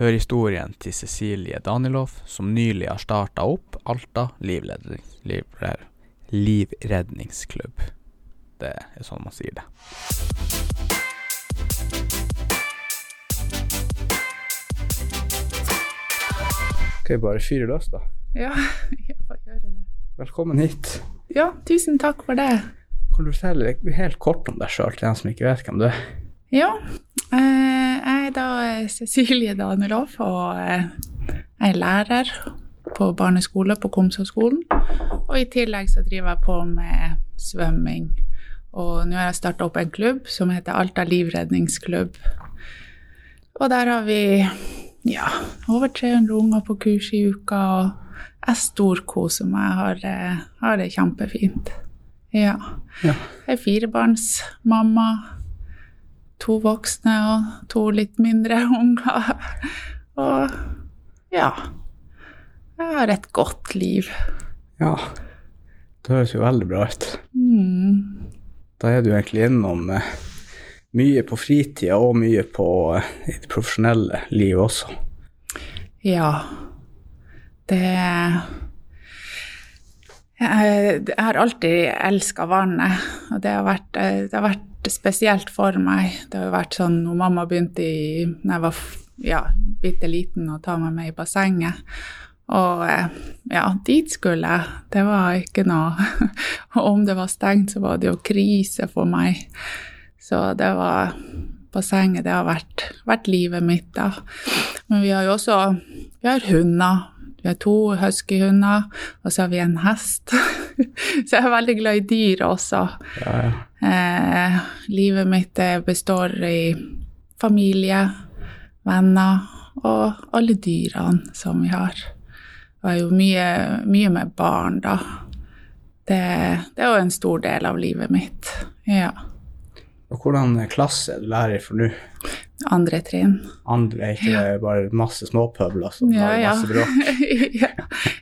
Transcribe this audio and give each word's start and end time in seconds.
Hør 0.00 0.14
historien 0.16 0.70
til 0.80 0.94
Cecilie 0.96 1.58
Danilov, 1.60 2.14
som 2.24 2.54
nylig 2.56 2.86
har 2.88 2.96
starta 3.02 3.44
opp 3.44 3.76
Alta 3.84 4.30
livredning, 4.40 5.02
livred, 5.28 5.82
livredningsklubb. 6.32 7.82
Det 8.64 8.70
er 8.80 9.04
sånn 9.04 9.20
man 9.20 9.34
sier 9.36 9.52
det. 9.58 9.66
Skal 17.02 17.18
vi 17.18 17.20
bare 17.26 17.44
fyre 17.44 17.68
løs, 17.68 17.92
da? 17.92 18.00
Ja, 18.32 18.54
jeg 19.10 19.18
får 19.26 19.36
gjøre 19.44 19.60
det. 19.66 19.84
Velkommen 20.24 20.64
hit. 20.64 20.94
Ja, 21.28 21.50
tusen 21.68 22.00
takk 22.00 22.24
for 22.24 22.40
det. 22.40 22.48
Kan 23.12 23.28
du 23.28 23.34
fortelle 23.34 23.76
helt 24.00 24.16
kort 24.16 24.48
om 24.48 24.56
deg 24.64 24.72
sjøl, 24.72 24.96
til 24.96 25.10
den 25.10 25.20
som 25.20 25.34
ikke 25.34 25.50
vet 25.50 25.68
hvem 25.68 25.84
du 25.84 25.90
er? 25.92 26.02
Ja, 26.56 26.72
eh, 27.36 28.00
jeg 28.00 28.19
da 28.34 28.46
er 28.64 28.88
Cecilie 28.92 29.54
Danilov, 29.56 30.16
og 30.18 30.58
eh, 30.60 30.88
jeg 31.60 31.72
er 31.72 31.78
lærer 31.78 32.32
på 32.96 33.12
barneskole 33.16 33.76
på 33.80 33.88
Komsåsskolen. 33.88 34.62
Og 35.28 35.36
i 35.38 35.46
tillegg 35.48 35.88
så 35.90 36.02
driver 36.04 36.34
jeg 36.34 36.44
på 36.44 36.58
med 36.68 37.16
svømming. 37.40 38.10
Og 38.72 39.08
nå 39.08 39.16
har 39.16 39.30
jeg 39.30 39.40
starta 39.40 39.66
opp 39.66 39.78
en 39.80 39.90
klubb 39.94 40.28
som 40.30 40.52
heter 40.52 40.76
Alta 40.76 41.04
livredningsklubb. 41.08 42.18
Og 43.60 43.70
der 43.70 43.90
har 43.94 44.04
vi 44.06 44.20
ja, 45.08 45.26
over 45.68 45.88
300 45.88 46.34
unger 46.36 46.60
på 46.66 46.76
kurs 46.84 47.10
i 47.16 47.24
uka, 47.32 47.56
og 47.56 47.90
jeg 48.46 48.62
storkoser 48.66 49.48
meg. 49.48 49.72
Har, 49.80 50.04
eh, 50.04 50.46
har 50.60 50.76
det 50.76 50.92
kjempefint. 50.92 51.72
Ja. 52.32 52.56
Ja. 53.02 53.14
Jeg 53.46 53.56
er 53.56 53.62
firebarnsmamma. 53.64 55.39
To 56.40 56.56
voksne 56.64 57.16
og 57.30 57.48
to 57.72 57.86
litt 57.94 58.20
mindre 58.22 58.62
unger. 58.80 59.34
Og 60.20 60.54
ja. 61.34 61.50
Jeg 62.80 62.96
har 62.96 63.12
et 63.12 63.28
godt 63.36 63.74
liv. 63.76 64.08
Ja. 64.80 64.94
Det 66.00 66.16
høres 66.16 66.32
jo 66.32 66.40
veldig 66.42 66.66
bra 66.70 66.86
ut. 66.88 67.06
Mm. 67.36 68.30
Da 68.80 68.94
er 68.96 69.04
du 69.04 69.10
egentlig 69.12 69.44
innom 69.50 69.90
eh, 69.92 70.06
mye 70.96 71.22
på 71.28 71.36
fritida 71.38 71.98
og 72.00 72.16
mye 72.18 72.46
på 72.48 72.66
eh, 72.96 73.10
i 73.28 73.36
det 73.36 73.50
profesjonelle 73.52 74.22
livet 74.32 74.64
også. 74.64 74.96
Ja. 76.06 76.32
Det 77.68 77.84
Jeg, 80.40 81.02
jeg 81.04 81.20
har 81.20 81.36
alltid 81.36 81.92
elska 81.92 82.46
vannet, 82.48 83.04
og 83.28 83.42
det 83.44 83.50
har, 83.52 83.64
vært, 83.66 83.90
eh, 84.00 84.22
det 84.24 84.32
har 84.32 84.46
vært 84.46 84.69
spesielt 84.88 85.50
for 85.52 85.76
meg. 85.82 86.16
Det 86.30 86.38
har 86.38 86.48
jo 86.48 86.54
vært 86.54 86.78
sånn 86.78 87.02
når 87.04 87.20
mamma 87.20 87.44
begynte 87.50 87.84
i, 87.84 88.24
når 88.24 88.54
jeg 88.54 88.64
var 88.64 88.80
ja, 89.20 89.42
bitte 89.82 90.08
liten, 90.08 90.48
å 90.48 90.60
ta 90.64 90.78
meg 90.80 90.94
med 90.96 91.10
i 91.10 91.16
bassenget. 91.16 91.84
Og 92.50 92.82
eh, 92.88 93.12
ja, 93.52 93.66
dit 93.86 94.10
skulle 94.10 94.48
jeg. 94.48 94.78
Det 94.90 95.04
var 95.06 95.36
ikke 95.38 95.62
noe 95.68 95.92
Og 96.78 96.88
om 96.88 97.04
det 97.06 97.14
var 97.18 97.30
stengt, 97.30 97.74
så 97.74 97.82
var 97.84 98.00
det 98.00 98.10
jo 98.10 98.16
krise 98.24 98.88
for 98.90 99.06
meg. 99.06 99.44
Så 100.20 100.40
det 100.58 100.72
var 100.78 101.14
Bassenget, 101.70 102.24
det 102.26 102.32
har 102.34 102.48
vært, 102.48 102.88
vært 103.06 103.28
livet 103.30 103.62
mitt, 103.62 103.86
da. 103.94 104.08
Men 104.90 105.04
vi 105.04 105.12
har 105.14 105.22
jo 105.28 105.36
også 105.36 105.58
Vi 106.20 106.26
har 106.26 106.42
hunder. 106.48 107.04
Vi 107.40 107.48
har 107.48 107.54
to 107.62 107.94
huskyhunder, 107.96 108.90
og 109.24 109.32
så 109.32 109.46
har 109.46 109.52
vi 109.54 109.62
en 109.62 109.78
hest. 109.86 110.34
så 111.26 111.36
jeg 111.36 111.42
er 111.42 111.54
veldig 111.54 111.76
glad 111.80 112.00
i 112.00 112.06
dyr 112.10 112.44
også. 112.46 112.82
Ja, 113.24 113.36
ja. 113.46 113.52
Eh, 113.80 114.58
livet 114.92 115.28
mitt 115.28 115.58
eh, 115.58 115.78
består 115.84 116.34
i 116.44 116.74
familie, 117.40 118.02
venner 118.84 119.38
og 119.80 120.34
alle 120.36 120.56
dyrene 120.60 121.34
som 121.36 121.62
vi 121.62 121.70
har. 121.72 121.96
Jeg 122.80 122.90
er 122.90 123.00
jo 123.02 123.10
mye, 123.12 123.48
mye 123.88 124.12
med 124.12 124.36
barn, 124.36 124.80
da. 124.84 124.96
Det, 126.08 126.20
det 126.74 126.84
er 126.84 126.94
jo 126.94 127.00
en 127.00 127.12
stor 127.12 127.42
del 127.44 127.68
av 127.68 127.78
livet 127.80 128.12
mitt. 128.12 128.48
Ja. 128.88 129.12
Og 130.10 130.24
hvordan 130.24 130.56
klasse 130.72 131.20
du 131.20 131.28
lærer 131.30 131.60
for 131.62 131.78
nå? 131.78 131.90
Andre 132.68 132.98
trinn. 133.00 133.38
Andre 133.64 134.10
ikke 134.12 134.32
det 134.36 134.60
bare 134.60 134.88
masse 134.92 135.24
småpøbler 135.30 135.94
som 135.96 136.10
Ja, 136.12 136.26
har 136.26 136.38
ja. 136.42 136.50
masse 136.54 136.68
bråk? 136.68 136.88
ja. 137.62 137.70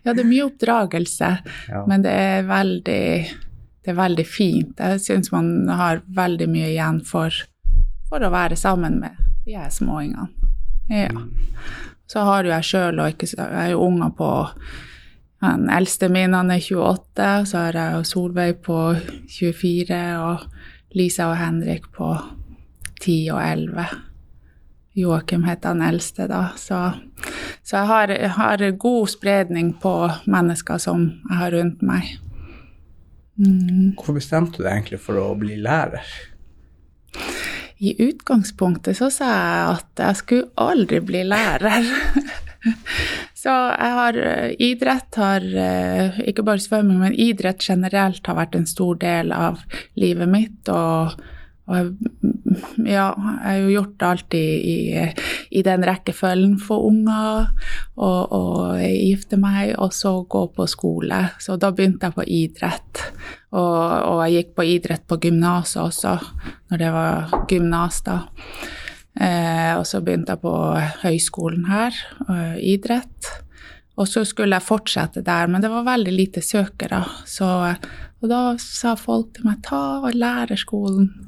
ja, 0.05 0.13
det 0.15 0.23
er 0.23 0.29
mye 0.31 0.45
oppdragelse, 0.47 1.31
Ja. 1.69 1.81
men 1.91 2.03
det 2.07 2.13
er 2.15 2.47
veldig, 2.47 3.03
det 3.83 3.91
er 3.93 3.99
veldig 3.99 4.27
fint. 4.31 4.79
Jeg 4.79 5.01
syns 5.03 5.33
man 5.35 5.51
har 5.69 6.03
veldig 6.07 6.47
mye 6.53 6.69
igjen 6.71 7.01
for, 7.05 7.35
for 8.09 8.23
å 8.23 8.31
være 8.31 8.57
sammen 8.57 9.01
med 9.03 9.19
de 9.45 9.57
her 9.59 9.71
småingene. 9.75 10.29
Ja. 10.89 11.11
Så 12.09 12.23
har 12.25 12.45
jo 12.47 12.55
jeg 12.55 12.65
sjøl, 12.71 13.01
og 13.03 13.11
ikke, 13.13 13.27
jeg 13.35 13.59
er 13.67 13.73
jo 13.75 13.83
unger 13.85 14.15
på 14.17 14.31
Den 15.43 15.69
eldste 15.71 16.09
min 16.11 16.33
han 16.35 16.51
er 16.51 16.59
28, 16.59 17.27
så 17.47 17.59
har 17.67 17.77
jeg 17.77 18.07
Solveig 18.09 18.57
på 18.67 18.79
24, 19.31 19.99
og 20.19 20.47
Lisa 20.99 21.29
og 21.31 21.37
Henrik 21.39 21.85
på 21.95 22.09
10 23.05 23.31
og 23.37 23.43
11. 23.45 23.85
Joakim 24.99 25.45
heter 25.47 25.75
han 25.75 25.83
eldste, 25.87 26.27
da. 26.31 26.49
Så, 26.59 26.81
så 27.63 27.77
jeg 27.81 27.91
har, 27.91 28.15
jeg 28.15 28.33
har 28.37 28.65
god 28.83 29.13
spredning 29.13 29.75
på 29.83 29.95
mennesker 30.27 30.81
som 30.83 31.11
jeg 31.29 31.39
har 31.43 31.55
rundt 31.55 31.85
meg. 31.87 32.17
Mm. 33.39 33.95
Hvorfor 33.95 34.19
bestemte 34.19 34.59
du 34.59 34.65
deg 34.65 34.73
egentlig 34.73 34.99
for 35.03 35.21
å 35.23 35.31
bli 35.39 35.61
lærer? 35.63 36.07
I 37.79 37.95
utgangspunktet 38.03 38.99
så 38.99 39.07
sa 39.15 39.29
jeg 39.31 39.77
at 39.77 40.03
jeg 40.03 40.19
skulle 40.19 40.49
aldri 40.59 40.99
bli 41.07 41.23
lærer. 41.31 41.87
så 43.43 43.55
jeg 43.71 43.93
har 44.01 44.19
eh, 44.19 44.57
idrett 44.67 45.19
har 45.21 45.45
eh, 45.47 46.19
Ikke 46.27 46.43
bare 46.43 46.63
svømming, 46.63 46.99
men 47.05 47.15
idrett 47.15 47.63
generelt 47.63 48.27
har 48.27 48.39
vært 48.41 48.59
en 48.59 48.67
stor 48.67 48.99
del 48.99 49.31
av 49.35 49.63
livet 49.95 50.31
mitt. 50.33 50.59
Og, 50.75 51.15
og 51.69 51.77
jeg, 51.77 51.89
ja, 52.89 53.11
jeg 53.13 53.43
har 53.45 53.59
jo 53.61 53.73
gjort 53.75 53.95
det 54.01 54.07
alltid 54.09 54.69
i, 54.73 55.03
i 55.61 55.63
den 55.67 55.85
rekkefølgen 55.85 56.57
for 56.63 56.87
unger. 56.89 57.51
Og, 57.99 58.33
og 58.33 58.81
gifte 58.81 59.37
meg, 59.41 59.75
og 59.77 59.93
så 59.93 60.15
gå 60.25 60.47
på 60.57 60.69
skole. 60.71 61.21
Så 61.45 61.59
da 61.61 61.71
begynte 61.75 62.09
jeg 62.09 62.17
på 62.17 62.25
idrett. 62.25 63.05
Og, 63.53 63.77
og 63.85 64.23
jeg 64.25 64.39
gikk 64.39 64.57
på 64.57 64.69
idrett 64.73 65.05
på 65.09 65.21
gymnaset 65.21 65.83
også, 65.85 66.17
når 66.73 66.83
det 66.83 66.91
var 66.97 67.37
gymnas, 67.51 68.01
da. 68.07 68.19
Eh, 69.19 69.73
og 69.75 69.85
så 69.89 70.01
begynte 70.05 70.37
jeg 70.37 70.45
på 70.45 70.55
høyskolen 71.03 71.69
her, 71.69 71.97
eh, 72.31 72.59
idrett. 72.75 73.33
Og 73.99 74.07
så 74.07 74.23
skulle 74.25 74.57
jeg 74.57 74.69
fortsette 74.69 75.25
der, 75.27 75.49
men 75.51 75.61
det 75.65 75.73
var 75.73 75.89
veldig 75.89 76.13
lite 76.15 76.43
søkere. 76.45 77.03
Så, 77.27 77.49
og 78.23 78.31
da 78.31 78.43
sa 78.63 78.95
folk 78.97 79.35
til 79.35 79.49
meg 79.49 79.65
ta 79.67 80.07
lærerskolen. 80.15 81.28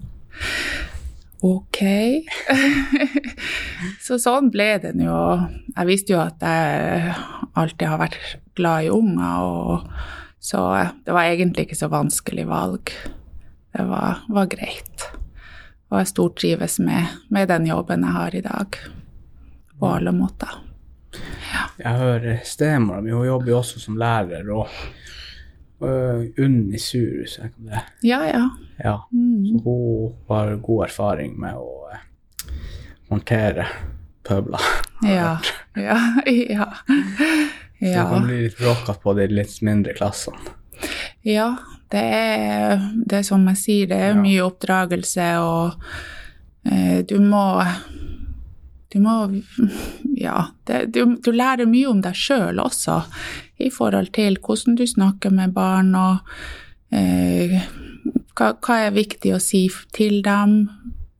Ok. 1.40 1.80
så 4.06 4.18
sånn 4.20 4.50
ble 4.52 4.74
det 4.82 4.92
nå. 4.98 5.20
Jeg 5.72 5.88
visste 5.88 6.12
jo 6.14 6.20
at 6.20 6.42
jeg 6.44 7.14
alltid 7.56 7.86
har 7.88 8.02
vært 8.02 8.18
glad 8.58 8.86
i 8.86 8.92
unger, 8.92 9.40
og 9.40 10.40
så 10.40 10.66
det 11.06 11.16
var 11.16 11.30
egentlig 11.30 11.68
ikke 11.68 11.80
så 11.80 11.88
vanskelig 11.92 12.44
valg. 12.48 12.92
Det 13.72 13.86
var, 13.88 14.24
var 14.28 14.50
greit. 14.52 15.06
Og 15.90 16.02
jeg 16.02 16.10
stortrives 16.12 16.78
med, 16.84 17.08
med 17.32 17.48
den 17.50 17.70
jobben 17.70 18.04
jeg 18.04 18.16
har 18.18 18.36
i 18.36 18.44
dag, 18.44 18.80
på 19.80 19.94
alle 19.96 20.12
måter. 20.14 20.60
Jeg 21.80 21.96
hører 21.96 22.42
stemora 22.46 23.00
mi, 23.02 23.14
hun 23.16 23.26
jobber 23.26 23.50
jo 23.50 23.60
også 23.62 23.80
som 23.82 23.96
lærer, 23.98 24.46
og 24.52 24.68
Unni 25.80 26.78
Surus, 26.78 27.38
jeg 27.38 27.52
kan 27.54 27.70
det? 27.70 27.82
Ja, 28.06 28.20
ja. 28.28 28.44
Ja. 28.84 28.94
Mm. 29.12 29.46
Så 29.46 29.58
hun 29.64 30.12
har 30.28 30.54
god 30.56 30.84
erfaring 30.88 31.34
med 31.40 31.56
å 31.56 31.88
eh, 31.92 32.02
håndtere 33.08 33.66
pøbler. 34.26 34.70
Ja. 35.06 35.38
Ja. 35.78 35.96
Ja. 36.50 36.66
Så 37.80 37.86
det 37.86 37.92
blir 37.94 38.08
kan 38.10 38.24
bli 38.26 38.38
litt 38.42 38.58
bråkete 38.58 38.94
på 39.00 39.12
de 39.16 39.26
litt 39.32 39.54
mindre 39.64 39.94
klassene. 39.96 40.50
Ja, 41.24 41.54
det 41.88 42.02
er, 42.02 42.82
det 43.06 43.22
er 43.22 43.24
som 43.24 43.46
jeg 43.48 43.60
sier, 43.60 43.86
det 43.88 44.00
er 44.10 44.18
mye 44.20 44.42
oppdragelse, 44.44 45.28
og 45.40 45.80
eh, 46.68 47.00
du 47.08 47.16
må 47.24 47.44
Du 48.92 48.98
må 49.00 49.14
Ja, 50.18 50.50
det, 50.66 50.92
du, 50.92 51.16
du 51.24 51.30
lærer 51.32 51.64
mye 51.70 51.88
om 51.88 52.00
deg 52.04 52.16
sjøl 52.18 52.60
også, 52.60 53.00
i 53.60 53.70
forhold 53.70 54.12
til 54.16 54.38
hvordan 54.40 54.76
du 54.78 54.86
snakker 54.86 55.30
med 55.30 55.54
barn, 55.54 55.94
og 55.94 56.18
eh, 56.92 57.60
hva, 58.36 58.52
hva 58.56 58.78
er 58.86 58.96
viktig 58.96 59.34
å 59.36 59.42
si 59.42 59.66
til 59.94 60.20
dem. 60.26 60.62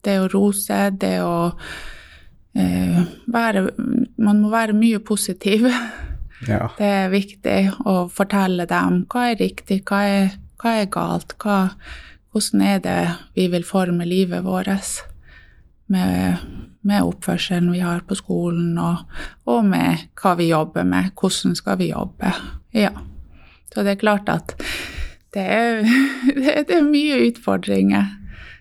Det 0.00 0.16
å 0.22 0.28
rose, 0.32 0.78
det 0.96 1.18
å 1.20 1.50
eh, 2.56 3.00
være 3.28 3.66
Man 4.16 4.40
må 4.40 4.52
være 4.52 4.76
mye 4.76 5.02
positiv. 5.04 5.68
Ja. 6.48 6.70
Det 6.78 6.86
er 6.88 7.10
viktig 7.12 7.56
å 7.84 8.06
fortelle 8.08 8.64
dem 8.64 9.02
hva 9.12 9.26
er 9.28 9.34
riktig, 9.36 9.82
hva 9.84 9.98
er, 10.08 10.30
hva 10.56 10.70
er 10.80 10.86
galt, 10.88 11.34
hva, 11.42 11.74
hvordan 12.32 12.62
er 12.64 12.78
det 12.80 13.00
vi 13.36 13.44
vil 13.52 13.66
forme 13.68 14.06
livet 14.08 14.46
vårt 14.46 15.02
med, 15.92 16.40
med 16.86 17.04
oppførselen 17.04 17.72
vi 17.74 17.82
har 17.84 18.04
på 18.08 18.16
skolen, 18.18 18.78
og, 18.80 19.04
og, 19.46 19.64
med 19.68 20.06
hva 20.20 20.34
vi 20.38 20.50
jobber 20.50 20.86
med. 20.88 21.12
Hvordan 21.18 21.56
skal 21.58 21.78
vi 21.80 21.90
jobbe? 21.90 22.32
Ja. 22.76 22.92
Så 23.70 23.84
det 23.86 23.96
er 23.96 24.00
klart 24.00 24.30
at 24.32 24.56
det 25.34 25.44
er, 25.44 25.84
det 26.68 26.76
er 26.78 26.86
mye 26.86 27.20
utfordringer. 27.28 28.16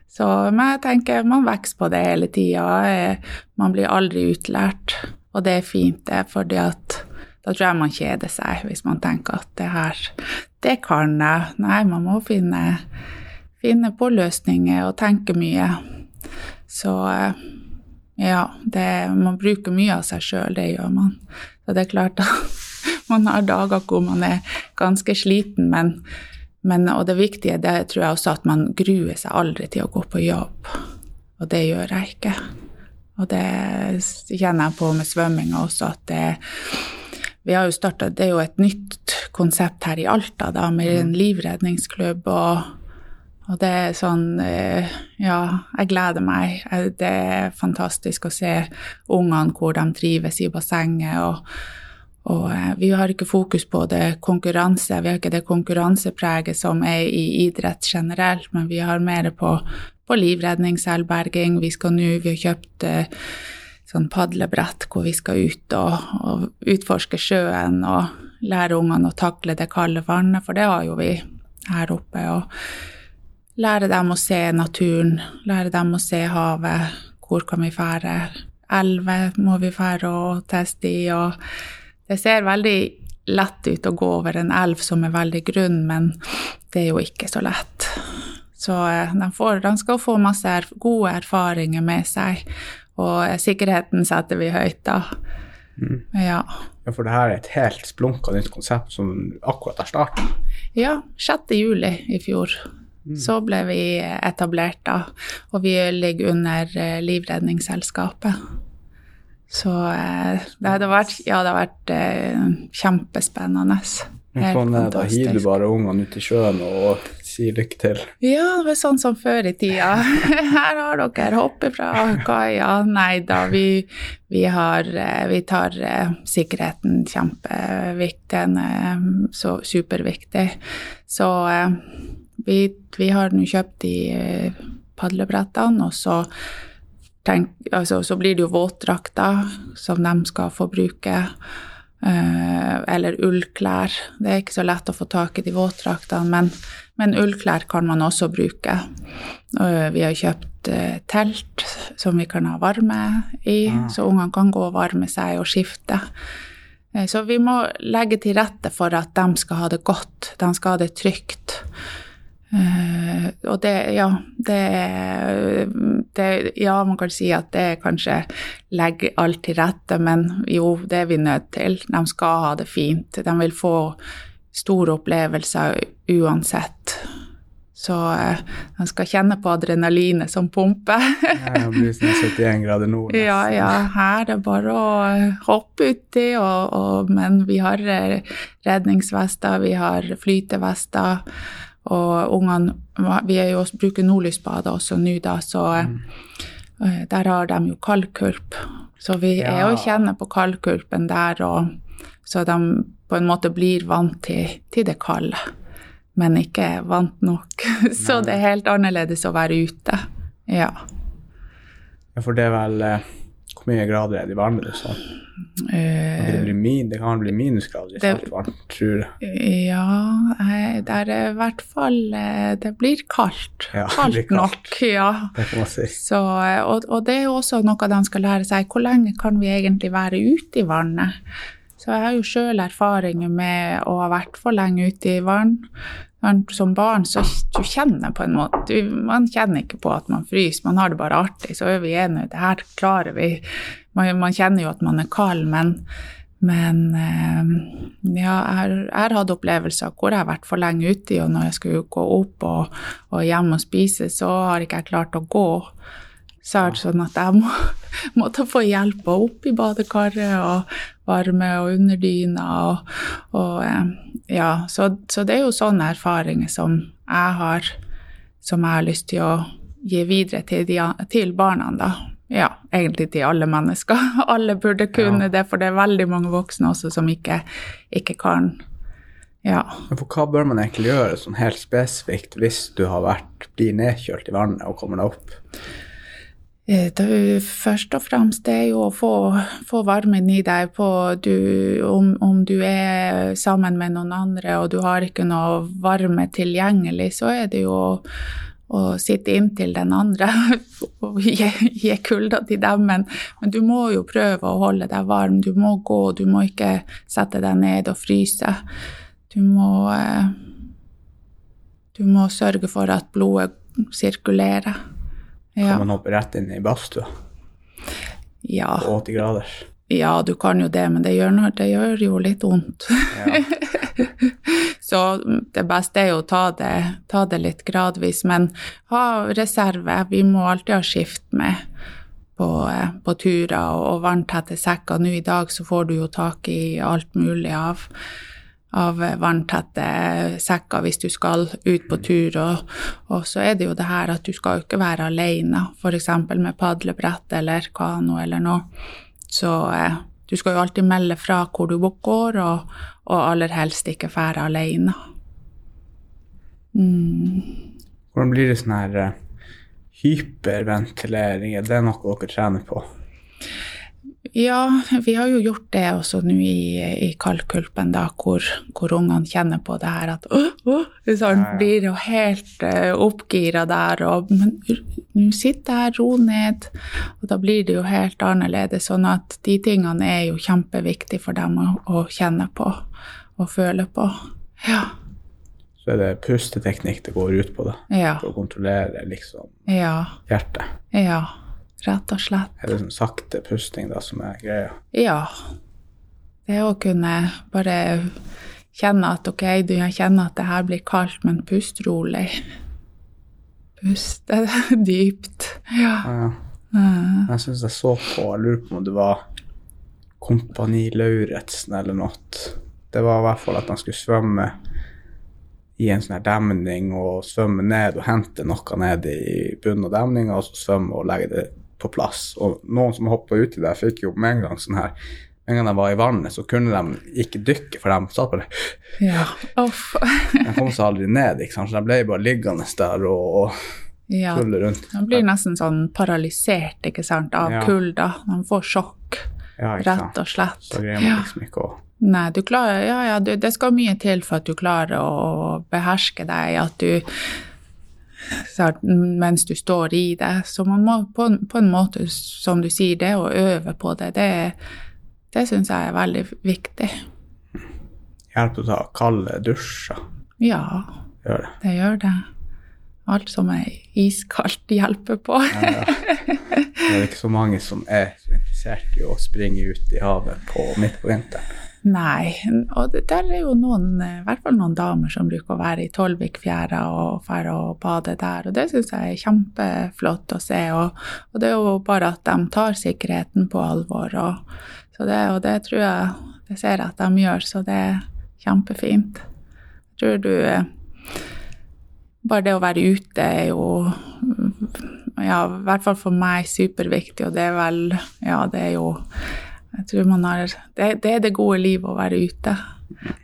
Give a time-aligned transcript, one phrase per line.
[0.10, 3.16] Så, jeg tenker man vokser på det hele tida.
[3.56, 4.98] Man blir aldri utlært.
[5.34, 7.04] Og det er fint, det, fordi at
[7.46, 10.00] da tror jeg man kjeder seg hvis man tenker at det her,
[10.66, 11.54] det kan jeg.
[11.62, 12.80] Nei, man må finne,
[13.62, 15.70] finne på løsninger og tenke mye.
[16.70, 16.94] Så
[18.20, 18.86] ja, det,
[19.16, 21.14] man bruker mye av seg sjøl, det gjør man.
[21.64, 22.58] Så det er klart at
[23.12, 25.94] man har dager hvor man er ganske sliten, men,
[26.68, 29.92] men, og det viktige det tror jeg også at man gruer seg aldri til å
[29.94, 30.72] gå på jobb.
[31.40, 32.36] Og det gjør jeg ikke.
[33.20, 33.46] Og det
[34.36, 36.26] kjenner jeg på med svømminga også, at det
[37.48, 40.92] vi har jo starta Det er jo et nytt konsept her i Alta, da, med
[40.92, 41.16] en mm.
[41.18, 42.28] livredningsklubb.
[42.28, 42.79] og,
[43.50, 44.88] og det er sånn eh,
[45.20, 46.62] Ja, jeg gleder meg.
[47.00, 48.54] Det er fantastisk å se
[49.10, 51.18] ungene hvor de trives i bassenget.
[51.20, 51.46] og
[52.30, 56.84] og eh, vi har ikke fokus på det konkurranse, vi har ikke det konkurransepreget som
[56.86, 59.56] er i idrett generelt, men vi har mer på,
[60.06, 61.60] på livredning, selvberging.
[61.64, 63.26] Vi skal nå, vi har kjøpt eh,
[63.90, 69.56] sånn padlebrett hvor vi skal ut og, og, utforske sjøen og lære ungene å takle
[69.58, 71.16] det kalde vannet, for det har jo vi
[71.70, 72.28] her oppe.
[72.30, 72.99] Og
[73.60, 75.18] lære dem å se naturen,
[75.48, 76.96] lære dem å se havet.
[77.30, 78.16] Hvor kan vi fære?
[78.80, 81.10] Elver må vi fære og teste i.
[81.14, 81.36] og
[82.08, 82.80] Det ser veldig
[83.30, 86.14] lett ut å gå over en elv som er veldig grunn, men
[86.74, 87.90] det er jo ikke så lett.
[88.60, 92.42] Så eh, de, får, de skal få masse gode erfaringer med seg.
[93.00, 95.04] Og sikkerheten setter vi høyt, da.
[95.80, 96.02] Mm.
[96.18, 96.42] Ja.
[96.42, 96.92] ja.
[96.92, 99.14] For det her er et helt splunka nytt konsept som
[99.48, 100.26] akkurat har starta?
[100.76, 101.56] Ja, 6.
[101.56, 102.52] juli i fjor.
[103.08, 103.18] Mm.
[103.18, 105.00] Så ble vi etablert da,
[105.54, 108.42] og vi ligger under eh, Livredningsselskapet.
[109.50, 112.44] Så eh, det hadde vært, ja, det har vært eh,
[112.76, 113.80] kjempespennende.
[114.40, 118.04] Sånn, da hiver du bare ungene ut i sjøen og sier lykke til.
[118.22, 119.90] Ja, det var sånn som før i tida.
[120.54, 121.90] Her har dere hoppe fra
[122.28, 122.70] kaia.
[122.86, 123.82] Nei da, vi,
[124.30, 124.92] vi, har,
[125.32, 125.76] vi tar
[126.30, 128.30] sikkerheten kjempeviktig.
[128.30, 129.04] Den er
[129.34, 130.46] så superviktig.
[131.10, 131.28] Så
[132.50, 132.60] vi,
[132.98, 134.68] vi, har nå kjøpt de uh,
[135.00, 136.24] padlebrettene, og så,
[137.28, 139.46] tenk, altså, så blir det jo våtdrakter
[139.80, 141.26] som de skal få bruke.
[142.00, 143.92] Eh, eller ullklær.
[144.24, 146.48] Det er ikke så lett å få tak i de våtdraktene, men,
[146.96, 148.78] men ullklær kan man også bruke.
[149.52, 151.66] Vi har kjøpt eh, telt
[152.00, 153.02] som vi kan ha varme
[153.44, 156.00] i, så ungene kan gå og varme seg og skifte.
[156.96, 160.54] Eh, så vi må legge til rette for at de skal ha det godt, de
[160.58, 161.60] skal ha det trygt.
[162.50, 164.08] Uh, og det, ja,
[164.38, 164.62] det,
[166.18, 168.24] det, Ja, man kan si at det kanskje
[168.74, 171.78] legger alt til rette, men jo, det er vi nødt til.
[171.86, 173.22] De skal ha det fint.
[173.22, 173.76] De vil få
[174.50, 175.78] store opplevelser
[176.10, 176.98] uansett.
[177.78, 178.42] Så uh,
[178.82, 181.06] de skal kjenne på adrenalinet som pumper.
[181.22, 183.14] det blir sånn 71 grader nord.
[183.14, 183.30] Nesten.
[183.30, 183.72] Ja, ja.
[183.94, 184.90] Her er det bare å
[185.46, 187.80] hoppe uti, og, og, men vi har
[188.66, 191.22] redningsvester, vi har flytevester.
[191.90, 192.76] Og ungene
[193.26, 195.94] Vi jo, bruker nordlysbader også nå, da, så mm.
[196.84, 198.58] uh, der har de jo kaldkulp.
[199.00, 199.54] Så vi ja.
[199.54, 201.70] er jo kjenner på kaldkulpen der, og
[202.28, 202.58] så de
[203.10, 205.40] på en måte blir vant til, til det kalde.
[206.20, 207.64] Men ikke vant nok.
[208.06, 210.02] så det er helt annerledes å være ute.
[210.52, 210.74] Ja.
[212.16, 213.16] ja for det er vel uh
[213.56, 214.62] hvor mye grader er det i varme?
[215.74, 219.32] Eh, det, min, det, kan bli minusgrader i saltvann, tror jeg.
[219.70, 219.86] Ja,
[220.86, 223.70] det er i hvert fall eh, Det blir kaldt.
[223.74, 224.40] Ja, kaldt, blir kaldt.
[224.40, 225.12] nok, ja.
[225.36, 225.88] Det kan man si.
[225.94, 228.68] Så, og, og, det er også noe de skal lære seg.
[228.70, 231.24] Hvor lenge kan vi egentlig være ute i vannet?
[231.80, 235.56] Så jeg har jo sjøl erfaringer med å ha vært for lenge ute i vann.
[236.52, 237.24] Som barn så
[237.56, 241.00] du kjenner på en måte Man kjenner ikke på at man fryser, man har det
[241.00, 241.56] bare artig.
[241.56, 243.30] Så er vi enige, det her klarer vi.
[243.96, 245.78] Man, man kjenner jo at man er kald, men,
[246.44, 247.54] men eh,
[248.20, 251.58] ja, jeg har, hatt opplevelser hvor jeg har vært for lenge ute, og når jeg
[251.62, 252.78] skulle gå opp og,
[253.16, 255.50] og hjem og spise, så har ikke jeg klart å gå
[256.50, 257.52] så er det sånn at jeg må,
[258.20, 260.80] måtte få hjelp opp i badekaret og
[261.10, 262.94] varme og underdyna og,
[263.38, 263.98] og eh,
[264.30, 266.76] Ja, så, så, det er jo sånne erfaringer som
[267.10, 267.70] jeg har,
[268.46, 269.32] som jeg har lyst til å
[269.90, 270.78] gi videre til, de,
[271.10, 271.90] til barna, da.
[272.30, 273.98] Ja, egentlig til alle mennesker.
[274.30, 275.34] Alle burde kunne ja.
[275.34, 277.40] det, for det er veldig mange voksne også som ikke,
[277.90, 278.52] ikke kan.
[279.48, 279.64] Ja.
[279.90, 284.30] For hva bør man egentlig gjøre sånn helt spesifikt hvis du har vært, blir nedkjølt
[284.30, 285.38] i vannet og kommer deg opp?
[286.70, 289.12] Eh, det, først og fremst det er jo å få,
[289.66, 291.32] få varmen i deg på du,
[291.88, 297.08] om, om, du er sammen med noen andre og du har ikke noe varme tilgjengelig,
[297.18, 297.88] så er det jo å,
[298.70, 300.30] å sitte inntil den andre
[301.08, 302.86] og gi, gi kulda til dem.
[302.92, 303.08] Men,
[303.42, 305.42] men, du må jo prøve å holde deg varm.
[305.42, 308.54] Du må gå, du må ikke sette deg ned og fryse.
[309.34, 310.30] Du må, eh,
[311.98, 313.58] du må sørge for at blodet
[313.90, 314.99] sirkulerer.
[315.68, 317.06] Kan man hoppe rett inn i badstua?
[318.42, 318.80] Ja.
[318.86, 319.46] På 80 grader?
[319.92, 322.88] Ja, du kan jo det, men det gjør, det gjør jo litt vondt.
[323.18, 323.42] Ja.
[324.90, 325.00] Så
[325.54, 326.74] det beste er jo å ta det,
[327.10, 328.48] ta det, litt gradvis, men
[328.94, 329.04] ha
[329.38, 329.98] reserve.
[330.10, 331.66] Vi må alltid ha skift med
[332.40, 335.02] på, eh, på turer og vanntette sekker.
[335.02, 337.86] Nå i dag så får du jo tak i alt mulig av
[338.78, 339.86] av vanntette
[340.42, 342.38] sekker hvis du skal ut på tur.
[342.38, 342.74] Og,
[343.10, 346.10] og, så er det jo det her at du skal jo ikke være alene, f.eks.
[346.36, 348.68] med padlebrett eller kano eller noe.
[349.30, 349.98] Så eh,
[350.30, 352.76] du skal jo alltid melde fra hvor du går, og,
[353.10, 354.94] og aller helst ikke være alene.
[356.78, 357.42] Mm.
[358.14, 359.18] Hvordan blir det sånn her uh,
[360.04, 361.56] hyperventilering?
[361.58, 362.84] Er det noe dere trener på?
[364.34, 368.44] Ja, vi har jo gjort det også nå i, i kaldkulpen, da, hvor,
[368.78, 370.86] hvor, ungene kjenner på det her at åh, åh,
[371.18, 374.04] sånn, blir jo helt uh, oppgira der.
[374.10, 374.60] Og, men
[375.18, 376.70] nå sitter her, ro ned.
[377.20, 378.90] Og da blir det jo helt annerledes.
[378.92, 382.70] Sånn at de tingene er jo kjempeviktige for dem å, å kjenne på
[383.40, 384.06] og føle på.
[384.68, 384.84] Ja.
[385.80, 387.78] Så er det pusteteknikk det går ut på, da?
[387.96, 388.16] Ja.
[388.22, 390.04] For å kontrollere liksom ja.
[390.30, 390.66] hjertet?
[390.94, 391.24] Ja
[391.88, 392.54] rett og slett.
[392.62, 394.72] Er det sånn sakte pusting da som er greia?
[394.96, 395.22] Ja.
[396.50, 397.14] Det å kunne
[397.54, 397.76] bare
[398.80, 402.28] kjenne at ok, du kjenner at det her blir kaldt, men pust rolig.
[403.80, 404.44] Puste
[404.90, 405.52] dypt.
[405.78, 405.96] Ja.
[406.06, 406.30] ja.
[407.30, 409.24] Jeg syns jeg så på Jeg lurer på om det var
[410.22, 412.12] Kompani Lauritzen eller noe.
[412.90, 414.50] Det var i hvert fall at han skulle svømme
[415.80, 419.96] i en sånn her demning og svømme ned og hente noe ned i bunnen av
[419.96, 421.46] demninga, og så svømme og legge det
[421.80, 422.34] på plass.
[422.38, 424.94] Og noen som hoppa uti der, fikk jo med en gang sånn her
[425.50, 428.46] en gang de var i vannet, så kunne de ikke dykke, for de satt bare
[429.02, 429.24] ja.
[429.58, 429.96] Off.
[430.36, 431.72] de kom seg aldri ned, ikke sant?
[431.72, 434.36] så de ble bare liggende der og, og ja.
[434.38, 434.86] tulle rundt.
[434.94, 437.66] De blir nesten sånn paralysert ikke sant, av ja.
[437.66, 438.12] kulda.
[438.30, 439.22] De får sjokk,
[439.58, 440.70] ja, rett og slett.
[440.70, 443.92] Så greier man liksom ikke å Nei, du klarer Ja, ja, du, det skal mye
[444.00, 447.02] til for at du klarer å beherske deg, at du
[448.84, 450.42] mens du står i det.
[450.46, 454.14] Så man må på, på, en måte, som du sier, det å øve på det,
[454.18, 454.30] det,
[455.34, 456.90] det syns jeg er veldig viktig.
[458.36, 460.04] Hjelper det å ta kalde dusjer?
[460.40, 460.64] Ja,
[461.26, 461.56] gjør det.
[461.64, 462.18] det gjør det.
[463.10, 463.66] Alt som er
[463.98, 465.40] iskaldt, hjelper på.
[465.42, 466.66] ja, ja.
[466.90, 470.64] Det er ikke så mange som er interessert i å springe ut i havet på,
[470.82, 471.69] midt på vinteren.
[471.88, 472.34] Nei,
[472.76, 475.92] og der er jo noen, i hvert fall noen damer som bruker å være i
[475.96, 480.60] Tolvikfjæra og dra og bade der, og det syns jeg er kjempeflott å se.
[480.76, 481.00] Og,
[481.32, 484.60] og, det er jo bare at de tar sikkerheten på alvor, og,
[485.00, 488.04] det, og det tror jeg det ser jeg at de gjør, så det er
[488.44, 489.24] kjempefint.
[489.24, 490.34] Jeg tror du
[492.30, 493.88] Bare det å være ute er jo
[495.24, 497.80] ja, i hvert fall for meg superviktig, og det er vel
[498.26, 498.90] Ja, det er jo
[499.78, 500.46] jeg tror man har
[500.76, 502.56] det, det, er det gode livet å være ute.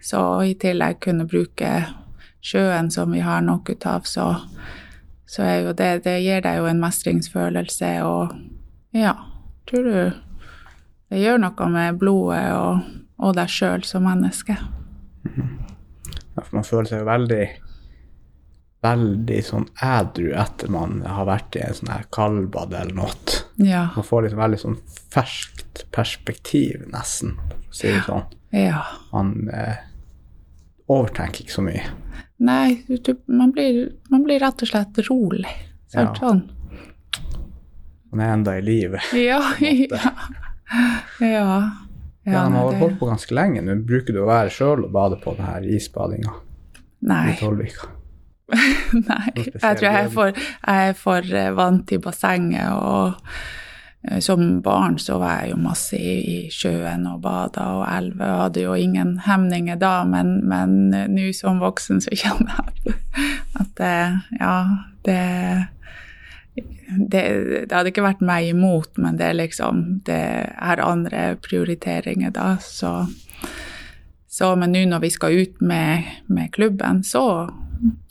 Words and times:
Så 0.04 0.20
i 0.46 0.54
tillegg 0.62 1.02
kunne 1.04 1.28
bruke 1.30 1.72
sjøen 2.46 2.92
som 2.94 3.12
vi 3.12 3.24
har 3.26 3.42
nok 3.42 3.72
ut 3.74 3.88
av, 3.90 4.06
så, 4.06 4.28
så 5.26 5.42
er 5.44 5.64
jo 5.66 5.74
det 5.74 6.04
Det 6.06 6.20
gir 6.22 6.44
deg 6.46 6.60
jo 6.62 6.70
en 6.70 6.84
mestringsfølelse 6.84 7.96
og 8.06 8.36
ja, 8.96 9.16
tror 9.68 9.90
du 9.90 9.98
det 11.12 11.22
gjør 11.22 11.38
noe 11.42 11.68
med 11.70 12.00
blodet 12.02 12.46
og, 12.58 12.86
og 13.22 13.36
deg 13.38 13.52
sjøl 13.52 13.84
som 13.86 14.08
menneske. 14.08 14.56
Ja, 15.26 16.42
for 16.42 16.58
man 16.58 16.66
føler 16.68 16.90
seg 16.90 17.04
jo 17.04 17.10
veldig 17.10 17.44
veldig 18.86 19.42
sånn 19.46 19.66
ædru 19.84 20.30
etter 20.38 20.72
man 20.72 21.02
har 21.08 21.28
vært 21.28 21.58
i 21.58 21.66
en 21.66 21.78
sånn 21.80 21.92
her 21.94 22.06
kaldbad 22.16 22.76
eller 22.78 22.96
noe. 23.02 23.42
Ja. 23.62 23.88
Man 23.96 24.08
får 24.08 24.28
liksom 24.28 24.44
veldig 24.44 24.62
sånn 24.62 24.80
ferskt 25.14 25.86
perspektiv, 25.96 26.86
nesten, 26.94 27.36
for 27.50 27.74
å 27.74 27.78
si 27.80 27.92
det 27.92 28.04
sånn. 28.08 28.26
Ja. 28.56 28.82
Man 29.12 29.50
eh, 29.52 29.84
overtenker 30.88 31.44
ikke 31.44 31.58
så 31.58 31.66
mye. 31.66 31.86
Nei, 32.46 32.84
du, 32.88 33.16
man, 33.32 33.52
blir, 33.56 33.96
man, 34.12 34.26
blir, 34.28 34.40
rett 34.44 34.64
og 34.64 34.72
slett 34.72 35.00
rolig. 35.10 35.52
Ja. 35.96 36.10
Sånn. 36.20 36.44
Man 38.12 38.24
er 38.24 38.36
enda 38.36 38.58
i 38.60 38.64
live. 38.66 39.02
Ja. 39.16 39.42
ja. 39.60 40.14
ja. 41.22 41.58
Ja, 42.26 42.42
de 42.42 42.56
har 42.58 42.80
holdt 42.80 42.98
på 43.00 43.06
ganske 43.06 43.36
lenge. 43.38 43.62
Nå 43.62 43.76
bruker 43.86 44.16
du 44.16 44.24
å 44.24 44.30
være 44.30 44.50
sjøl 44.50 44.88
og 44.88 44.94
bade 44.96 45.20
på 45.22 45.36
denne 45.38 45.76
isbadinga 45.76 46.34
i 47.06 47.36
Tolvika. 47.38 47.92
Nei, 49.10 49.28
jeg 49.36 49.60
tror 49.60 49.86
jeg 49.88 50.00
er 50.04 50.10
for, 50.14 50.40
jeg 50.40 50.90
er 50.90 50.98
for 50.98 51.30
eh, 51.34 51.52
vant 51.58 51.86
til 51.90 52.02
bassenget. 52.04 52.72
Og 52.78 53.16
eh, 54.06 54.20
som 54.24 54.62
barn 54.66 55.00
så 55.02 55.18
var 55.22 55.42
jeg 55.42 55.56
jo 55.56 55.62
masse 55.64 55.98
i, 55.98 56.16
i 56.36 56.38
sjøen 56.54 57.08
og 57.10 57.24
bada 57.26 57.68
og 57.80 57.86
elver. 57.90 58.30
Og 58.30 58.44
hadde 58.46 58.66
jo 58.68 58.78
ingen 58.78 59.18
hemninger 59.26 59.80
da, 59.82 59.98
men, 60.10 60.38
men 60.48 60.94
eh, 60.94 61.08
nå 61.12 61.32
som 61.38 61.64
voksen 61.64 62.04
så 62.06 62.14
kjenner 62.22 62.60
jeg 62.62 62.98
at, 63.56 63.72
det, 63.80 63.96
ja, 64.40 64.56
det, 65.08 65.20
det, 66.56 67.24
det 67.66 67.72
hadde 67.72 67.92
ikke 67.92 68.06
vært 68.06 68.26
meg 68.26 68.52
imot, 68.52 68.94
men 69.02 69.18
det 69.20 69.32
er 69.32 69.40
liksom 69.40 69.86
Det 70.06 70.24
er 70.46 70.84
andre 70.84 71.32
prioriteringer 71.42 72.36
da, 72.36 72.56
så 72.62 73.02
så, 74.36 74.50
men 74.60 74.74
nå 74.76 74.82
når 74.90 75.00
vi 75.00 75.10
skal 75.14 75.38
ut 75.40 75.62
med, 75.64 76.08
med 76.28 76.52
klubben, 76.52 76.98
så 77.08 77.48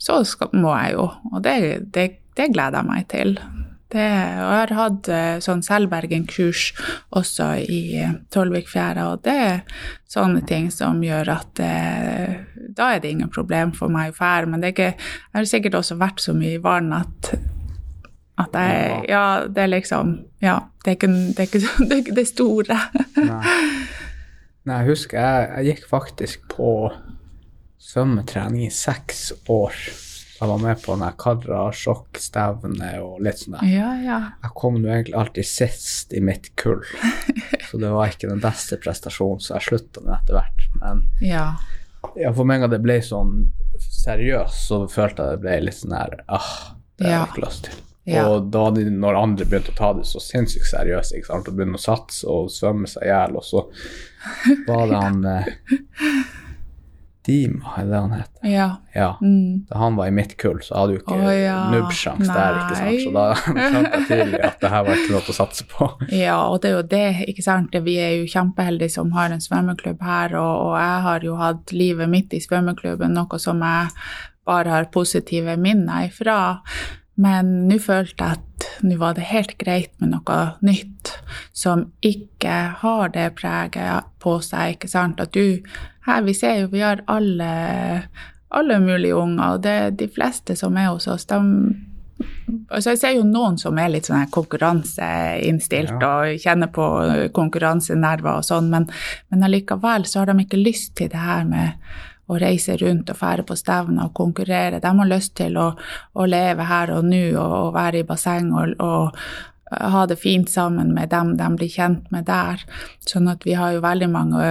så 0.01 0.21
skal, 0.27 0.51
må 0.53 0.73
jeg 0.77 0.95
jo. 0.95 1.09
Og 1.33 1.43
det, 1.45 1.55
det, 1.93 2.07
det, 2.37 2.51
gleder 2.53 2.81
jeg 2.81 2.89
meg 2.89 3.07
til. 3.11 3.37
Det, 3.91 4.05
og 4.41 4.49
jeg 4.49 4.59
har 4.59 4.73
hatt 4.75 5.07
sånn 5.07 5.43
sånn 5.45 5.61
selvbergingkurs 5.63 6.63
også 7.15 7.51
i 7.61 7.79
eh, 8.01 8.15
Tolvikfjæra, 8.33 9.05
og 9.13 9.21
det 9.23 9.35
er 9.43 9.83
sånne 10.09 10.41
ting 10.49 10.71
som 10.73 11.03
gjør 11.05 11.29
at 11.35 11.61
eh, 11.63 12.33
da 12.75 12.89
er 12.95 13.03
det 13.03 13.13
ingen 13.13 13.31
problem 13.31 13.71
for 13.77 13.93
meg 13.93 14.11
å 14.11 14.17
fære. 14.17 14.49
Men 14.51 14.63
det 14.63 14.71
er 14.71 14.75
ikke, 14.75 14.93
jeg 14.97 15.37
har 15.37 15.51
sikkert 15.51 15.79
også 15.79 15.99
vært 16.01 16.23
så 16.23 16.35
mye 16.35 16.57
i 16.57 16.63
vann 16.63 16.91
at, 16.97 17.35
at 18.41 18.57
jeg 18.57 19.05
Ja, 19.13 19.25
det 19.47 19.63
er 19.63 19.71
liksom 19.71 20.17
Ja, 20.43 20.57
det 20.83 20.91
er 20.91 20.97
ikke 20.97 21.13
det, 21.13 21.37
er 21.39 21.47
ikke, 21.47 21.63
det, 21.85 21.91
er 21.91 22.01
ikke 22.03 22.19
det 22.19 22.27
store. 22.33 22.79
Nei. 23.15 23.57
Nei, 24.65 24.79
jeg 24.81 24.89
husker 24.89 25.21
jeg, 25.21 25.49
jeg 25.53 25.75
gikk 25.75 25.89
faktisk 25.91 26.47
på 26.49 26.69
svømmetrening 27.85 28.65
i 28.65 28.73
seks 28.73 29.29
år. 29.51 29.75
Jeg 30.35 30.49
var 30.51 30.59
med 30.59 30.81
på 30.83 30.95
den 30.99 31.13
Karasjok-stevne 31.21 32.89
og 33.05 33.21
litt 33.23 33.39
sånn 33.39 33.55
der. 33.55 33.69
Ja, 33.71 33.91
ja. 34.03 34.17
Jeg 34.43 34.51
kom 34.59 34.81
nå 34.81 34.89
egentlig 34.91 35.15
alltid 35.15 35.47
sist 35.47 36.13
i 36.13 36.19
mitt 36.23 36.49
kull, 36.59 36.83
så 37.69 37.79
det 37.79 37.93
var 37.93 38.11
ikke 38.11 38.29
den 38.33 38.43
beste 38.43 38.79
prestasjonen, 38.83 39.39
så 39.43 39.55
jeg 39.55 39.67
slutta 39.69 40.03
nå 40.03 40.11
etter 40.17 40.39
hvert. 40.39 40.67
Men 40.81 41.05
Ja. 41.23 41.47
ja, 42.19 42.33
for 42.35 42.47
meg 42.47 42.67
det 42.71 42.81
ble 42.83 42.99
sånn 43.05 43.47
seriøst, 43.79 44.67
så 44.67 44.83
følte 44.91 45.23
jeg 45.23 45.37
det 45.37 45.43
ble 45.45 45.57
litt 45.69 45.79
sånn 45.79 45.95
her 45.95 46.19
ah, 46.27 46.51
det 46.99 47.09
har 47.09 47.15
jeg 47.21 47.31
ikke 47.31 47.47
lyst 47.47 47.67
til. 47.69 47.81
Og 48.21 48.51
da 48.53 48.67
de, 48.75 48.83
når 48.93 49.17
andre 49.17 49.45
begynte 49.49 49.71
å 49.73 49.77
ta 49.79 49.87
det 49.97 50.03
så 50.05 50.19
sinnssykt 50.21 50.67
seriøst, 50.69 51.15
ikke 51.17 51.31
sant, 51.31 51.47
og 51.49 51.55
begynne 51.57 51.79
å 51.79 51.81
satse 51.81 52.27
og 52.29 52.51
svømme 52.53 52.89
seg 52.91 53.07
i 53.07 53.09
hjel, 53.09 53.39
og 53.39 53.45
så 53.47 53.63
var 54.67 54.91
det 54.91 54.99
han 54.99 55.23
eh, 55.31 55.49
Dima, 57.25 57.73
er 57.79 57.87
det 57.89 57.99
han 57.99 58.11
heter? 58.15 58.47
ja. 58.51 58.67
Ja. 58.95 59.17
Mm. 59.21 59.65
Da 59.69 59.77
han 59.81 59.95
var 59.97 60.07
i 60.07 60.13
mitt 60.15 60.37
kull, 60.39 60.61
så 60.63 60.77
hadde 60.77 60.95
jo 60.95 61.01
ikke 61.01 61.17
oh, 61.17 61.31
ja. 61.33 61.57
nubbsjans 61.73 62.29
der, 62.29 62.59
ikke 62.61 62.77
sant. 62.79 63.01
Så 63.03 63.13
da 63.15 63.25
skjønte 63.41 63.91
jeg 63.99 64.05
tidlig 64.11 64.43
at 64.47 64.61
det 64.61 64.71
her 64.71 64.85
var 64.87 65.01
ikke 65.01 65.15
noe 65.15 65.33
å 65.33 65.35
satse 65.35 65.67
på. 65.71 65.89
Ja, 66.15 66.37
og 66.47 66.61
det 66.63 66.71
er 66.71 66.77
jo 66.77 66.85
det, 66.95 67.07
ikke 67.33 67.45
sant. 67.45 67.75
Vi 67.85 67.97
er 67.99 68.13
jo 68.19 68.29
kjempeheldige 68.31 68.95
som 68.95 69.11
har 69.17 69.35
en 69.35 69.43
svømmeklubb 69.43 70.05
her, 70.05 70.37
og, 70.39 70.53
og 70.69 70.77
jeg 70.79 71.01
har 71.09 71.27
jo 71.27 71.39
hatt 71.41 71.75
livet 71.75 72.11
mitt 72.11 72.35
i 72.35 72.43
svømmeklubben, 72.43 73.17
noe 73.17 73.41
som 73.41 73.63
jeg 73.65 73.91
bare 74.45 74.77
har 74.77 74.91
positive 74.93 75.57
minner 75.59 76.07
ifra. 76.07 76.37
Men 77.15 77.51
nå 77.69 77.79
følte 77.79 78.27
jeg 78.27 78.39
at 78.39 78.67
nå 78.83 78.97
var 78.99 79.15
det 79.15 79.27
helt 79.29 79.55
greit 79.61 79.93
med 80.01 80.11
noe 80.11 80.39
nytt 80.65 81.13
som 81.55 81.85
ikke 82.03 82.55
har 82.81 83.11
det 83.15 83.29
preget 83.39 84.09
på 84.23 84.37
seg, 84.43 84.75
ikke 84.75 84.91
sant. 84.91 85.21
At 85.23 85.35
du 85.35 85.63
Her, 86.05 86.21
vi 86.25 86.33
ser 86.37 86.61
jo, 86.61 86.69
vi 86.71 86.83
har 86.85 87.01
alle, 87.11 87.51
alle 88.49 88.79
mulige 88.79 89.17
unger, 89.17 89.55
og 89.55 89.63
det, 89.65 89.97
de 89.99 90.07
fleste 90.11 90.55
som 90.55 90.77
er 90.77 90.91
hos 90.93 91.07
oss, 91.11 91.25
de 91.31 91.41
Altså 92.71 92.93
jeg 92.93 92.99
ser 93.01 93.13
jo 93.17 93.23
noen 93.27 93.57
som 93.59 93.75
er 93.81 93.89
litt 93.91 94.07
sånn 94.07 94.29
konkurranseinnstilt 94.31 95.91
Ja. 95.99 96.11
og 96.21 96.39
kjenner 96.39 96.69
på 96.71 96.85
konkurransenerver 97.35 98.39
og 98.39 98.45
sånn, 98.47 98.69
men, 98.71 98.87
men 99.29 99.43
allikevel 99.43 100.05
så 100.07 100.21
har 100.21 100.31
de 100.31 100.45
ikke 100.45 100.61
lyst 100.61 100.93
til 100.95 101.09
det 101.11 101.19
her 101.19 101.43
med 101.49 101.75
å 102.31 102.39
reise 102.41 102.77
rundt 102.79 103.11
og 103.11 103.19
fære 103.19 103.43
på 103.45 103.57
stevner 103.59 104.07
og 104.07 104.15
konkurrere. 104.17 104.79
De 104.81 104.93
har 104.97 105.09
lyst 105.11 105.35
til 105.37 105.57
å, 105.61 105.67
å 106.13 106.25
leve 106.25 106.65
her 106.65 106.95
og 106.95 107.05
nå 107.05 107.21
og, 107.35 107.57
og 107.59 107.73
være 107.75 108.01
i 108.01 108.07
basseng 108.07 108.49
og, 108.55 108.73
og 108.81 109.19
ha 109.71 110.05
det 110.05 110.19
fint 110.21 110.49
sammen 110.49 110.93
med 110.93 111.09
dem 111.09 111.35
de 111.37 111.47
blir 111.57 111.71
kjent 111.71 112.11
med 112.13 112.27
der. 112.29 112.61
Sånn 113.05 113.29
at 113.31 113.45
vi 113.47 113.55
har 113.57 113.73
jo 113.75 113.85
veldig 113.85 114.09
mange 114.13 114.49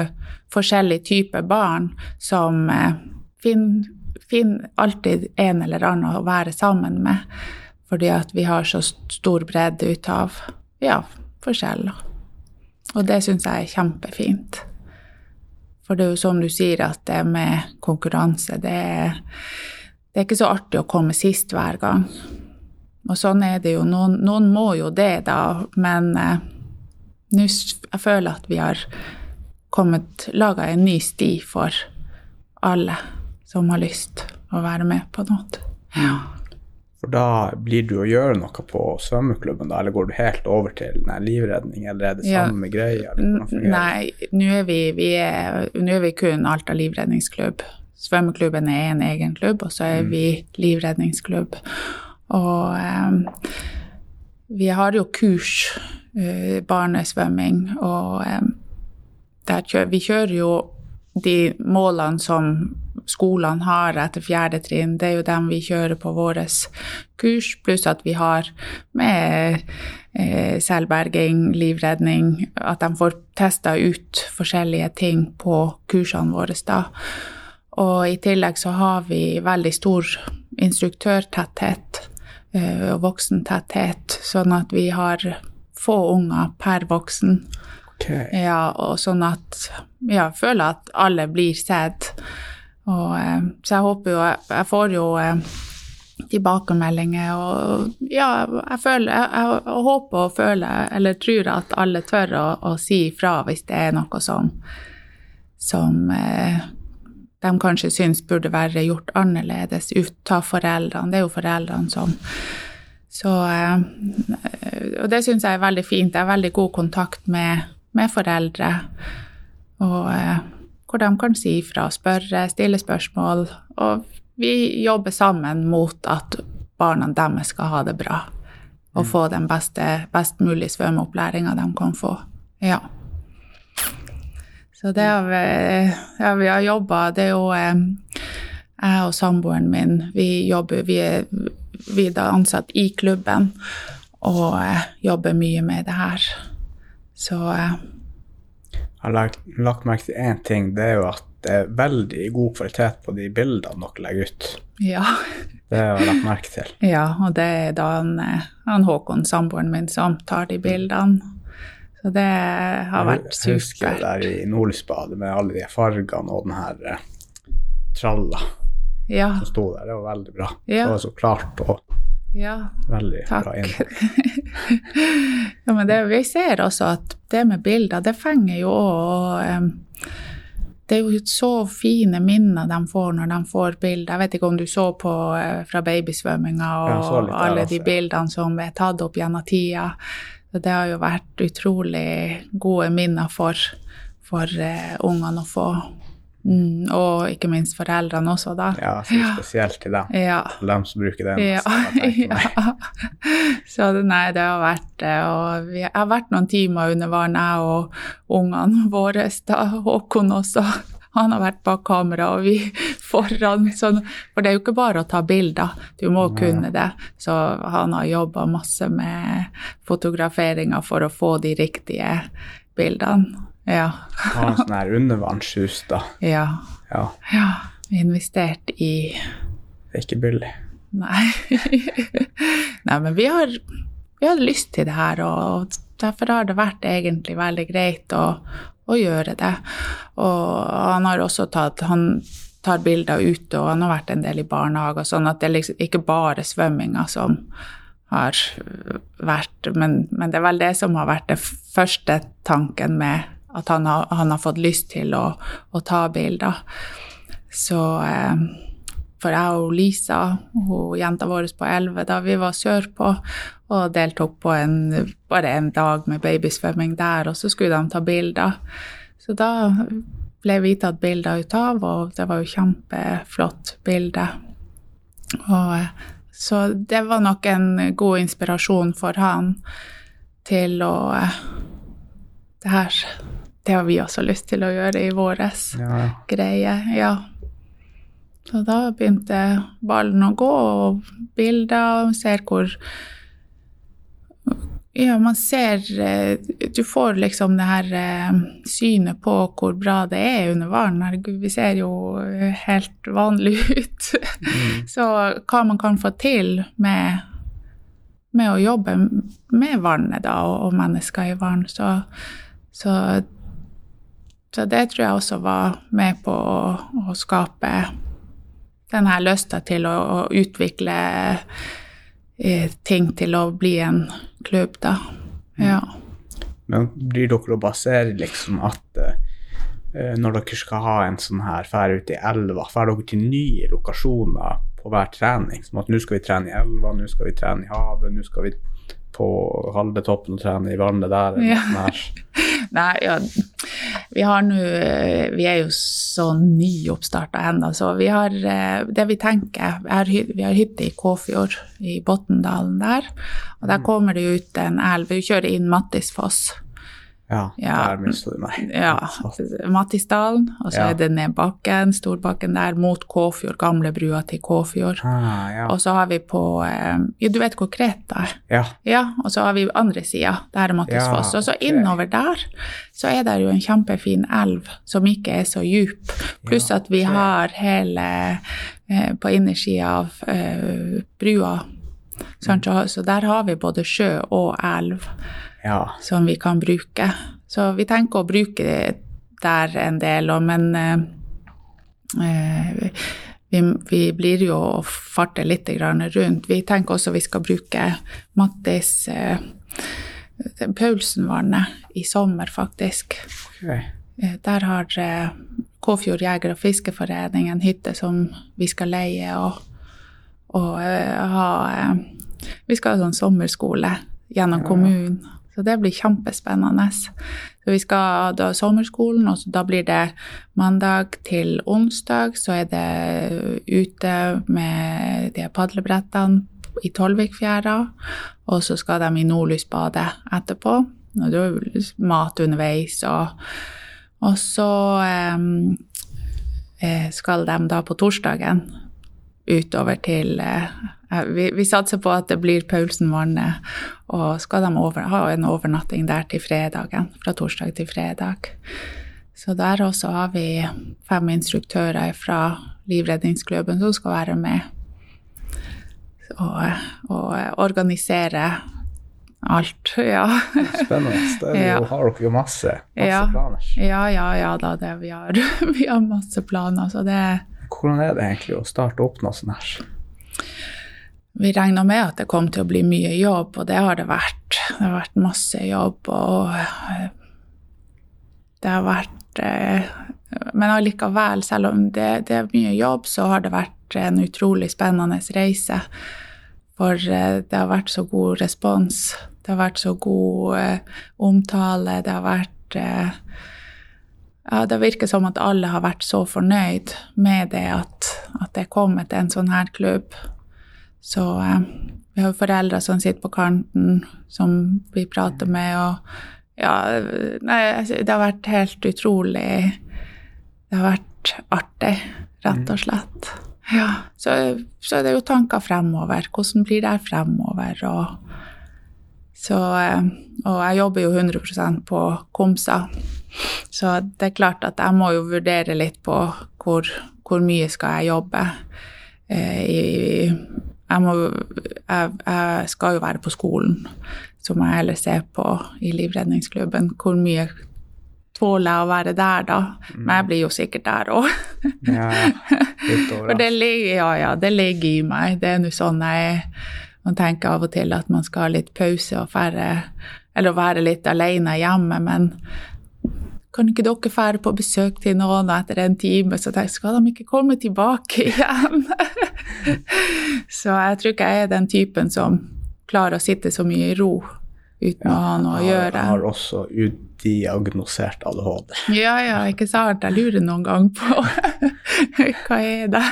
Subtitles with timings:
[0.54, 1.92] forskjellige typer barn
[2.22, 2.96] som eh,
[3.42, 3.92] finner
[4.30, 7.22] finn alltid en eller annen å være sammen med.
[7.90, 10.38] Fordi at vi har så stor bredde ut av
[10.82, 11.02] ja,
[11.44, 12.00] forskjeller.
[12.94, 14.62] Og det syns jeg er kjempefint.
[15.84, 19.20] For det er jo som du sier, at det med konkurranse, det er,
[20.12, 22.06] det er ikke så artig å komme sist hver gang.
[23.08, 23.82] Og sånn er det jo.
[23.84, 25.64] Noen, noen må jo det, da.
[25.76, 26.38] Men eh,
[27.36, 28.80] nå jeg føler at vi har
[29.74, 31.74] kommet laga en ny sti for
[32.62, 32.94] alle
[33.44, 35.60] som har lyst å være med på noe.
[35.98, 36.14] Ja.
[37.02, 37.26] For da
[37.60, 41.18] blir du å gjøre noe på svømmeklubben, da, eller går du helt over til nei,
[41.26, 42.46] livredning, eller er det Ja.
[42.46, 43.12] samme greia?
[43.18, 43.70] fungerer det?
[43.74, 47.60] Nei, nå er vi, vi, er, nå er vi kun Alta livredningsklubb.
[47.94, 50.24] Svømmeklubben er en egen klubb, og så er vi
[50.56, 51.56] livredningsklubb.
[52.28, 53.54] Og eh,
[54.48, 55.78] vi har jo kurs,
[56.16, 58.54] eh, barnesvømming, og em,
[59.48, 60.52] der kjø, vi kjører jo
[61.24, 66.12] de målene som skolene har etter fjerde trinn, det er jo dem vi kjører på
[66.16, 66.46] våre
[67.20, 68.48] kurs, pluss at vi har
[68.96, 69.60] med
[70.14, 76.84] eh, selvberging, livredning, at de får testa ut forskjellige ting på kursene våre da.
[77.82, 80.08] Og i tillegg så har vi veldig stor
[80.62, 82.13] instruktørtetthet eh,
[82.54, 85.22] og voksentetthet, sånn at vi har
[85.84, 87.40] få unger per voksen.
[87.94, 88.08] Ok.
[88.32, 92.12] Ja, og sånn at ja, jeg føler at alle blir sett.
[92.84, 95.38] Og, eh, så jeg håper jo Jeg får jo eh,
[96.30, 102.34] tilbakemeldinger og ja, jeg føler jeg, jeg, håper og føler, eller tror at alle tør
[102.38, 104.52] å, å si ifra hvis det er noe som
[105.64, 106.60] som eh,
[107.44, 111.12] de kanskje syns burde være gjort annerledes ut av foreldrene.
[111.12, 112.16] Det er jo foreldrene som
[113.14, 113.82] Så eh,
[115.04, 116.14] Og det syns jeg er veldig fint.
[116.14, 118.70] Jeg har veldig god kontakt med, med foreldre.
[119.84, 120.40] Og eh,
[120.88, 123.46] hvor de kan si ifra, spørre, stille spørsmål.
[123.76, 124.04] Og
[124.40, 126.36] vi jobber sammen mot at
[126.78, 128.24] barna deres skal ha det bra.
[128.94, 132.16] Og få den beste, best mulige svømmeopplæringa de kan få.
[132.62, 132.78] Ja.
[134.84, 137.78] Så det har vi, ja, vi har jobba Det er jo eh,
[138.82, 141.24] jeg og samboeren min, vi jobber Vi er,
[141.96, 143.54] vi er ansatt i klubben
[144.20, 146.26] og eh, jobber mye med det her.
[147.16, 147.72] Så eh,
[148.74, 152.28] Jeg har lagt, lagt merke til én ting, det er jo at det er veldig
[152.36, 154.50] god kvalitet på de bildene dere legger ut.
[154.80, 155.04] ja.
[155.68, 156.76] Det har jeg lagt merke til.
[156.94, 158.18] Ja, og det er da han,
[158.68, 161.33] han Håkon, samboeren min, som tar de bildene.
[162.04, 162.22] Så det
[162.90, 163.46] har vært supert.
[163.48, 167.06] Jeg husker der i Nordlysbadet med alle de fargene og den her eh,
[167.96, 168.42] tralla
[169.08, 169.86] Ja, som sto der.
[169.88, 170.50] Det var veldig bra.
[170.68, 170.82] Ja.
[170.82, 171.80] Det var så klart og
[172.36, 172.58] ja.
[172.92, 173.48] veldig Takk.
[173.48, 173.96] bra innhold.
[175.64, 179.66] ja, men det, vi ser også at det med bilder, det fenger jo òg
[180.86, 184.12] det er jo så fine minner de får når de får bilder.
[184.12, 188.28] Jeg vet ikke om du så på eh, fra babysvømminga og Ja, alle de bildene
[188.28, 189.94] som er tatt opp gjennom tida.
[190.54, 192.06] Det har jo vært utrolig
[192.52, 193.58] gode minner for,
[194.22, 195.68] for uh, ungene å få.
[196.44, 198.68] Mm, og ikke minst foreldrene også, da.
[198.76, 200.10] Ja, så spesielt til dem.
[200.12, 200.42] Ja.
[200.58, 201.40] Til dem som bruker den.
[201.40, 201.62] Ja.
[202.28, 202.74] ja.
[203.66, 205.14] Så det, nei, det har vært det.
[205.24, 209.24] Og vi har vært noen timer under vann, jeg og ungene våre.
[209.48, 210.66] Da, Håkon også.
[211.14, 212.56] Han har vært bak kamera, og vi
[213.10, 213.70] foran.
[213.76, 214.02] Sånn.
[214.34, 216.36] for det er jo ikke bare å ta bilder, du må Nei.
[216.40, 216.90] kunne det.
[217.18, 217.34] Så
[217.74, 219.50] han har jobba masse med
[219.86, 222.18] fotograferinga for å få de riktige
[222.76, 223.46] bildene.
[223.64, 223.86] Ja.
[224.34, 226.02] Ha en sånn her undervannshus, da.
[226.34, 226.46] Ja.
[226.90, 227.48] Ja, ja.
[227.94, 228.92] Investert i
[229.94, 230.48] det er ikke billig.
[230.98, 231.24] Nei.
[232.88, 233.52] Nei, men vi har,
[234.18, 238.24] vi har lyst til det her, og derfor har det vært egentlig veldig greit å,
[238.86, 239.52] å gjøre det.
[240.20, 242.22] Og han har også tatt Han
[242.64, 245.52] tar bilder ute, og han har vært en del i barnehager, sånn at det er
[245.58, 247.42] liksom ikke bare svømminga som
[248.08, 248.38] har
[249.20, 253.68] vært men, men det er vel det som har vært det første tanken med at
[253.68, 255.26] han har, han har fått lyst til å,
[255.70, 256.64] å ta bilder.
[257.54, 258.40] Så eh,
[259.24, 260.18] For jeg og Lisa,
[260.52, 263.12] hun jenta vår på 11, da vi var sørpå
[263.72, 264.74] og deltok på en,
[265.32, 268.58] bare en dag med babysvømming der, og så skulle de ta bilder.
[269.16, 269.70] Så da
[270.44, 274.26] ble vi tatt bilder ut av, og det var jo kjempeflott bilde.
[275.48, 279.54] Og, så det var nok en god inspirasjon for han
[280.44, 280.94] til å
[282.64, 282.92] Det her
[283.64, 286.00] det har vi også lyst til å gjøre i våres ja.
[286.28, 287.14] greie, ja.
[288.54, 289.36] Så da begynte
[289.82, 292.70] ballen å gå, og bilder, og ser hvor
[294.94, 296.38] Ja, man ser eh,
[296.70, 298.36] Du får liksom det her eh,
[298.70, 301.02] synet på hvor bra det er under vann.
[301.02, 301.90] Herregud, vi ser jo
[302.22, 304.12] eh, helt vanlig ut.
[304.86, 305.08] Så
[305.50, 307.26] hva man kan få til med,
[308.38, 308.94] med å jobbe
[309.50, 311.96] med vannet da, og, og mennesker i vann, så,
[312.70, 312.94] så
[314.54, 316.58] så det tror jeg også var med på å,
[317.10, 317.70] å skape
[318.94, 320.94] den her lysta til å, å utvikle
[322.38, 324.04] eh, ting til å bli en
[324.46, 324.96] klubb, da.
[325.60, 325.80] Ja.
[326.70, 331.66] Men blir dere å basere liksom at eh, når dere skal ha en sånn her
[331.68, 335.62] ferd ut i elva, drar dere til nye lokasjoner på hver trening?
[335.66, 338.24] Som at nå skal vi trene i elva, nå skal vi trene i havet, nå
[338.26, 338.54] skal vi
[339.14, 339.26] på
[339.76, 341.36] Haldetoppen og trene i vannet der.
[341.36, 341.60] eller Ja.
[341.70, 342.40] noe sånt her.
[342.72, 343.18] Nei, ja,
[344.14, 344.56] vi har nå
[345.34, 350.10] Vi er jo så nyoppstarta ennå, så vi har eh, Det vi tenker Vi har,
[350.10, 353.08] vi har hytte i Kåfjord, i Botndalen der.
[353.60, 355.10] Og der kommer det ut en elv.
[355.10, 356.63] Vi kjører inn Mattisfoss.
[357.30, 357.76] Ja, Ja.
[357.88, 358.70] der mistet du meg.
[358.74, 358.98] Ja,
[359.72, 360.88] Mattisdalen, og så Ja.
[360.90, 365.00] er det ned bakken, storbakken der, mot Kåfjord, gamlebrua til Kåfjord.
[365.04, 365.66] Ah, ja.
[365.68, 368.34] Og så har vi på eh, Ja, du vet hvor Kreta er?
[368.50, 368.64] ja.
[368.84, 371.34] Ja, og så har vi andre sida, der er Mattisfoss.
[371.34, 372.36] Og så innover der
[372.92, 376.12] så er det jo en kjempefin elv som ikke er så djup.
[376.46, 378.38] Pluss at vi har hele
[378.90, 381.60] eh, på innersida av eh, brua.
[382.40, 385.08] Så, så der har vi både sjø og elv
[385.64, 385.90] ja.
[386.00, 387.10] som vi kan bruke.
[387.48, 389.00] Så vi tenker å bruke det
[389.42, 390.98] der en del, og- men eh,
[392.24, 392.90] eh,
[393.50, 396.48] vi, vi blir jo å farte litt grann rundt.
[396.48, 397.94] Vi tenker også vi skal bruke
[398.36, 399.38] Mattis eh,
[400.76, 403.14] Paulsenvannet i sommer, faktisk.
[403.62, 403.68] Ok.
[404.22, 405.28] Eh, Der har eh,
[405.80, 409.58] Kåfjord jeger- og fiskeforening en hytte som vi skal leie og,
[410.54, 411.94] og eh, ha eh,
[412.68, 413.90] Vi skal ha sånn sommerskole
[414.34, 414.66] gjennom Ja.
[414.68, 415.20] kommunen.
[415.54, 416.88] Så det blir kjempespennende.
[416.92, 420.14] Så vi skal da sommerskolen, og da blir det
[420.58, 426.42] mandag til onsdag, så er det ute med de padlebrettene
[426.82, 427.76] i Tolvikfjæra,
[428.50, 430.74] og så skal de i Nordlysbadet etterpå.
[431.22, 433.26] Og det er jo mat underveis, og,
[434.26, 434.70] og så
[436.82, 438.64] eh, skal de da på torsdagen
[439.46, 440.66] utover til eh,
[441.28, 443.60] vi, vi satser på at det blir Paulsenvannet,
[444.14, 448.50] og skal de over, ha en overnatting der til fredagen, fra torsdag til fredag.
[449.34, 450.46] Så der også har vi
[451.08, 452.56] fem instruktører fra
[452.90, 454.60] Livredningsklubben som skal være med
[456.38, 456.62] og,
[457.10, 458.46] og organisere
[459.44, 459.94] alt.
[459.98, 460.24] Ja.
[460.84, 461.18] Spennende.
[461.40, 461.80] Da er Ja.
[461.84, 463.26] har dere jo masse, masse Ja.
[463.30, 463.58] planer.
[463.76, 465.32] ja, ja, ja da, det, vi, har,
[465.78, 467.40] vi har masse planer, så det
[467.74, 469.86] Hvordan er det egentlig å starte opp noe sånt her?
[471.34, 474.06] Vi regna med at det kom til å bli mye jobb, og det har det
[474.06, 474.54] vært.
[474.54, 477.08] Det har vært masse jobb, og eh,
[478.62, 479.88] det har vært eh,
[480.54, 484.70] men allikevel, selv om det, det, er mye jobb, så har det vært en utrolig
[484.70, 485.80] spennende reise.
[486.78, 489.08] For eh, det har vært så god respons.
[489.42, 490.86] Det har vært så god
[491.18, 491.98] omtale.
[492.06, 497.66] Det har vært ja, Det virker som at alle har vært så fornøyd med det
[497.74, 498.08] at,
[498.40, 500.14] at det er kommet en sånn her klubb.
[501.04, 501.60] Så eh,
[502.14, 506.14] vi har jo foreldre som sitter på kanten, som vi prater med, og
[506.54, 506.74] ja
[507.42, 509.48] Nei, altså, det har vært helt utrolig
[510.70, 511.96] Det har vært artig,
[512.46, 513.28] rett og slett.
[513.74, 513.88] Ja,
[514.20, 514.30] så,
[514.78, 516.28] så er det jo tanker fremover.
[516.30, 517.80] Hvordan blir det fremover?
[517.88, 518.34] Og,
[519.34, 520.08] så, eh,
[520.44, 522.02] og jeg jobber jo 100% på
[522.36, 522.78] Komsa,
[523.74, 526.18] så det er klart at jeg må jo vurdere litt på
[526.62, 526.90] hvor,
[527.26, 528.44] hvor mye skal jeg jobbe.
[529.32, 529.82] Eh, i,
[530.94, 531.14] jeg, må,
[531.88, 533.86] jeg, jeg, skal jo være på skolen,
[534.44, 535.46] så må jeg heller se på
[535.82, 537.48] i Livredningsklubben hvor mye
[538.34, 539.58] tåler jeg å være der, da.
[539.94, 541.28] Men jeg blir jo sikkert der òg.
[541.86, 542.08] Ja,
[543.28, 545.38] For det ligger, ja, ja, det ligger i meg.
[545.42, 546.42] Det er nå sånn jeg
[547.04, 549.66] man tenker av og til at man skal ha litt pause og færre
[550.34, 552.30] Eller være litt alene hjemme, men
[553.54, 556.38] kan ikke dere fære på besøk til noen etter en time?
[556.40, 558.86] Så jeg skal de ikke komme tilbake igjen?
[560.50, 562.40] så jeg tror ikke jeg er den typen som
[562.90, 564.16] klarer å sitte så mye i ro
[564.84, 565.94] uten ja, å ha noe å gjøre.
[565.96, 568.74] Jeg har også udiagnosert ADHD.
[568.98, 570.04] Ja, ja, ikke sant?
[570.04, 571.22] Jeg lurer noen gang på
[572.44, 573.04] hva er det?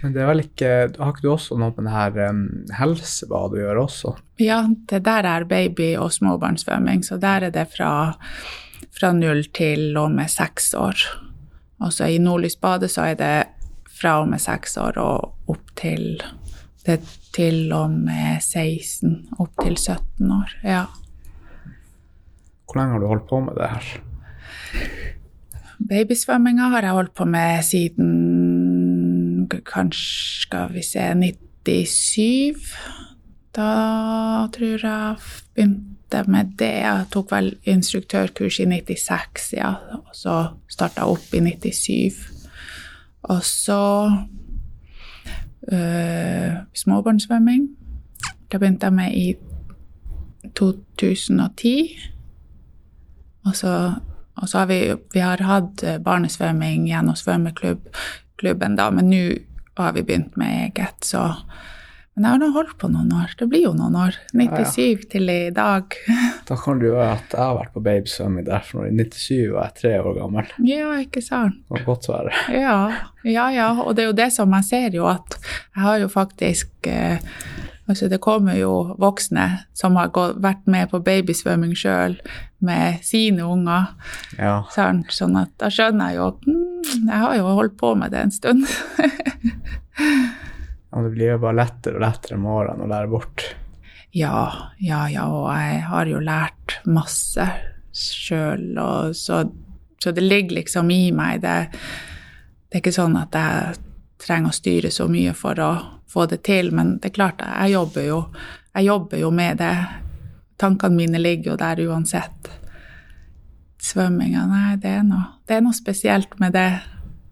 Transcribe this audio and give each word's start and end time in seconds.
Men 0.00 0.14
det 0.14 0.22
er 0.22 0.28
vel 0.30 0.40
ikke 0.44 0.70
Har 0.96 1.12
ikke 1.12 1.24
du 1.24 1.28
også 1.34 1.58
noe 1.60 1.74
med 1.76 1.84
det 1.84 1.92
her 1.92 2.32
um, 2.32 2.42
helsebadet 2.78 3.58
å 3.58 3.62
gjøre 3.66 3.84
også? 3.84 4.14
Ja, 4.40 4.62
det 4.90 5.02
der 5.06 5.28
er 5.28 5.46
baby- 5.50 5.96
og 6.00 6.14
småbarnssvømming, 6.14 7.04
så 7.06 7.18
der 7.20 7.50
er 7.50 7.54
det 7.54 7.66
fra 7.74 7.92
fra 8.92 9.12
null 9.16 9.44
til 9.56 9.96
og 9.96 10.12
med 10.14 10.30
seks 10.30 10.72
år. 10.78 11.06
Altså 11.82 12.10
i 12.12 12.20
Nordlysbadet 12.22 12.90
så 12.92 13.08
er 13.12 13.18
det 13.18 13.34
fra 14.00 14.20
og 14.22 14.30
med 14.30 14.42
seks 14.42 14.76
år 14.80 14.98
og 15.00 15.52
opp 15.52 15.74
til 15.78 16.22
det 16.86 17.00
til 17.32 17.72
og 17.72 17.90
med 17.94 18.42
16, 18.42 19.28
opp 19.40 19.52
til 19.62 19.76
17 19.78 20.32
år. 20.34 20.56
Ja. 20.66 20.84
Hvor 22.66 22.80
lenge 22.80 22.96
har 22.96 23.00
du 23.02 23.06
holdt 23.06 23.28
på 23.28 23.40
med 23.40 23.54
det 23.58 23.68
her? 23.70 23.86
Babysvømminga 25.88 26.68
har 26.74 26.86
jeg 26.86 26.96
holdt 26.98 27.14
på 27.14 27.24
med 27.24 27.62
siden 27.66 29.48
kanskje, 29.66 30.42
skal 30.46 30.72
vi 30.72 30.82
se, 30.86 31.08
97. 31.64 32.76
Da 33.56 33.70
tror 34.54 34.86
jeg 34.86 35.16
begynte 35.54 35.91
begynte 36.12 36.30
med 36.30 36.58
det. 36.58 36.82
Jeg 36.82 37.06
tok 37.12 37.30
vel 37.32 37.54
instruktørkurs 37.64 38.60
i 38.60 38.66
96, 38.66 39.52
ja, 39.56 39.74
og 39.94 40.14
så 40.14 40.54
starta 40.68 41.06
opp 41.06 41.34
i 41.34 41.40
97. 41.40 42.30
Og 43.22 43.42
så 43.42 44.10
øh, 45.72 46.54
småbarnssvømming. 46.74 47.68
Det 48.52 48.60
begynte 48.60 48.86
jeg 48.86 48.92
med 48.92 49.12
i 49.14 49.34
2010. 50.54 51.98
Og 53.44 53.56
så, 53.56 53.92
og 54.36 54.48
så 54.48 54.58
har 54.58 54.66
vi, 54.66 54.94
vi 55.12 55.18
har 55.18 55.42
hatt 55.42 55.84
barnesvømming 56.04 56.86
gjennom 56.86 57.16
svømmeklubben, 57.16 58.76
da, 58.76 58.90
men 58.90 59.10
nå 59.10 59.24
har 59.76 59.92
vi 59.92 60.02
begynt 60.02 60.36
med 60.36 60.46
eget, 60.46 61.04
så 61.04 61.32
men 62.12 62.26
jeg 62.26 62.34
har 62.34 62.40
nå 62.42 62.48
holdt 62.52 62.74
på 62.76 62.90
noen 62.92 63.12
år. 63.16 63.30
Det 63.40 63.46
blir 63.48 63.62
jo 63.64 63.72
noen 63.72 63.94
år. 63.96 64.16
97 64.36 64.42
ja, 64.52 64.84
ja. 64.84 65.06
til 65.14 65.32
i 65.32 65.38
dag. 65.56 65.96
Da 66.48 66.58
kan 66.60 66.82
du 66.82 66.90
jo 66.90 66.98
at 67.00 67.32
jeg 67.32 67.40
har 67.40 67.56
vært 67.56 67.72
på 67.72 67.80
babysvømming 67.86 68.44
der, 68.44 68.66
for 68.68 68.84
i 68.84 68.92
97 68.92 69.54
var 69.54 69.70
jeg 69.70 69.78
tre 69.80 69.92
år 70.02 70.18
gammel. 70.18 70.52
Ja, 70.68 70.90
ikke 71.00 71.22
sant. 71.24 71.62
Det 71.70 71.80
kan 71.80 71.88
godt 71.88 72.10
være. 72.12 72.36
Ja, 72.62 72.76
ja, 73.24 73.48
ja. 73.54 73.70
Og 73.80 73.96
det 73.96 74.04
er 74.04 74.10
jo 74.10 74.18
det 74.20 74.28
som 74.34 74.52
jeg 74.58 74.68
ser 74.68 74.98
jo, 74.98 75.08
at 75.08 75.38
jeg 75.40 75.86
har 75.86 76.00
jo 76.04 76.12
faktisk 76.12 76.90
eh, 76.90 77.22
Altså, 77.90 78.06
det 78.08 78.20
kommer 78.22 78.54
jo 78.54 78.94
voksne 79.02 79.44
som 79.76 79.96
har 79.98 80.12
gått, 80.14 80.36
vært 80.40 80.68
med 80.70 80.86
på 80.92 81.00
babysvømming 81.02 81.74
sjøl 81.76 82.14
med 82.62 83.02
sine 83.04 83.42
unger. 83.42 83.90
Ja. 84.38 84.60
Sånn, 84.72 85.02
sånn 85.10 85.34
at 85.40 85.50
da 85.60 85.68
skjønner 85.68 86.12
jeg 86.12 86.20
jo 86.20 86.28
at 86.30 86.46
mm, 86.46 87.10
jeg 87.10 87.20
har 87.24 87.34
jo 87.40 87.56
holdt 87.58 87.74
på 87.82 87.90
med 87.98 88.14
det 88.14 88.22
en 88.22 88.32
stund. 88.32 88.70
Ja, 90.92 91.00
det 91.02 91.10
blir 91.10 91.30
jo 91.32 91.40
bare 91.40 91.56
lettere 91.56 91.96
og 91.96 92.04
lettere 92.04 92.36
med 92.36 92.52
årene 92.52 92.84
å 92.84 92.90
lære 92.90 93.08
bort. 93.08 93.44
Ja, 94.12 94.72
ja, 94.76 95.06
ja, 95.08 95.24
og 95.24 95.46
jeg 95.56 95.84
har 95.88 96.08
jo 96.10 96.18
lært 96.20 96.74
masse 96.84 97.46
sjøl, 97.96 98.76
så, 99.16 99.38
så, 99.98 100.12
det 100.12 100.20
ligger 100.20 100.58
liksom 100.58 100.90
i 100.92 101.06
meg. 101.16 101.40
Det, 101.40 101.54
det, 101.72 102.74
er 102.76 102.82
ikke 102.82 102.92
sånn 102.92 103.16
at 103.16 103.36
jeg 103.36 103.78
trenger 104.20 104.52
å 104.52 104.56
styre 104.56 104.90
så 104.92 105.06
mye 105.08 105.32
for 105.36 105.60
å 105.64 105.70
få 106.12 106.26
det 106.28 106.42
til, 106.44 106.68
men 106.76 106.98
det 107.00 107.08
er 107.08 107.16
klart, 107.16 107.40
jeg 107.40 107.72
jobber 107.72 108.04
jo, 108.04 108.18
jeg 108.76 108.88
jobber 108.90 109.22
jo 109.22 109.30
med 109.32 109.62
det. 109.64 109.76
Tankene 110.60 110.98
mine 110.98 111.22
ligger 111.22 111.54
jo 111.54 111.56
der 111.62 111.80
uansett. 111.88 112.50
Svømminga, 113.82 114.44
nei, 114.50 114.74
det 114.76 114.92
er, 114.98 115.06
noe, 115.08 115.38
det 115.48 115.56
er 115.56 115.64
noe 115.64 115.76
spesielt 115.76 116.36
med 116.42 116.52
det. 116.52 116.68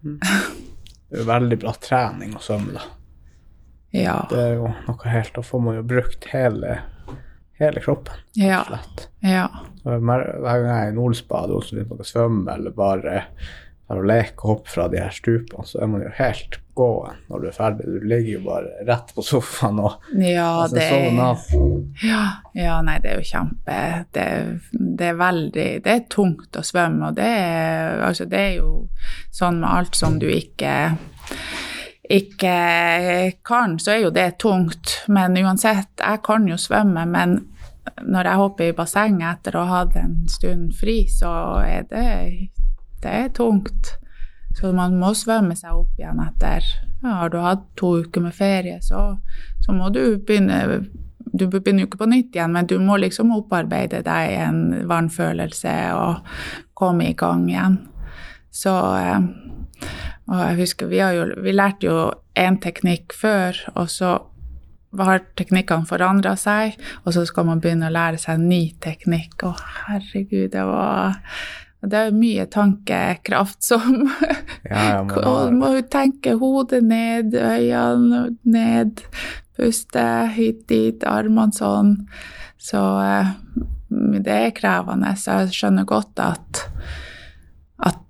Mm. 0.01 0.17
Det 0.17 1.19
er 1.19 1.21
jo 1.21 1.27
veldig 1.29 1.59
bra 1.61 1.75
trening 1.77 2.33
å 2.35 2.41
svømme, 2.41 2.73
da. 2.79 2.89
Ja. 3.91 4.21
Det 4.29 4.39
er 4.39 4.53
jo 4.55 4.69
noe 4.87 5.11
helt 5.11 5.33
Da 5.35 5.43
får 5.43 5.63
man 5.65 5.75
jo 5.75 5.83
brukt 5.83 6.27
hele, 6.31 6.77
hele 7.59 7.83
kroppen. 7.83 8.21
Ja. 8.39 8.63
Slett. 8.69 9.09
ja. 9.25 9.49
Hver 9.83 9.99
gang 10.45 10.69
jeg 10.69 10.77
er 10.77 10.91
i 10.91 10.95
Nolsbad 10.95 11.51
og 11.51 11.65
begynner 11.67 11.89
man 11.89 12.07
svømme 12.07 12.55
eller 12.55 12.75
bare 12.75 13.17
å 13.91 14.03
leke 14.05 14.45
og 14.45 14.51
hoppe 14.51 14.71
fra 14.71 14.87
de 14.91 14.99
her 15.01 15.11
stupene, 15.11 15.65
så 15.67 15.81
er 15.83 15.89
man 15.91 16.03
jo 16.05 16.11
helt 16.15 16.59
gåen 16.77 17.17
når 17.27 17.41
du 17.41 17.47
er 17.49 17.55
ferdig. 17.55 17.87
Du 17.87 18.05
ligger 18.07 18.31
jo 18.37 18.43
bare 18.45 18.85
rett 18.87 19.11
på 19.15 19.25
sofaen 19.25 19.81
og 19.83 20.05
Ja, 20.15 20.67
det 20.71 20.85
ja, 22.05 22.21
ja, 22.55 22.77
nei, 22.85 22.97
det 23.03 23.11
er 23.11 23.19
jo 23.19 23.27
kjempe 23.27 23.79
det, 24.15 24.27
det, 24.71 25.09
er 25.09 25.19
veldig 25.19 25.67
Det 25.83 25.95
er 25.95 26.05
tungt 26.11 26.55
å 26.57 26.63
svømme, 26.65 27.11
og 27.11 27.19
det 27.19 27.27
er, 27.27 27.99
altså, 28.07 28.29
det 28.31 28.45
er 28.45 28.55
jo 28.61 28.71
sånn 29.33 29.59
med 29.61 29.69
alt 29.71 29.99
som 29.99 30.19
du 30.21 30.29
ikke 30.31 30.71
ikke 32.09 33.31
kan, 33.45 33.77
så 33.79 33.91
er 33.95 34.03
jo 34.05 34.11
det 34.13 34.39
tungt. 34.41 35.01
Men 35.07 35.37
uansett, 35.37 35.93
jeg 35.99 36.21
kan 36.25 36.47
jo 36.49 36.57
svømme, 36.57 37.05
men 37.05 37.39
når 38.01 38.27
jeg 38.29 38.41
hopper 38.41 38.69
i 38.69 38.75
bassenget 38.77 39.27
etter 39.39 39.57
å 39.57 39.65
ha 39.65 39.81
hatt 39.81 39.97
en 39.99 40.15
stund 40.29 40.73
fri, 40.77 41.03
så 41.09 41.31
er 41.65 41.85
det, 41.89 42.49
det 43.03 43.17
er 43.25 43.33
tungt. 43.35 43.95
Så 44.57 44.73
man 44.75 44.97
må 44.99 45.13
svømme 45.15 45.55
seg 45.55 45.77
opp 45.77 45.99
igjen 45.99 46.19
etter 46.19 46.65
ja, 47.01 47.13
Har 47.21 47.29
du 47.31 47.37
hatt 47.39 47.69
to 47.79 47.93
uker 48.03 48.25
med 48.25 48.35
ferie, 48.35 48.81
så, 48.83 49.15
så 49.63 49.71
må 49.71 49.87
du 49.95 50.17
begynne 50.19 50.81
Du 51.23 51.45
begynner 51.47 51.85
jo 51.85 51.87
ikke 51.87 52.01
på 52.01 52.09
nytt 52.11 52.35
igjen, 52.35 52.51
men 52.51 52.67
du 52.67 52.75
må 52.83 52.97
liksom 52.99 53.31
opparbeide 53.31 54.01
deg 54.03 54.33
en 54.43 54.59
vannfølelse 54.89 55.75
og 55.95 56.27
komme 56.75 57.07
i 57.07 57.15
gang 57.15 57.45
igjen. 57.47 57.77
Så 58.51 58.73
eh, 58.99 59.21
og 60.31 60.39
jeg 60.39 60.59
husker 60.61 60.91
vi, 60.91 61.01
jo, 61.03 61.25
vi 61.43 61.53
lærte 61.53 61.89
jo 61.89 61.95
én 62.39 62.57
teknikk 62.63 63.13
før, 63.15 63.57
og 63.75 63.89
så 63.91 64.15
har 64.99 65.23
teknikkene 65.39 65.87
forandra 65.87 66.35
seg, 66.39 66.77
og 67.05 67.15
så 67.15 67.23
skal 67.27 67.47
man 67.47 67.61
begynne 67.63 67.89
å 67.89 67.95
lære 67.95 68.19
seg 68.19 68.39
en 68.39 68.47
ny 68.51 68.61
teknikk. 68.83 69.43
Å, 69.47 69.53
herregud, 69.87 70.51
det 70.53 70.63
var 70.67 71.19
Det 71.81 71.97
er 71.97 72.13
mye 72.13 72.45
tankekraft 72.45 73.63
som 73.65 74.03
ja, 74.69 74.81
ja, 74.85 75.03
man 75.03 75.55
må 75.57 75.71
tenke 75.89 76.35
hodet 76.37 76.83
ned, 76.85 77.33
øynene 77.33 78.35
ned, 78.43 79.01
puste 79.57 80.05
hit 80.35 80.67
dit, 80.69 81.03
armene 81.07 81.55
sånn. 81.55 81.95
Så 82.61 82.81
eh, 83.01 83.31
det 84.21 84.35
er 84.35 84.53
krevende. 84.53 85.15
Så 85.17 85.41
jeg 85.41 85.55
skjønner 85.57 85.89
godt 85.89 86.21
at, 86.21 86.61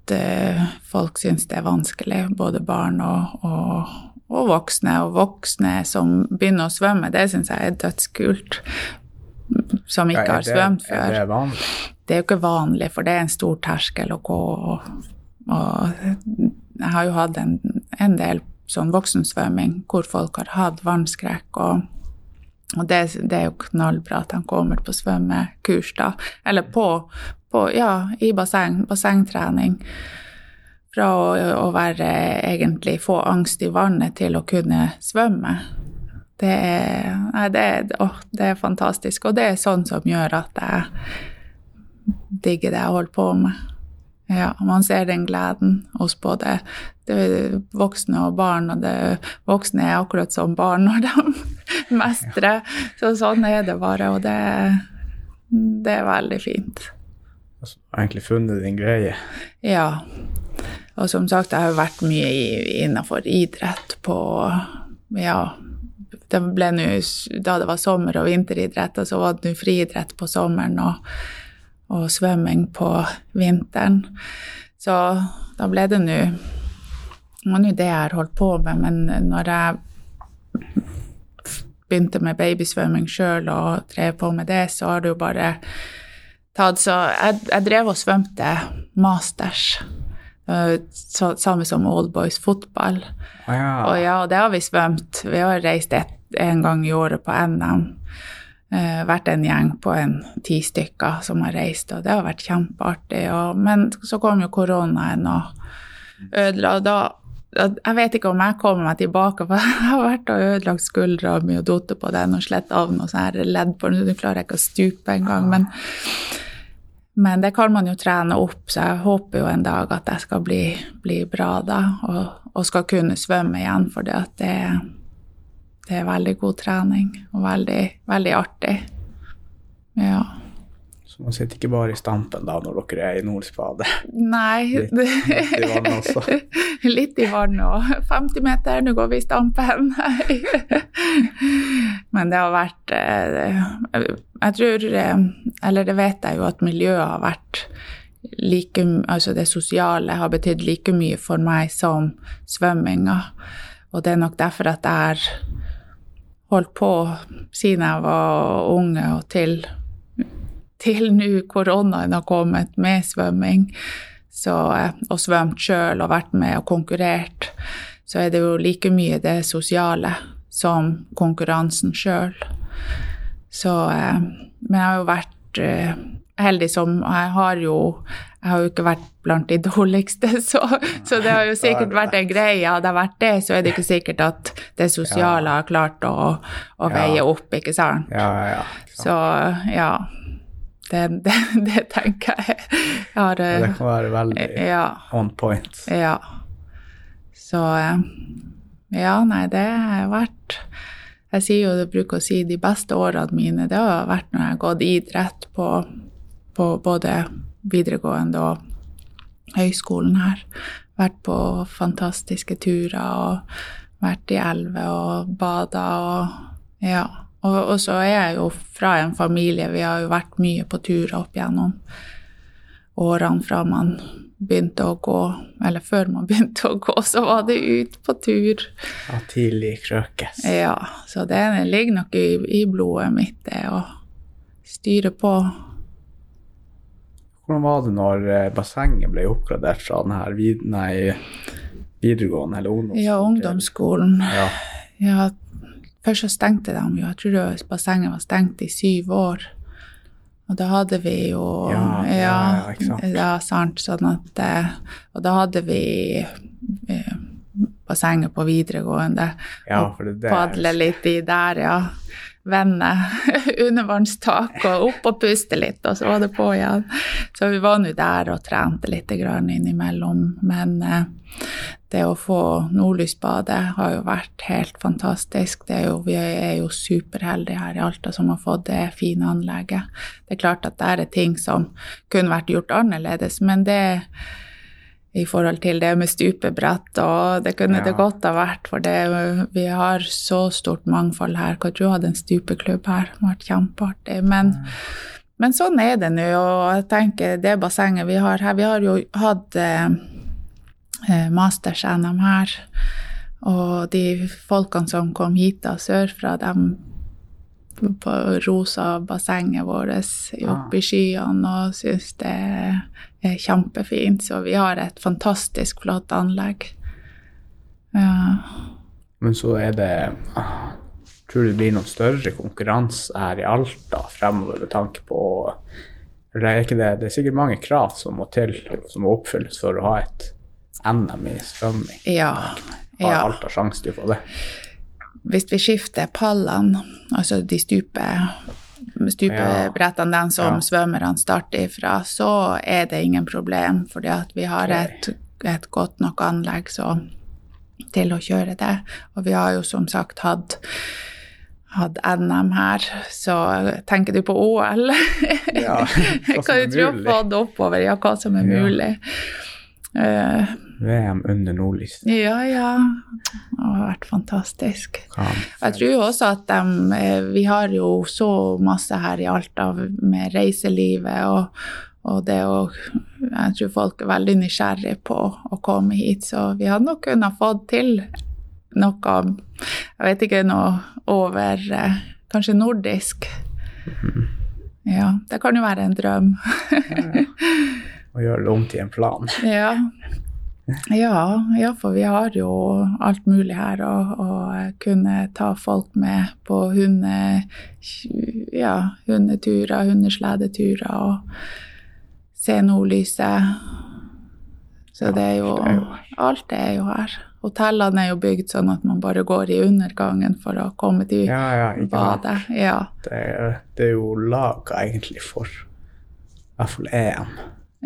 at 0.02 0.14
uh, 0.16 0.64
folk 0.88 1.20
syns 1.22 1.48
det 1.48 1.60
er 1.60 1.68
vanskelig, 1.68 2.24
både 2.38 2.62
barn 2.66 3.02
og, 3.02 3.38
og, 3.46 3.94
og, 4.30 4.48
voksne. 4.50 4.98
Og 5.06 5.16
voksne 5.16 5.82
som 5.88 6.26
begynner 6.32 6.70
å 6.70 6.74
svømme, 6.74 7.12
det 7.14 7.30
syns 7.32 7.52
jeg 7.52 7.72
er 7.72 7.78
dødskult. 7.82 8.62
Som 9.86 10.12
ikke 10.12 10.28
ja, 10.28 10.38
har 10.38 10.48
svømt 10.48 10.86
før. 10.88 11.08
Er 11.08 11.18
det 11.20 11.26
vanlig? 11.30 11.72
Det 12.06 12.16
er 12.16 12.22
jo 12.22 12.28
ikke 12.28 12.44
vanlig, 12.44 12.92
for 12.92 13.08
det 13.08 13.16
er 13.16 13.26
en 13.26 13.32
stor 13.32 13.58
terskel 13.64 14.14
å 14.16 14.20
gå. 14.24 14.42
Og, 14.72 14.92
og 15.52 16.06
jeg 16.80 16.94
har 16.96 17.08
jo 17.08 17.16
hatt 17.16 17.40
en, 17.40 17.58
en 18.00 18.16
del 18.20 18.44
sånn 18.72 18.94
voksensvømming 18.94 19.82
hvor 19.92 20.08
folk 20.08 20.40
har 20.40 20.54
hatt 20.56 20.86
vannskrekk. 20.88 21.50
og 21.60 21.88
og 22.80 22.88
det, 22.88 23.02
det, 23.28 23.36
er 23.36 23.50
jo 23.50 23.58
knallbra 23.66 24.22
at 24.24 24.32
de 24.32 24.38
kommer 24.48 24.80
på 24.80 24.94
svømmekurs, 24.96 25.92
da. 25.98 26.14
Eller 26.48 26.64
på, 26.72 26.86
på 27.52 27.68
ja, 27.76 28.10
i 28.20 28.32
basseng, 28.34 28.86
bassengtrening. 28.90 29.78
Fra 30.92 31.08
å, 31.16 31.28
å, 31.56 31.68
være 31.72 32.08
egentlig 32.50 32.98
få 33.00 33.22
angst 33.24 33.62
i 33.64 33.70
vannet 33.72 34.18
til 34.20 34.36
å 34.36 34.44
kunne 34.48 34.90
svømme. 35.00 35.56
Det 36.42 36.52
er, 36.52 37.12
nei, 37.32 37.48
det, 37.54 37.66
å, 38.04 38.10
det 38.36 38.50
er 38.52 38.60
fantastisk. 38.60 39.30
Og 39.30 39.38
det 39.38 39.46
er 39.54 39.62
sånn 39.62 39.86
som 39.88 40.08
gjør 40.08 40.36
at 40.42 40.60
jeg 40.60 40.82
digger 42.44 42.74
det 42.74 42.82
jeg 42.82 42.96
holder 42.98 43.14
på 43.16 43.28
med. 43.44 43.68
Ja, 44.32 44.54
man 44.64 44.84
ser 44.84 45.06
den 45.06 45.26
gleden 45.28 45.82
hos 46.00 46.16
både 46.20 46.62
voksne 47.76 48.28
og 48.28 48.38
barn, 48.38 48.70
og 48.72 48.84
det 48.84 48.96
voksne 49.50 49.84
er 49.90 49.98
akkurat 49.98 50.32
som 50.32 50.56
barn 50.56 50.88
når 50.88 51.04
de 51.04 51.34
mestrer. 52.02 52.64
Så 53.00 53.12
sånn 53.20 53.44
er 53.48 53.66
det 53.68 53.76
bare, 53.82 54.14
og 54.16 54.24
det, 54.24 54.40
det 55.52 55.98
er 56.00 56.08
veldig 56.08 56.40
fint. 56.44 56.84
Altså, 57.62 57.78
egentlig 57.98 58.24
funnet 58.26 58.64
din 58.64 58.78
greie? 58.80 59.16
Ja. 59.62 60.02
Og 60.98 61.10
som 61.10 61.28
sagt, 61.30 61.54
jeg 61.54 61.62
har 61.62 61.78
vært 61.78 62.02
mye 62.06 62.30
innenfor 62.84 63.26
idrett 63.26 63.98
på 64.06 64.18
Ja, 65.18 65.54
det 66.32 66.40
ble 66.56 66.72
nå 66.72 66.88
Da 67.44 67.58
det 67.60 67.68
var 67.68 67.78
sommer- 67.78 68.18
og 68.18 68.26
vinteridrett, 68.26 68.98
og 68.98 69.08
så 69.08 69.20
var 69.20 69.34
det 69.38 69.52
nå 69.52 69.56
friidrett 69.60 70.18
på 70.18 70.28
sommeren. 70.28 70.80
og 70.80 70.94
og 71.92 72.12
svømming 72.12 72.70
på 72.74 72.90
vinteren. 73.36 74.06
Så 74.80 74.96
da 75.58 75.70
ble 75.70 75.88
det 75.92 76.02
nå 76.02 76.20
Det 77.42 77.50
var 77.50 77.60
nå 77.64 77.72
det 77.74 77.86
jeg 77.88 77.98
har 77.98 78.14
holdt 78.14 78.36
på 78.38 78.52
med, 78.62 78.78
men 78.84 79.30
når 79.32 79.48
jeg 79.50 79.78
begynte 81.90 82.20
med 82.22 82.38
babysvømming 82.38 83.08
sjøl 83.10 83.50
og 83.50 83.88
drev 83.90 84.14
på 84.20 84.30
med 84.32 84.46
det, 84.46 84.68
så 84.70 84.92
har 84.92 85.02
det 85.02 85.10
jo 85.10 85.18
bare 85.18 85.56
tatt 86.58 86.82
Så 86.82 86.94
jeg, 86.94 87.42
jeg 87.48 87.66
drev 87.68 87.92
og 87.94 88.00
svømte 88.00 88.52
masters. 89.00 89.80
Så, 90.92 91.32
samme 91.40 91.64
som 91.66 91.86
Oldboys 91.88 92.40
fotball. 92.44 93.00
Ah, 93.46 93.56
ja. 93.56 93.72
Og 93.88 94.00
ja, 94.02 94.18
det 94.28 94.40
har 94.42 94.52
vi 94.52 94.60
svømt. 94.64 95.22
Vi 95.24 95.40
har 95.40 95.64
reist 95.64 95.94
et, 95.96 96.12
en 96.40 96.64
gang 96.66 96.84
i 96.88 96.94
året 96.96 97.24
på 97.24 97.36
NM 97.48 97.90
Uh, 98.72 99.02
vært 99.04 99.28
en 99.28 99.42
gjeng 99.44 99.74
på 99.84 99.92
en 100.00 100.14
ti 100.48 100.62
stykker 100.64 101.18
som 101.28 101.42
har 101.44 101.52
reist, 101.52 101.90
og 101.92 102.06
det 102.06 102.14
har 102.14 102.22
vært 102.24 102.46
kjempeartig. 102.46 103.26
Og, 103.28 103.58
men 103.60 103.90
så 104.08 104.16
kom 104.24 104.40
jo 104.40 104.48
koronaen 104.48 105.26
og 105.28 106.30
ødela. 106.32 106.78
og 106.78 106.86
da 106.86 106.96
jeg 107.52 107.98
vet 107.98 108.14
ikke 108.16 108.30
om 108.32 108.40
jeg 108.40 108.56
kommer 108.62 108.88
meg 108.88 109.02
tilbake, 109.02 109.44
for 109.50 109.60
jeg 109.60 109.90
har 109.90 110.04
vært 110.06 110.32
og 110.32 110.46
ødelagt 110.46 110.86
skuldra 110.86 111.34
mi 111.44 111.58
og 111.60 111.66
datt 111.68 111.92
på 112.00 112.14
den 112.16 112.38
og 112.38 112.46
slett 112.46 112.72
av 112.72 112.94
noe 112.96 113.12
sånn 113.12 113.42
ledd 113.50 113.76
på 113.82 113.92
den. 113.92 114.06
Nå 114.08 114.16
klarer 114.16 114.40
jeg 114.42 114.48
ikke 114.48 114.60
å 114.62 114.64
stupe 114.64 115.18
engang. 115.18 115.52
Men, 115.52 115.68
men 117.14 117.42
det 117.42 117.52
kan 117.52 117.74
man 117.74 117.88
jo 117.88 117.96
trene 118.00 118.38
opp, 118.40 118.70
så 118.72 118.86
jeg 118.86 119.04
håper 119.04 119.44
jo 119.44 119.50
en 119.52 119.64
dag 119.64 119.92
at 119.92 120.08
jeg 120.08 120.24
skal 120.24 120.44
bli, 120.46 120.64
bli 121.04 121.24
bra 121.30 121.52
da, 121.66 121.82
og, 122.08 122.52
og, 122.54 122.66
skal 122.66 122.88
kunne 122.88 123.18
svømme 123.20 123.60
igjen, 123.60 123.90
for 123.92 124.08
det 124.08 124.22
det 125.88 125.98
er 125.98 126.08
veldig 126.08 126.38
god 126.40 126.58
trening 126.62 127.08
og 127.34 127.44
veldig, 127.44 127.82
veldig 128.08 128.34
artig. 128.38 128.76
Ja. 130.00 130.22
Man 131.22 131.36
sitter 131.36 131.58
ikke 131.58 131.70
bare 131.72 131.94
i 131.94 132.00
stampen 132.00 132.48
da 132.48 132.58
når 132.64 132.80
dere 132.90 133.08
er 133.12 133.20
i 133.20 133.26
Nordspade? 133.26 133.86
Nei. 134.14 134.72
Litt, 134.74 134.94
litt 134.98 135.54
i 135.60 135.70
vannet 135.70 135.98
også? 136.00 136.24
litt 136.98 137.22
i 137.22 137.28
vannet 137.30 137.66
òg. 137.68 137.90
50 138.10 138.46
meter, 138.46 138.82
nå 138.82 138.96
går 138.98 139.12
vi 139.12 139.20
i 139.22 139.26
stampen. 139.26 139.92
Men 142.16 142.34
det 142.34 142.42
har 142.42 142.54
vært 142.54 142.94
eh, 142.96 143.62
Jeg 144.42 144.56
tror 144.58 144.86
eh, 144.90 145.24
Eller 145.68 145.88
det 145.88 145.96
vet 145.98 146.26
jeg 146.26 146.40
jo 146.40 146.48
at 146.48 146.64
miljøet 146.66 147.04
har 147.04 147.24
vært 147.24 147.66
like 148.42 148.86
Altså 149.10 149.34
det 149.38 149.48
sosiale 149.50 150.18
har 150.18 150.32
betydd 150.34 150.64
like 150.66 150.94
mye 150.96 151.18
for 151.22 151.42
meg 151.42 151.72
som 151.74 152.14
svømminga. 152.50 153.18
Og 153.92 154.06
det 154.06 154.16
er 154.16 154.22
nok 154.22 154.38
derfor 154.40 154.72
at 154.72 154.86
jeg 154.86 154.92
har 154.92 155.26
holdt 156.52 156.74
på 156.76 156.92
siden 157.56 157.86
jeg 157.86 158.04
var 158.04 158.68
unge 158.72 159.04
og 159.16 159.28
til, 159.32 159.62
til 160.82 161.12
nå 161.14 161.44
koronaen 161.52 162.16
har 162.16 162.26
kommet 162.28 162.74
med 162.82 163.06
svømming, 163.06 163.70
så, 164.32 164.56
og 165.10 165.20
svømt 165.22 165.62
sjøl 165.62 166.02
og 166.02 166.12
vært 166.12 166.34
med 166.34 166.58
og 166.62 166.66
konkurrert, 166.72 167.52
så 168.08 168.24
er 168.24 168.32
det 168.34 168.42
jo 168.42 168.56
like 168.60 168.90
mye 168.94 169.22
det 169.24 169.42
sosiale 169.48 170.16
som 170.52 171.06
konkurransen 171.16 171.94
sjøl. 171.96 172.34
Så 173.52 173.72
eh, 173.92 174.20
Men 174.62 174.78
jeg 174.78 174.88
har 174.88 174.98
jo 175.00 175.08
vært 175.08 175.60
eh, 175.60 175.94
heldig 176.40 176.70
som 176.72 177.02
Jeg 177.02 177.32
har 177.36 177.60
jo 177.60 177.78
jeg 178.42 178.50
har 178.50 178.62
jo 178.64 178.70
ikke 178.72 178.86
vært 178.86 179.10
blant 179.22 179.52
de 179.52 179.58
dårligste, 179.70 180.30
så, 180.42 180.64
så, 181.06 181.20
det 181.22 181.30
har 181.30 181.44
jo 181.46 181.58
sikkert 181.60 181.92
vært 181.94 182.16
en 182.18 182.30
greie. 182.30 182.66
Hadde 182.66 182.90
jeg 182.90 182.98
vært 182.98 183.20
det, 183.22 183.34
så 183.46 183.54
er 183.54 183.62
det 183.62 183.76
ikke 183.76 183.86
sikkert 183.86 184.24
at 184.26 184.52
det 184.82 184.88
sosiale 184.90 185.60
har 185.60 185.68
klart 185.70 186.02
å, 186.10 186.16
å 186.82 186.90
veie 186.90 187.22
opp, 187.22 187.54
ikke 187.54 187.76
sant? 187.78 188.10
Ja, 188.10 188.32
ja, 188.50 188.64
Så 188.98 189.14
ja. 189.70 189.92
Det, 190.92 191.08
det, 191.26 191.36
det 191.68 191.86
tenker 191.94 192.36
jeg. 192.38 192.58
jeg 192.68 193.16
har, 193.16 193.40
det 193.40 193.74
kan 193.78 193.88
være 193.88 194.12
veldig 194.14 194.48
ja, 194.68 194.86
on 195.16 195.32
point. 195.40 195.84
Ja. 195.88 196.18
Så 197.36 197.62
Ja, 198.92 199.14
nei, 199.24 199.46
det 199.52 199.64
har 199.64 200.10
vært 200.12 200.58
Jeg 201.32 201.44
sier 201.46 201.62
jo, 201.64 201.76
jeg 201.80 201.92
bruker 201.94 202.20
å 202.20 202.24
si 202.24 202.42
de 202.44 202.58
beste 202.60 202.96
årene 203.00 203.36
mine, 203.36 203.70
det 203.72 203.80
har 203.80 204.10
vært 204.10 204.28
når 204.34 204.42
jeg 204.42 204.50
har 204.50 204.60
gått 204.66 204.84
idrett 204.84 205.48
på, 205.56 205.68
på 206.58 206.68
både 206.84 207.14
videregående 207.72 208.42
og 208.42 209.56
høyskolen 209.56 210.18
her. 210.20 210.44
Vært 211.00 211.22
på 211.24 211.38
fantastiske 211.72 212.58
turer 212.60 213.00
og 213.00 213.56
vært 214.04 214.34
i 214.34 214.40
elver 214.42 214.92
og 214.92 215.32
bada 215.40 215.86
og 216.04 216.84
ja. 216.84 217.06
Og, 217.42 217.58
og, 217.58 217.78
så 217.82 217.98
er 218.04 218.12
jeg 218.12 218.36
jo 218.38 218.50
fra 218.54 218.98
en 219.02 219.16
familie, 219.18 219.70
vi 219.74 219.82
har 219.82 220.04
jo 220.04 220.12
vært 220.12 220.38
mye 220.42 220.66
på 220.70 220.82
turer 220.86 221.16
opp 221.24 221.38
gjennom 221.38 221.74
årene 223.02 223.42
fra 223.46 223.64
man 223.66 223.96
begynte 224.42 224.86
å 224.90 224.98
gå, 225.02 225.22
eller 225.66 225.84
før 225.86 226.12
man 226.14 226.26
begynte 226.30 226.70
å 226.70 226.78
gå, 226.82 226.96
så 227.06 227.24
var 227.26 227.48
det 227.50 227.58
ut 227.58 227.98
på 228.06 228.16
tur. 228.22 228.68
Ja, 229.10 229.20
tidlig 229.32 229.76
krøkes. 229.88 230.46
Ja, 230.46 230.76
så 231.10 231.26
det 231.30 231.42
ligger 231.70 232.02
nok 232.02 232.16
i, 232.18 232.28
i 232.62 232.64
blodet 232.70 233.12
mitt, 233.16 233.38
det 233.48 233.66
å 233.70 233.84
styre 234.66 235.14
på. 235.14 235.34
Hvordan 237.46 237.66
var 237.66 237.82
det 237.86 237.94
når 237.98 238.28
eh, 238.32 238.50
bassenget 238.56 239.12
ble 239.12 239.28
oppgradert 239.30 239.82
fra 239.84 240.02
denne 240.06 240.24
vid 240.38 240.62
nei, 240.72 241.12
videregående 242.02 242.62
eller 242.62 242.72
ungdomsskolen? 242.72 243.04
Ja, 243.04 243.18
ungdomsskolen. 243.22 244.14
Ja. 244.24 244.48
ja. 245.04 245.30
Først 246.06 246.26
så 246.26 246.30
stengte 246.34 246.74
de 246.74 246.84
jo. 247.00 247.08
Jeg 247.08 247.18
tror 247.22 247.66
bassenget 247.70 248.12
var 248.12 248.22
stengt 248.24 248.62
i 248.66 248.70
syv 248.72 249.12
år. 249.14 249.44
Og 250.50 250.58
da 250.60 250.68
hadde 250.68 251.00
vi 251.04 251.16
jo 251.30 251.44
Ja, 251.72 251.84
ja, 252.04 252.16
ja 252.20 252.72
ikke 252.74 252.88
sant. 252.90 253.06
Ja, 253.16 253.30
sant. 253.40 253.84
Sånn 253.84 254.08
at 254.10 254.42
eh, 254.44 254.72
Og 255.16 255.24
da 255.24 255.36
hadde 255.38 255.62
vi 255.64 255.84
eh, 256.20 257.14
bassenget 257.88 258.34
på 258.36 258.44
videregående. 258.48 259.30
Ja, 259.70 259.86
for 259.96 260.10
det 260.10 260.18
der. 260.24 260.34
Padle 260.34 260.74
litt 260.76 261.08
i 261.08 261.20
der, 261.28 261.64
ja 261.64 261.78
vende 262.44 262.92
undervannstak 263.68 264.64
og 264.66 264.88
opp 264.90 265.10
og 265.12 265.20
puste 265.22 265.60
litt, 265.60 265.84
og 265.86 265.98
så 265.98 266.10
var 266.10 266.24
det 266.24 266.32
på 266.36 266.48
igjen. 266.56 266.86
Så 267.38 267.52
vi 267.52 267.62
var 267.64 267.82
nå 267.82 267.94
der 267.98 268.32
og 268.34 268.44
trente 268.46 268.90
litt 268.92 269.12
innimellom. 269.12 270.24
Men 270.42 270.82
eh, 270.82 271.04
det 271.92 272.04
å 272.08 272.16
få 272.16 272.42
nordlysbadet 272.72 273.60
har 273.78 273.96
jo 273.96 274.04
vært 274.08 274.46
helt 274.48 274.78
fantastisk. 274.82 275.66
Er 275.70 275.90
jo, 275.90 275.98
vi 276.06 276.16
er 276.16 276.56
jo 276.62 276.70
superheldige 276.72 277.60
her 277.60 277.78
i 277.78 277.84
Alta 277.84 278.14
som 278.16 278.30
har 278.32 278.40
fått 278.42 278.70
det 278.72 278.94
fine 278.98 279.28
anlegget. 279.28 279.92
Det 280.26 280.38
er 280.38 280.44
klart 280.46 280.66
at 280.66 280.80
det 280.80 280.94
er 280.94 281.12
ting 281.12 281.36
som 281.38 281.72
kunne 282.12 282.32
vært 282.32 282.54
gjort 282.54 282.72
annerledes, 282.82 283.42
men 283.42 283.68
det 283.68 283.82
i 285.12 285.26
forhold 285.28 285.60
til 285.60 285.82
det 285.84 285.92
med 286.00 286.08
stupebrett, 286.08 286.92
og 287.04 287.44
det 287.44 287.58
kunne 287.60 287.82
ja. 287.82 287.84
det 287.84 287.98
godt 287.98 288.24
ha 288.24 288.32
vært, 288.36 288.70
for 288.72 288.84
det, 288.84 288.96
vi 289.52 289.66
har 289.68 290.06
så 290.08 290.46
stort 290.56 290.86
mangfold 290.88 291.36
her. 291.36 291.58
Hva 291.60 291.74
du 291.76 291.84
hadde 291.92 292.14
en 292.14 292.16
stupeklubb 292.16 292.88
her? 292.88 293.10
Det 293.12 293.26
vært 293.26 293.50
kjempeartig. 293.50 294.22
Men, 294.24 294.54
mm. 294.56 294.70
Men 295.42 295.56
sånn 295.58 295.82
er 295.84 295.98
det 296.00 296.14
nå, 296.14 296.30
og 296.38 296.68
jeg 296.78 296.88
tenker 296.92 297.40
det 297.42 297.58
bassenget 297.60 298.06
vi 298.06 298.20
har 298.22 298.44
her 298.46 298.54
Vi 298.54 298.68
har 298.68 298.84
jo 298.86 299.00
hatt 299.18 299.58
eh, 299.58 299.90
eh 301.10 301.32
masters-NM 301.34 302.22
her, 302.22 302.54
og 303.50 303.90
de 303.92 304.30
folkene 304.48 304.88
som 304.88 305.12
kom 305.18 305.36
hit 305.36 305.64
da 305.66 305.76
sørfra, 305.82 306.38
de 306.38 306.78
på 308.00 308.12
rosa 308.46 309.00
bassenget 309.00 309.66
vårt 309.66 309.90
oppe 310.46 310.78
i 310.78 310.84
skyene 310.86 311.54
og 311.66 311.74
syns 311.74 312.12
det 312.22 312.30
er 312.30 312.76
kjempefint. 313.22 314.24
Så 314.24 314.42
vi 314.46 314.56
har 314.58 314.82
et 314.82 315.00
fantastisk 315.00 315.82
flott 315.86 316.12
anlegg. 316.16 316.72
Ja. 317.96 318.38
Men 319.22 319.36
så 319.38 319.56
er 319.60 319.74
det 319.78 319.94
ah, 320.40 320.72
Tror 321.32 321.44
du 321.44 321.52
det 321.52 321.58
blir 321.60 321.74
noen 321.76 321.88
større 321.88 322.32
konkurranse 322.36 323.16
her 323.16 323.40
i 323.40 323.48
Alta 323.48 324.02
fremover 324.12 324.60
med 324.60 324.72
tanke 324.72 325.04
på 325.08 325.20
eller 326.36 326.48
er 326.48 326.64
ikke 326.64 326.78
det, 326.80 326.92
det 327.02 327.10
er 327.10 327.14
sikkert 327.16 327.36
mange 327.36 327.58
krav 327.60 327.96
som 328.00 328.16
må 328.20 328.28
til, 328.32 328.54
som 328.88 329.04
må 329.04 329.18
oppfylles 329.18 329.60
for 329.60 329.80
å 329.80 329.88
ha 329.90 329.96
et 330.06 330.30
NM 330.88 331.26
i 331.28 331.36
svømming. 331.44 332.04
Ja. 332.08 332.32
Har 333.02 333.12
ja. 333.12 333.24
Alta 333.26 333.52
sjanse 333.52 333.84
til 333.84 333.92
å 333.92 333.98
få 334.00 334.12
det? 334.14 334.20
Hvis 335.28 335.50
vi 335.52 335.60
skifter 335.62 336.08
pallene, 336.16 336.86
altså 337.18 337.42
de 337.44 337.60
stupe, 337.60 338.06
stupebrettene, 339.12 340.12
den 340.12 340.32
som 340.32 340.54
Ja. 340.56 340.60
svømmerne 340.62 341.18
starter 341.20 341.66
ifra, 341.68 342.00
så 342.04 342.60
er 342.64 342.86
det 342.86 343.04
ingen 343.04 343.26
problem, 343.26 343.86
fordi 343.92 344.08
at 344.08 344.32
vi 344.36 344.44
har 344.50 344.68
et, 344.70 345.10
et 345.46 345.70
godt 345.72 346.00
nok 346.00 346.22
anlegg 346.22 346.70
så, 346.70 347.00
til 347.94 348.12
å 348.14 348.20
kjøre 348.22 348.56
det. 348.58 348.74
Og 349.18 349.26
vi 349.26 349.32
har 349.34 349.54
jo 349.54 349.62
som 349.64 349.88
sagt 349.88 350.20
hatt 350.20 350.58
hadde 351.72 352.02
NM 352.20 352.50
her, 352.52 352.84
så 353.10 353.36
tenker 353.88 354.12
du 354.14 354.22
på 354.28 354.34
OL? 354.36 354.92
Ja, 355.56 355.78
hva 356.28 356.42
Hva 356.44 356.58
du 356.68 356.74
tror 356.76 356.98
på 357.06 357.38
oppover? 357.46 357.80
Ja, 357.86 357.96
hva 357.96 358.18
som 358.20 358.36
er 358.36 358.44
Ja. 358.44 358.60
mulig. 358.60 359.00
Eh, 359.96 360.46
VM 360.82 361.22
under 361.30 361.54
nordlys. 361.54 362.00
ja, 362.06 362.40
ja. 362.48 362.72
Det 363.52 363.62
har 363.62 363.86
vært 363.86 364.08
fantastisk. 364.10 365.00
Jeg 365.18 365.78
tror 365.78 365.92
jo 365.92 366.02
også 366.02 366.32
at 366.36 366.48
de, 366.50 366.98
eh, 366.98 367.22
vi 367.34 367.46
har 367.46 367.74
jo 367.76 368.04
så 368.10 368.58
masse 368.62 368.98
her 368.98 369.22
i 369.22 369.30
Alta 369.30 369.72
med 369.76 370.34
reiselivet 370.36 371.30
og, 371.30 371.64
og 372.10 372.24
det 372.26 372.40
å 372.50 372.72
Jeg 373.22 373.54
tror 373.58 373.70
folk 373.76 374.02
er 374.02 374.10
veldig 374.10 374.40
nysgjerrige 374.40 374.98
på 375.06 375.20
å 375.22 375.60
komme 375.62 375.96
hit, 375.96 376.26
så 376.26 376.56
vi 376.58 376.66
hadde 376.66 376.88
nok 376.90 377.04
kunnet 377.06 377.38
fått 377.38 377.68
til 377.70 378.02
noe 378.74 379.18
Jeg 379.62 380.08
vet 380.08 380.26
ikke, 380.26 380.44
noe 380.48 380.80
over 381.12 381.62
eh, 381.72 382.02
Kanskje 382.32 382.56
nordisk. 382.56 383.28
Ja, 384.88 385.20
det 385.30 385.42
kan 385.44 385.58
jo 385.58 385.62
være 385.66 385.84
en 385.84 385.96
drøm. 385.98 386.30
Å 388.16 388.24
gjøre 388.24 388.46
det 388.46 388.52
om 388.54 388.64
til 388.72 388.86
en 388.86 388.92
plan. 388.94 389.28
Ja. 389.44 389.74
Ja, 390.94 391.44
ja, 391.60 391.72
for 391.80 391.96
vi 391.96 392.04
har 392.08 392.36
jo 392.36 392.52
alt 393.00 393.26
mulig 393.30 393.56
her 393.58 393.82
å, 393.86 393.94
kunne 394.82 395.30
ta 395.38 395.52
folk 395.58 395.90
med 395.96 396.32
på 396.48 396.64
hunde, 396.76 397.44
ja, 398.54 398.76
hundeturer, 399.08 399.90
hundesledeturer 399.92 400.94
og 400.96 401.36
se 402.38 402.62
nordlyset. 402.66 403.52
Så 404.94 405.12
det 405.16 405.24
er 405.24 405.38
jo 405.40 405.58
det 405.58 405.76
Alt 406.22 406.54
er 406.54 406.76
jo 406.78 406.86
her. 406.86 407.14
Hotellene 407.42 408.04
er 408.04 408.12
jo 408.12 408.20
bygd 408.22 408.52
sånn 408.54 408.70
at 408.70 408.84
man 408.86 409.00
bare 409.02 409.24
går 409.26 409.50
i 409.50 409.62
undergangen 409.66 410.36
for 410.44 410.58
å 410.62 410.68
komme 410.78 411.08
til 411.10 411.26
Ja, 411.26 411.42
ja, 411.58 411.70
badet. 411.90 412.38
Ja. 412.54 412.78
Det 413.02 413.18
er, 413.18 413.56
det 413.78 413.88
er 413.88 413.96
jo 413.96 414.14
laga 414.14 414.84
egentlig 414.84 415.24
for 415.26 415.50
i 415.50 416.62
hvert 416.62 416.76
fall 416.76 416.92
EM. 416.94 417.32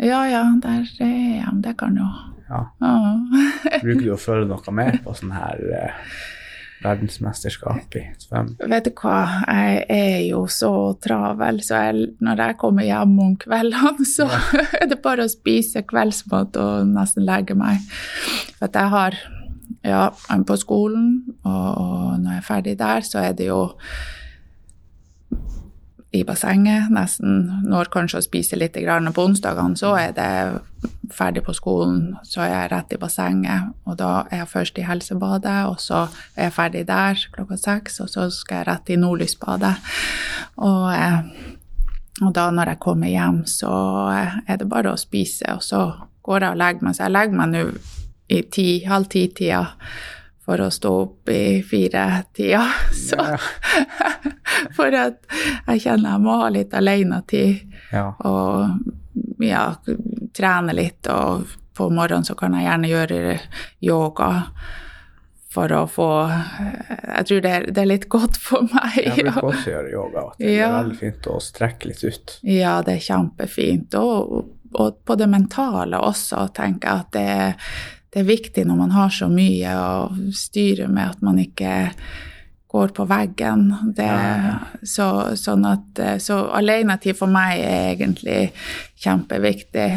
ja, 0.04 0.20
ja, 0.28 0.42
der 0.60 0.82
er 0.84 1.06
EM. 1.06 1.62
Det 1.64 1.72
kan 1.80 1.96
jo 1.96 2.10
Ja. 2.48 2.62
ja. 2.80 2.94
Bruker 3.82 4.02
du 4.04 4.10
å 4.16 4.20
følge 4.20 4.48
noe 4.50 4.74
mer 4.74 4.98
på 5.04 5.14
sånn 5.16 5.34
her 5.36 5.62
eh, 5.80 6.00
verdensmesterskap 6.84 7.96
i 7.98 8.04
svøm? 8.20 8.52
Vet 8.72 8.88
du 8.88 8.92
hva, 9.00 9.20
jeg 9.48 9.84
er 9.92 10.18
jo 10.28 10.44
så 10.52 10.72
travel, 11.02 11.62
så 11.64 11.86
jeg, 11.86 12.10
når 12.24 12.42
jeg 12.44 12.58
kommer 12.62 12.86
hjem 12.86 13.16
om 13.24 13.36
kveldene, 13.40 14.08
så 14.08 14.28
er 14.80 14.90
det 14.90 15.00
bare 15.04 15.26
å 15.26 15.32
spise 15.32 15.84
kveldsmat 15.88 16.58
og 16.62 16.92
nesten 16.92 17.26
legge 17.26 17.56
meg. 17.58 17.82
For 18.56 18.68
at 18.70 18.82
jeg 18.82 18.94
har 18.98 19.22
Ja, 19.86 20.08
på 20.46 20.54
skolen, 20.58 21.36
og 21.46 22.16
når 22.18 22.32
jeg 22.32 22.40
er 22.40 22.46
ferdig 22.46 22.72
der, 22.78 23.04
så 23.06 23.20
er 23.22 23.36
det 23.38 23.46
jo 23.46 23.60
i 26.14 26.22
bassenget 26.24 26.90
nesten 26.94 27.48
når 27.66 27.90
kanskje 27.92 28.20
å 28.20 28.24
spise 28.24 28.58
litt. 28.58 28.76
Grann. 28.76 29.08
På 29.14 29.24
onsdagene 29.26 29.78
så 29.78 29.94
er 29.98 30.12
det 30.16 30.30
ferdig 31.14 31.42
på 31.46 31.54
skolen, 31.56 32.16
så 32.26 32.44
er 32.44 32.52
jeg 32.52 32.70
rett 32.72 32.94
i 32.94 33.00
bassenget. 33.00 33.74
Og 33.88 33.98
da 33.98 34.10
er 34.30 34.44
jeg 34.44 34.52
først 34.52 34.78
i 34.78 34.86
helsebadet, 34.86 35.58
og 35.70 35.80
så 35.82 36.06
er 36.36 36.48
jeg 36.48 36.56
ferdig 36.56 36.86
der 36.88 37.26
klokka 37.34 37.58
seks, 37.60 38.00
og 38.04 38.10
så 38.12 38.28
skal 38.34 38.62
jeg 38.62 38.68
rett 38.70 38.92
i 38.92 38.98
nordlysbadet. 39.00 39.74
Og, 40.62 40.88
eh, 40.94 41.20
og 42.22 42.34
da 42.36 42.48
når 42.50 42.74
jeg 42.74 42.82
kommer 42.86 43.12
hjem, 43.12 43.44
så 43.50 43.72
eh, 44.14 44.40
er 44.46 44.60
det 44.60 44.70
bare 44.70 44.94
å 44.94 45.00
spise, 45.00 45.48
og 45.56 45.64
så 45.64 45.86
går 46.26 46.46
jeg 46.46 46.56
og 46.56 46.60
legger 46.62 46.86
meg. 46.86 46.98
Så 46.98 47.06
jeg 47.06 47.16
legger 47.16 47.40
meg 47.40 47.54
nå 47.54 47.64
i 48.26 48.42
ti, 48.50 48.68
halv 48.86 49.10
ti-tida 49.10 49.64
for 50.46 50.62
å 50.62 50.68
stå 50.70 50.90
opp 51.02 51.28
i 51.34 51.60
fire-tida. 51.66 52.64
Så 53.06 53.18
for 54.76 54.94
at 54.96 55.20
jeg 55.66 55.82
kjenner 55.84 56.14
jeg 56.16 56.22
må 56.26 56.38
ha 56.42 56.48
litt 56.54 56.74
alenetid 56.78 57.74
Ja. 57.92 58.08
og 58.26 59.42
ja, 59.42 59.68
trene 60.36 60.74
litt. 60.76 61.06
Og 61.12 61.46
på 61.76 61.90
morgenen 61.92 62.24
så 62.26 62.34
kan 62.38 62.54
jeg 62.56 62.66
gjerne 62.68 62.88
gjøre 62.90 63.38
yoga 63.84 64.30
for 65.56 65.72
å 65.72 65.82
få 65.88 66.06
Jeg 66.28 67.26
tror 67.28 67.40
det 67.44 67.52
er, 67.56 67.66
det 67.72 67.82
er 67.82 67.88
litt 67.88 68.08
godt 68.12 68.36
for 68.40 68.66
meg. 68.68 68.96
Jeg 69.02 69.24
bruker 69.24 69.46
også 69.50 69.70
gjøre 69.72 69.92
yoga. 69.94 70.24
Det 70.38 70.50
er 70.50 70.58
Ja. 70.58 70.70
veldig 70.82 70.98
fint 71.00 71.28
å 71.32 71.38
strekke 71.40 71.88
litt 71.90 72.02
ut. 72.04 72.34
Ja, 72.44 72.78
det 72.84 72.98
er 72.98 73.04
kjempefint. 73.06 73.94
Og, 73.96 74.50
og 74.76 74.98
på 75.08 75.16
det 75.16 75.28
mentale 75.32 75.96
også, 76.04 76.46
tenker 76.56 76.88
jeg 76.90 77.06
at 77.06 77.12
det, 77.16 77.26
er- 77.40 77.56
det 78.14 78.22
er 78.22 78.28
viktig 78.30 78.64
når 78.68 78.78
man 78.78 78.94
har 78.94 79.12
så 79.12 79.28
mye 79.30 79.74
å 79.76 80.30
styre 80.34 80.88
med 80.88 81.16
at 81.16 81.24
man 81.26 81.40
ikke 81.42 81.74
går 82.76 82.92
på 82.96 83.06
veggen. 83.08 83.68
Det, 83.96 84.10
så, 84.86 85.08
sånn 85.38 85.66
at, 85.68 86.02
så 86.22 86.40
alenetid 86.56 87.16
for 87.18 87.30
meg 87.32 87.60
er 87.60 87.92
egentlig 87.94 88.40
kjempeviktig. 89.02 89.90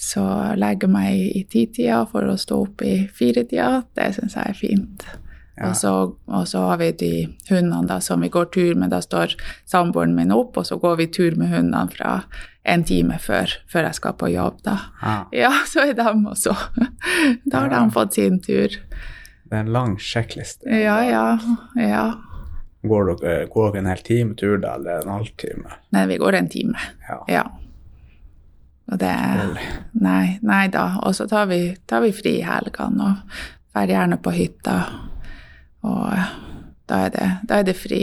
Så 0.00 0.24
legge 0.56 0.88
meg 0.88 1.18
i 1.36 1.44
titida 1.44 2.04
for 2.08 2.24
å 2.30 2.38
stå 2.40 2.62
opp 2.64 2.84
i 2.86 2.94
firetida, 3.14 3.82
det 3.98 4.14
syns 4.16 4.38
jeg 4.38 4.54
er 4.54 4.56
fint. 4.56 5.04
Ja. 5.60 5.68
Og, 5.68 5.76
så, 5.76 5.92
og 6.24 6.46
så 6.48 6.62
har 6.70 6.80
vi 6.80 6.88
de 6.96 7.12
hundene 7.50 7.84
da, 7.88 7.98
som 8.00 8.22
vi 8.24 8.30
går 8.32 8.48
tur 8.54 8.78
med. 8.80 8.94
Da 8.94 9.02
står 9.04 9.36
samboeren 9.68 10.16
min 10.16 10.32
opp, 10.32 10.56
og 10.56 10.64
så 10.66 10.80
går 10.80 10.96
vi 11.02 11.10
tur 11.12 11.36
med 11.36 11.52
hundene 11.52 11.84
fra 11.92 12.14
en 12.64 12.84
time 12.84 13.16
før, 13.18 13.48
før 13.72 13.86
jeg 13.88 13.94
skal 13.94 14.12
på 14.20 14.28
jobb. 14.32 14.58
da. 14.64 14.76
Ah. 15.02 15.24
Ja, 15.32 15.50
så 15.66 15.80
er 15.88 15.94
de 15.94 16.02
også. 16.28 16.54
Da 17.50 17.58
har 17.64 17.70
Ja. 17.70 17.84
de 17.84 17.90
fått 17.90 18.14
sin 18.14 18.40
tur. 18.40 18.68
Det 18.68 19.56
er 19.56 19.60
en 19.64 19.72
lang 19.72 19.96
sjekkliste. 19.98 20.66
Ja, 20.70 21.00
ja, 21.02 21.38
ja. 21.76 22.14
Går 22.86 23.16
dere, 23.20 23.46
går 23.48 23.72
dere 23.72 23.78
en 23.82 23.86
hel 23.90 24.02
time 24.04 24.34
tur 24.34 24.56
da, 24.58 24.74
eller 24.76 25.02
en 25.02 25.08
halvtime? 25.18 25.72
Nei, 25.92 26.06
vi 26.06 26.16
går 26.18 26.34
en 26.38 26.48
time. 26.48 26.78
Ja. 27.08 27.18
Ja. 27.28 27.42
Og 28.90 28.98
det 28.98 29.10
Nei, 30.00 30.38
nei 30.42 30.66
da. 30.68 30.98
Og 31.02 31.14
så 31.14 31.26
tar 31.28 31.46
vi, 31.46 31.76
tar 31.86 32.00
vi 32.02 32.12
fri 32.12 32.38
i 32.40 32.46
helgene 32.46 33.04
og 33.10 33.16
drar 33.74 33.86
gjerne 33.86 34.16
på 34.22 34.32
hytta. 34.34 34.78
Og 35.82 36.14
da 36.88 37.04
er 37.06 37.10
det, 37.14 37.28
da 37.46 37.58
er 37.60 37.62
det 37.68 37.76
fri. 37.76 38.02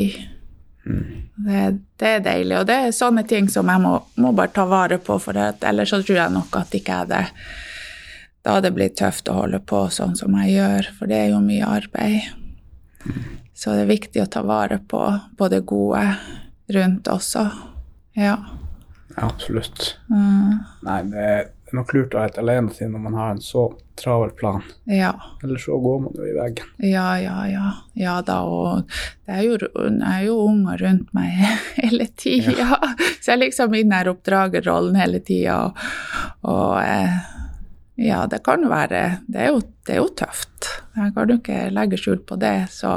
Det, 0.87 1.61
det 1.99 2.09
er 2.09 2.25
deilig. 2.25 2.57
Og 2.59 2.67
det 2.69 2.77
er 2.81 2.95
sånne 2.95 3.23
ting 3.27 3.49
som 3.51 3.69
jeg 3.69 3.83
må, 3.83 3.93
må 4.23 4.33
bare 4.35 4.53
ta 4.55 4.65
vare 4.69 4.99
på, 5.03 5.19
for 5.21 5.37
at, 5.41 5.63
ellers 5.67 5.93
så 5.93 6.01
tror 6.01 6.21
jeg 6.21 6.35
nok 6.35 6.59
at 6.59 6.75
ikke 6.77 7.01
jeg 7.01 7.11
det 7.11 7.23
Da 8.47 8.59
det 8.63 8.71
blir 8.75 8.93
tøft 8.95 9.27
å 9.27 9.41
holde 9.41 9.59
på 9.59 9.81
sånn 9.91 10.15
som 10.15 10.35
jeg 10.39 10.55
gjør, 10.55 10.91
for 10.99 11.11
det 11.11 11.17
er 11.19 11.31
jo 11.33 11.41
mye 11.43 11.67
arbeid. 11.67 12.29
Så 13.57 13.73
det 13.73 13.83
er 13.83 13.89
viktig 13.89 14.21
å 14.23 14.29
ta 14.31 14.43
vare 14.47 14.77
på, 14.79 15.01
på 15.37 15.49
det 15.51 15.65
gode 15.67 16.03
rundt 16.71 17.09
også. 17.11 17.43
Ja. 18.15 18.37
Ja, 19.17 19.27
absolutt. 19.27 19.97
Mm, 20.13 20.63
Nei, 20.85 21.01
det 21.11 21.27
er 21.73 21.79
nok 21.79 21.93
lurt 21.95 22.15
å 22.15 22.21
ha 22.21 22.29
et 22.29 22.39
alenetid 22.39 22.91
når 22.93 23.03
man 23.03 23.15
har 23.19 23.31
en 23.33 23.41
så 23.43 23.67
travel 23.97 24.29
plan. 24.37 24.63
ja. 24.85 25.13
Eller 25.43 25.61
så 25.61 25.77
går 25.81 25.99
man 26.03 26.17
jo 26.17 26.25
i 26.27 26.35
veggen. 26.35 26.69
Ja, 26.85 27.07
ja, 27.19 27.37
ja. 27.49 27.71
Ja 27.97 28.17
da, 28.21 28.41
og 28.45 28.85
det 29.25 29.39
er 29.39 29.45
jo, 29.47 29.57
jeg 29.57 30.01
er 30.11 30.25
jo 30.27 30.37
unger 30.45 30.83
rundt 30.85 31.15
meg 31.17 31.33
hele 31.81 32.07
tida. 32.15 32.77
Så 33.19 33.31
jeg 33.31 33.37
er 33.37 33.43
liksom 33.47 33.73
i 33.75 33.83
den 33.83 34.11
oppdragerrollen 34.13 34.99
hele 35.01 35.23
tida. 35.25 35.57
Og, 35.65 35.81
og 36.53 36.77
eh, 36.83 37.17
ja, 38.07 38.23
det 38.29 38.43
kan 38.45 38.61
jo 38.61 38.69
være 38.69 39.01
det 39.25 39.41
er 39.41 39.51
jo, 39.55 39.63
det 39.87 39.95
er 39.95 40.03
jo 40.03 40.13
tøft. 40.21 40.71
Jeg 40.97 41.15
kan 41.15 41.33
jo 41.33 41.39
ikke 41.41 41.63
legge 41.73 41.99
skjul 41.99 42.21
på 42.29 42.37
det. 42.41 42.59
Så, 42.73 42.93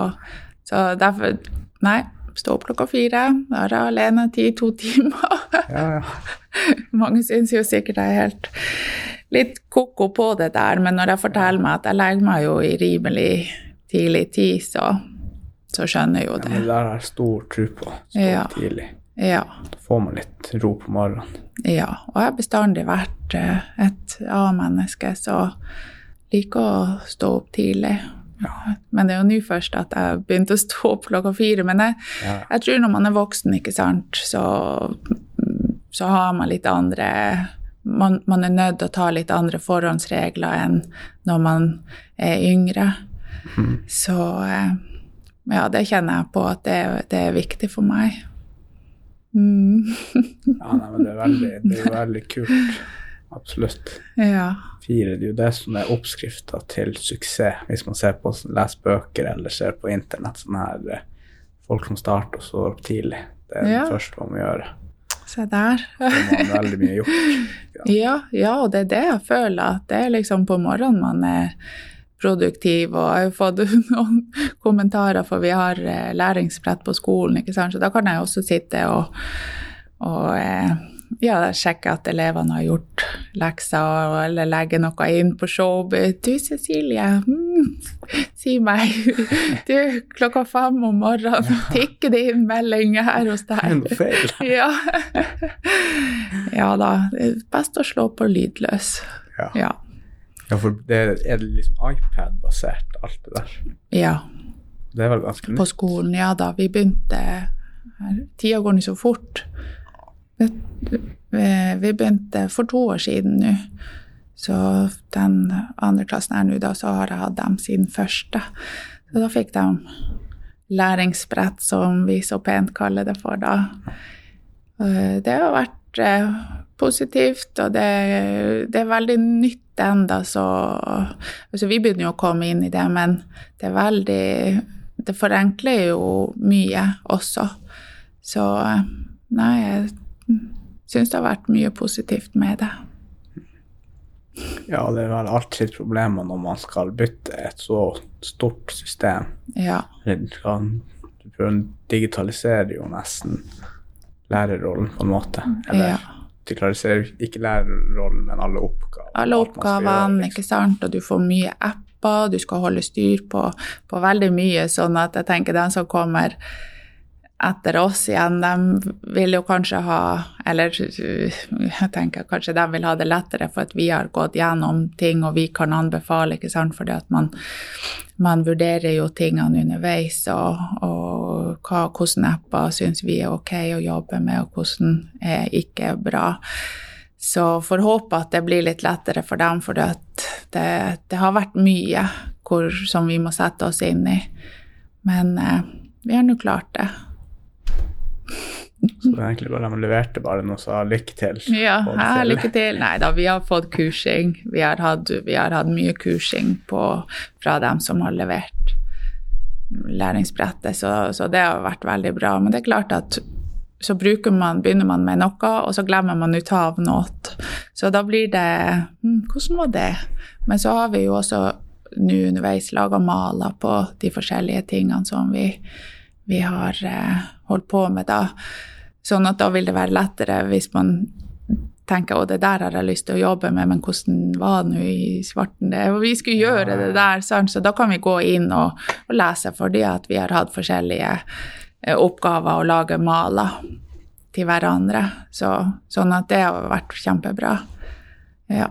så 0.68 0.90
derfor 1.00 1.40
Nei, 1.80 2.02
stå 2.40 2.56
opp 2.56 2.64
klokka 2.68 2.86
fire, 2.90 3.24
være 3.52 3.84
alene 3.90 4.28
ti, 4.34 4.48
to 4.56 4.72
timer. 4.80 5.46
Ja, 5.70 5.84
ja. 6.00 6.02
Mange 7.00 7.22
syns 7.26 7.52
jo 7.54 7.62
sikkert 7.66 8.00
jeg 8.02 8.16
er 8.16 8.22
helt 8.24 8.48
litt 9.30 9.60
ko-ko 9.70 10.08
på 10.16 10.32
det 10.40 10.48
der, 10.56 10.80
men 10.82 10.96
når 10.98 11.12
jeg 11.14 11.22
forteller 11.28 11.62
meg 11.62 11.76
at 11.78 11.84
jeg 11.92 11.98
legger 12.00 12.26
meg 12.26 12.46
jo 12.48 12.56
i 12.66 12.72
rimelig 12.80 13.28
tidlig 13.92 14.24
tid, 14.34 14.64
så, 14.66 14.88
så 15.70 15.86
skjønner 15.86 16.24
jeg 16.24 16.30
jo 16.32 16.34
ja 16.34 16.40
men 16.42 16.56
det 16.56 16.62
det. 16.64 16.66
der 16.72 16.88
har 16.88 16.96
jeg 16.98 17.06
stor 17.12 17.44
tro 17.54 17.66
på. 17.78 17.92
Stå 18.10 18.24
Ja. 18.26 18.42
tidlig. 18.56 18.88
Ja. 19.20 19.44
Da 19.70 19.78
får 19.86 20.00
man 20.00 20.14
litt 20.18 20.50
ro 20.62 20.72
på 20.80 20.90
morgenen. 20.96 21.38
Ja, 21.68 21.90
og 22.08 22.16
jeg 22.16 22.24
har 22.30 22.36
bestandig 22.38 22.86
vært 22.88 23.34
eh, 23.36 23.58
et 23.86 24.14
A-menneske, 24.32 25.10
så 25.18 25.36
liker 26.32 26.60
å 26.64 26.84
stå 27.10 27.30
opp 27.42 27.50
tidlig. 27.52 27.94
Men 28.90 29.06
det 29.06 29.14
er 29.14 29.20
jo 29.22 29.28
nå 29.28 29.40
først 29.44 29.74
at 29.76 29.92
jeg 29.96 30.22
begynte 30.26 30.56
å 30.56 30.60
stå 30.62 30.92
opp 30.94 31.06
klokka 31.10 31.32
fire. 31.36 31.64
Men 31.64 31.78
jeg, 31.84 31.94
Ja. 32.24 32.36
jeg 32.50 32.62
tror 32.66 32.78
når 32.80 32.90
man 32.94 33.06
er 33.06 33.16
voksen, 33.16 33.54
ikke 33.58 33.72
sant, 33.72 34.16
så, 34.16 34.42
så 35.90 36.06
har 36.08 36.32
man 36.38 36.48
litt 36.48 36.66
andre 36.66 37.48
man, 37.82 38.20
man 38.26 38.44
er 38.44 38.50
nødt 38.52 38.78
til 38.78 38.88
å 38.90 38.92
ta 38.92 39.10
litt 39.10 39.30
andre 39.32 39.58
forhåndsregler 39.58 40.52
enn 40.64 40.80
når 41.26 41.38
man 41.40 41.68
er 42.20 42.42
yngre. 42.44 42.90
Så 43.88 44.16
eh, 44.44 44.74
ja, 45.50 45.68
det 45.72 45.86
kjenner 45.88 46.20
jeg 46.20 46.32
på 46.34 46.42
at 46.46 46.60
det, 46.68 46.80
det 47.10 47.22
er 47.28 47.32
viktig 47.36 47.70
for 47.72 47.82
meg. 47.82 48.18
Mm. 49.32 49.86
Ja, 50.60 50.74
nei, 50.76 50.88
men 50.92 51.04
det 51.06 51.10
er 51.12 51.18
veldig, 51.22 51.50
det 51.70 51.78
er 51.86 51.92
veldig 52.02 52.22
kult. 52.28 52.80
Absolutt. 53.32 53.92
Ja. 54.18 54.54
Fire, 54.82 55.16
det 55.16 55.22
er 55.28 55.30
jo 55.32 55.36
det 55.38 55.50
som 55.54 55.76
er 55.78 55.90
oppskrifta 55.94 56.58
til 56.72 56.94
suksess, 56.98 57.60
hvis 57.68 57.84
man 57.86 57.94
ser 57.98 58.16
på, 58.18 58.32
leser 58.50 58.80
bøker 58.82 59.28
eller 59.36 59.50
ser 59.54 59.76
på 59.78 59.90
internett. 59.92 60.40
sånne 60.42 60.64
her 60.66 60.90
eh, 60.96 61.04
folk 61.68 61.86
som 61.86 61.96
starter 62.00 62.40
og 62.40 62.42
står 62.48 62.68
opp 62.72 62.80
tidlig. 62.86 63.20
Det 63.50 63.60
er 63.62 63.68
Ja. 63.70 63.84
det 63.84 63.92
første 63.94 64.18
man 64.20 64.32
må 64.34 64.40
gjøre. 64.42 64.66
Se 65.30 65.44
der. 65.46 65.84
Da 66.00 66.08
har 66.10 66.32
man 66.40 66.50
veldig 66.56 66.78
mye 66.82 66.96
gjort. 66.98 67.14
Ja, 67.88 68.16
ja, 68.34 68.56
og 68.60 68.72
det 68.74 68.80
er 68.80 68.88
det 68.90 69.04
jeg 69.06 69.20
føler. 69.28 69.76
At 69.78 69.86
det 69.88 69.96
er 70.04 70.10
liksom 70.10 70.42
på 70.44 70.58
morgenen 70.60 70.98
man 71.00 71.22
er 71.24 71.54
produktiv. 72.20 72.92
Og 72.98 73.06
jeg 73.14 73.30
har 73.30 73.36
fått 73.38 73.62
noen 73.94 74.18
kommentarer, 74.60 75.22
for 75.24 75.38
vi 75.40 75.54
har 75.54 75.78
eh, 75.80 76.10
læringsbrett 76.18 76.82
på 76.84 76.92
skolen, 76.98 77.38
ikke 77.40 77.54
sant. 77.56 77.72
Så 77.72 77.80
da 77.80 77.88
kan 77.94 78.10
jeg 78.10 78.20
også 78.20 78.42
sitte 78.44 78.82
og, 78.90 79.14
og 80.02 80.34
eh, 80.36 80.74
ja, 81.18 81.40
sjekke 81.56 81.90
at 81.96 82.06
elevene 82.08 82.54
har 82.54 82.62
gjort 82.62 83.02
lekser, 83.38 84.14
eller 84.24 84.46
legge 84.46 84.78
noe 84.78 85.08
inn 85.10 85.32
på 85.38 85.48
show. 85.50 85.82
Du, 85.90 86.30
Cecilie, 86.38 87.06
mm, 87.26 87.72
si 88.38 88.58
meg. 88.62 88.94
Du, 89.68 89.74
klokka 90.14 90.44
fem 90.48 90.78
om 90.86 91.00
morgenen 91.02 91.60
tikker 91.74 92.14
det 92.14 92.22
inn 92.30 92.46
melding 92.48 92.94
her 93.02 93.26
hos 93.28 93.42
Det 93.48 93.58
er 93.58 93.74
deg. 93.74 93.82
noe 93.82 93.98
feil. 93.98 94.34
Ja. 94.60 94.70
ja 96.60 96.70
da. 96.80 96.90
Det 97.12 97.26
er 97.26 97.38
best 97.52 97.78
å 97.80 97.86
slå 97.86 98.08
på 98.16 98.28
lydløs. 98.30 99.00
Ja. 99.38 99.50
Ja. 99.58 99.70
ja, 100.50 100.56
for 100.56 100.78
det 100.88 101.00
er 101.26 101.40
det 101.42 101.50
liksom 101.58 101.80
iPad-basert, 101.90 103.00
alt 103.02 103.18
det 103.26 103.38
der. 103.40 103.56
ja. 104.04 104.18
Det 104.90 105.04
er 105.06 105.12
vel 105.12 105.20
ganske 105.22 105.52
På 105.54 105.62
skolen, 105.70 106.14
ja 106.18 106.32
da. 106.34 106.48
Vi 106.56 106.64
begynte 106.66 107.18
Tida 108.40 108.58
går 108.64 108.74
nå 108.74 108.82
så 108.82 108.96
fort. 108.98 109.44
Vi 110.40 111.46
vi 111.80 111.92
begynte 111.92 112.48
for 112.50 112.66
to 112.66 112.86
år 112.94 112.98
siden 112.98 113.38
nå. 113.42 113.54
Så 114.40 114.54
den 115.14 115.52
andre 115.76 116.06
klassen 116.08 116.36
er 116.36 116.46
nå, 116.48 116.56
da, 116.58 116.72
så 116.74 116.94
har 116.96 117.10
jeg 117.12 117.20
hatt 117.20 117.36
dem 117.36 117.58
siden 117.60 117.90
første. 117.92 118.40
Så 119.10 119.20
da 119.20 119.28
fikk 119.28 119.52
de 119.52 119.64
læringsbrett, 120.70 121.60
som 121.60 122.06
vi 122.06 122.20
så 122.24 122.38
pent 122.40 122.72
kaller 122.74 123.04
det 123.04 123.18
for 123.20 123.36
da. 123.36 123.56
Eh, 124.80 125.20
Det 125.20 125.34
har 125.34 125.52
vært 125.52 125.98
eh, 126.00 126.32
positivt, 126.78 127.52
og 127.58 127.74
det, 127.74 127.86
det 128.72 128.80
er 128.80 128.88
veldig 128.88 129.18
nytt 129.20 129.80
enda, 129.80 130.22
så 130.24 130.44
altså 131.52 131.66
Vi 131.68 131.78
begynner 131.80 132.08
jo 132.08 132.14
å 132.14 132.20
komme 132.20 132.48
inn 132.48 132.64
i 132.64 132.72
det, 132.72 132.86
men 132.92 133.22
det 133.60 133.68
er 133.68 133.76
veldig 133.76 134.60
Det 135.00 135.16
forenkler 135.16 135.86
jo 135.88 136.32
mye 136.36 136.82
også. 137.04 137.46
Så 138.22 138.44
eh, 138.64 138.82
nei, 139.36 139.54
jeg 139.60 139.88
syns 140.90 141.10
det 141.12 141.18
har 141.20 141.26
vært 141.28 141.48
mye 141.52 141.70
positivt 141.70 142.34
med 142.38 142.58
det. 142.62 142.70
Ja, 144.70 144.84
det 144.94 145.02
er 145.04 145.10
vel 145.10 145.28
alltid 145.28 145.74
problemer 145.74 146.24
når 146.24 146.38
man 146.40 146.60
skal 146.60 146.92
bytte 146.96 147.34
et 147.36 147.60
så 147.60 147.80
stort 148.24 148.72
system. 148.72 149.26
Ja. 149.58 149.82
Du 150.06 151.42
digitaliserer 151.90 152.72
jo 152.76 152.86
nesten 152.90 153.42
lærerrollen 154.30 154.90
på 154.96 155.04
en 155.04 155.10
måte. 155.12 155.42
Eller 155.68 155.88
Ja. 155.88 155.98
digitaliserer 156.46 157.10
ikke 157.20 157.40
lærerrollen, 157.42 158.24
men 158.26 158.40
alle 158.40 158.60
oppgaver. 158.60 159.10
alle 159.14 159.36
oppgavene, 159.36 160.22
liksom. 160.22 160.30
ikke 160.30 160.42
sant, 160.46 160.84
og 160.84 160.90
du 160.90 161.00
får 161.00 161.18
mye 161.18 161.52
apper, 161.60 162.30
du 162.30 162.38
skal 162.38 162.60
holde 162.60 162.82
styr 162.82 163.18
på, 163.30 163.52
på 163.88 164.00
veldig 164.00 164.32
mye, 164.32 164.64
sånn 164.68 164.96
at 164.96 165.14
jeg 165.14 165.26
tenker 165.26 165.52
den 165.52 165.70
som 165.70 165.86
kommer 165.86 166.36
etter 167.42 167.76
oss 167.76 168.08
igjen, 168.08 168.40
de 168.40 168.80
vil 169.14 169.32
jo 169.32 169.42
kanskje 169.48 169.78
ha 169.84 170.00
Eller 170.46 170.74
jeg 170.76 171.88
tenker 171.94 172.26
kanskje 172.28 172.54
de 172.56 172.64
vil 172.72 172.84
ha 172.84 172.94
det 172.98 173.06
lettere 173.06 173.48
for 173.52 173.64
at 173.64 173.74
vi 173.76 173.88
har 173.88 174.10
gått 174.12 174.36
gjennom 174.36 174.88
ting, 174.98 175.22
og 175.24 175.36
vi 175.38 175.46
kan 175.54 175.72
anbefale, 175.72 176.36
ikke 176.36 176.50
sant, 176.50 176.74
fordi 176.76 176.96
at 176.96 177.06
man, 177.12 177.30
man 178.18 178.44
vurderer 178.44 178.96
jo 178.96 179.08
tingene 179.14 179.62
underveis, 179.62 180.24
og, 180.32 180.58
og 180.82 181.68
hva, 181.68 181.86
hvordan 181.94 182.28
apper 182.32 182.74
syns 182.74 183.04
vi 183.06 183.20
er 183.20 183.32
ok 183.32 183.52
å 183.76 183.82
jobbe 183.84 184.20
med, 184.24 184.42
og 184.42 184.56
hvordan 184.56 184.96
er 185.22 185.52
ikke 185.54 185.94
bra. 186.02 186.32
Så 187.20 187.60
får 187.62 187.84
håpe 187.84 188.16
at 188.16 188.32
det 188.32 188.42
blir 188.48 188.64
litt 188.64 188.82
lettere 188.82 189.22
for 189.22 189.40
dem, 189.40 189.60
for 189.62 189.76
det, 189.76 189.92
det 190.50 191.20
har 191.20 191.36
vært 191.36 191.54
mye 191.54 192.08
hvor, 192.48 192.72
som 192.88 193.06
vi 193.06 193.20
må 193.22 193.30
sette 193.32 193.68
oss 193.68 193.84
inn 193.86 194.02
i. 194.08 194.18
Men 195.06 195.36
eh, 195.38 195.60
vi 196.02 196.16
har 196.16 196.26
nå 196.26 196.34
klart 196.40 196.72
det. 196.74 196.88
Så 198.80 199.10
det 199.12 199.18
er 199.18 199.26
egentlig 199.26 199.50
bare 199.52 199.68
de 199.68 199.80
leverte 199.82 200.22
bare 200.24 200.44
noe 200.46 200.60
sa 200.60 200.82
lykke 200.88 201.16
til. 201.18 201.40
Ja, 201.52 201.80
ja, 201.84 202.22
lykke 202.24 202.48
til. 202.52 202.80
Nei 202.80 202.94
da, 203.02 203.10
vi 203.16 203.26
har 203.28 203.44
fått 203.44 203.68
kursing. 203.74 204.34
Vi 204.52 204.62
har 204.64 204.80
hatt, 204.80 205.12
vi 205.26 205.36
har 205.36 205.52
hatt 205.52 205.68
mye 205.68 205.92
kursing 205.96 206.56
på, 206.70 206.84
fra 207.42 207.58
dem 207.60 207.82
som 207.84 208.00
har 208.04 208.16
levert 208.16 208.76
læringsbrettet, 209.70 210.74
så, 210.76 211.12
så 211.14 211.28
det 211.30 211.44
har 211.44 211.60
vært 211.62 211.84
veldig 211.86 212.14
bra. 212.16 212.32
Men 212.40 212.54
det 212.54 212.62
er 212.62 212.70
klart 212.70 212.94
at 212.96 213.20
så 213.80 213.94
bruker 213.96 214.34
man, 214.34 214.60
begynner 214.64 214.88
man 214.88 215.04
med 215.06 215.22
noe, 215.22 215.52
og 215.64 215.72
så 215.76 215.84
glemmer 215.88 216.18
man 216.18 216.34
ut 216.36 216.52
av 216.52 216.80
noe. 216.82 217.36
Så 217.72 217.88
da 217.92 218.02
blir 218.04 218.28
det 218.32 218.48
hm, 219.00 219.22
Hvordan 219.30 219.60
var 219.62 219.70
det? 219.76 219.92
Men 220.48 220.60
så 220.60 220.74
har 220.76 220.90
vi 220.92 221.06
jo 221.06 221.16
også 221.16 221.40
nå 222.00 222.18
underveis 222.28 222.70
laga 222.76 223.00
maler 223.02 223.56
på 223.58 223.72
de 224.02 224.12
forskjellige 224.14 224.62
tingene 224.74 225.06
som 225.08 225.32
vi, 225.34 225.48
vi 226.30 226.40
har 226.40 226.76
eh, 226.86 227.16
holdt 227.50 227.66
på 227.68 227.88
med 227.90 228.06
da. 228.06 228.28
Sånn 229.02 229.26
at 229.26 229.40
da 229.40 229.48
vil 229.50 229.66
det 229.66 229.74
være 229.74 229.96
lettere 229.96 230.44
hvis 230.46 230.68
man 230.76 230.92
tenker 231.90 232.20
å, 232.20 232.26
det 232.28 232.38
der 232.44 232.62
har 232.62 232.76
jeg 232.78 232.86
lyst 232.86 233.08
til 233.08 233.16
å 233.16 233.22
jobbe 233.24 233.50
med, 233.50 233.66
men 233.66 233.80
hvordan 233.82 234.20
var 234.38 234.62
det 234.62 234.76
nå 234.76 234.84
i 234.86 235.24
svarten 235.26 235.72
det? 235.72 235.88
Og 235.90 235.98
vi 236.04 236.12
skulle 236.14 236.38
gjøre 236.38 236.76
det 236.78 236.92
der, 236.94 237.24
sant? 237.26 237.50
så 237.50 237.62
da 237.64 237.72
kan 237.74 237.90
vi 237.90 237.98
gå 237.98 238.14
inn 238.36 238.46
og, 238.54 238.78
og 239.08 239.16
lese 239.16 239.50
fordi 239.56 239.82
at 239.88 240.06
vi 240.10 240.20
har 240.20 240.30
hatt 240.36 240.54
forskjellige 240.54 241.10
eh, 241.16 241.96
oppgaver 241.96 242.60
å 242.60 242.68
lage 242.68 243.00
maler 243.02 243.58
til 244.30 244.46
hverandre. 244.46 245.02
Så, 245.34 245.50
sånn 245.90 246.14
at 246.14 246.30
det 246.30 246.44
har 246.44 246.70
vært 246.70 246.94
kjempebra. 246.94 247.56
Ja. 248.54 248.70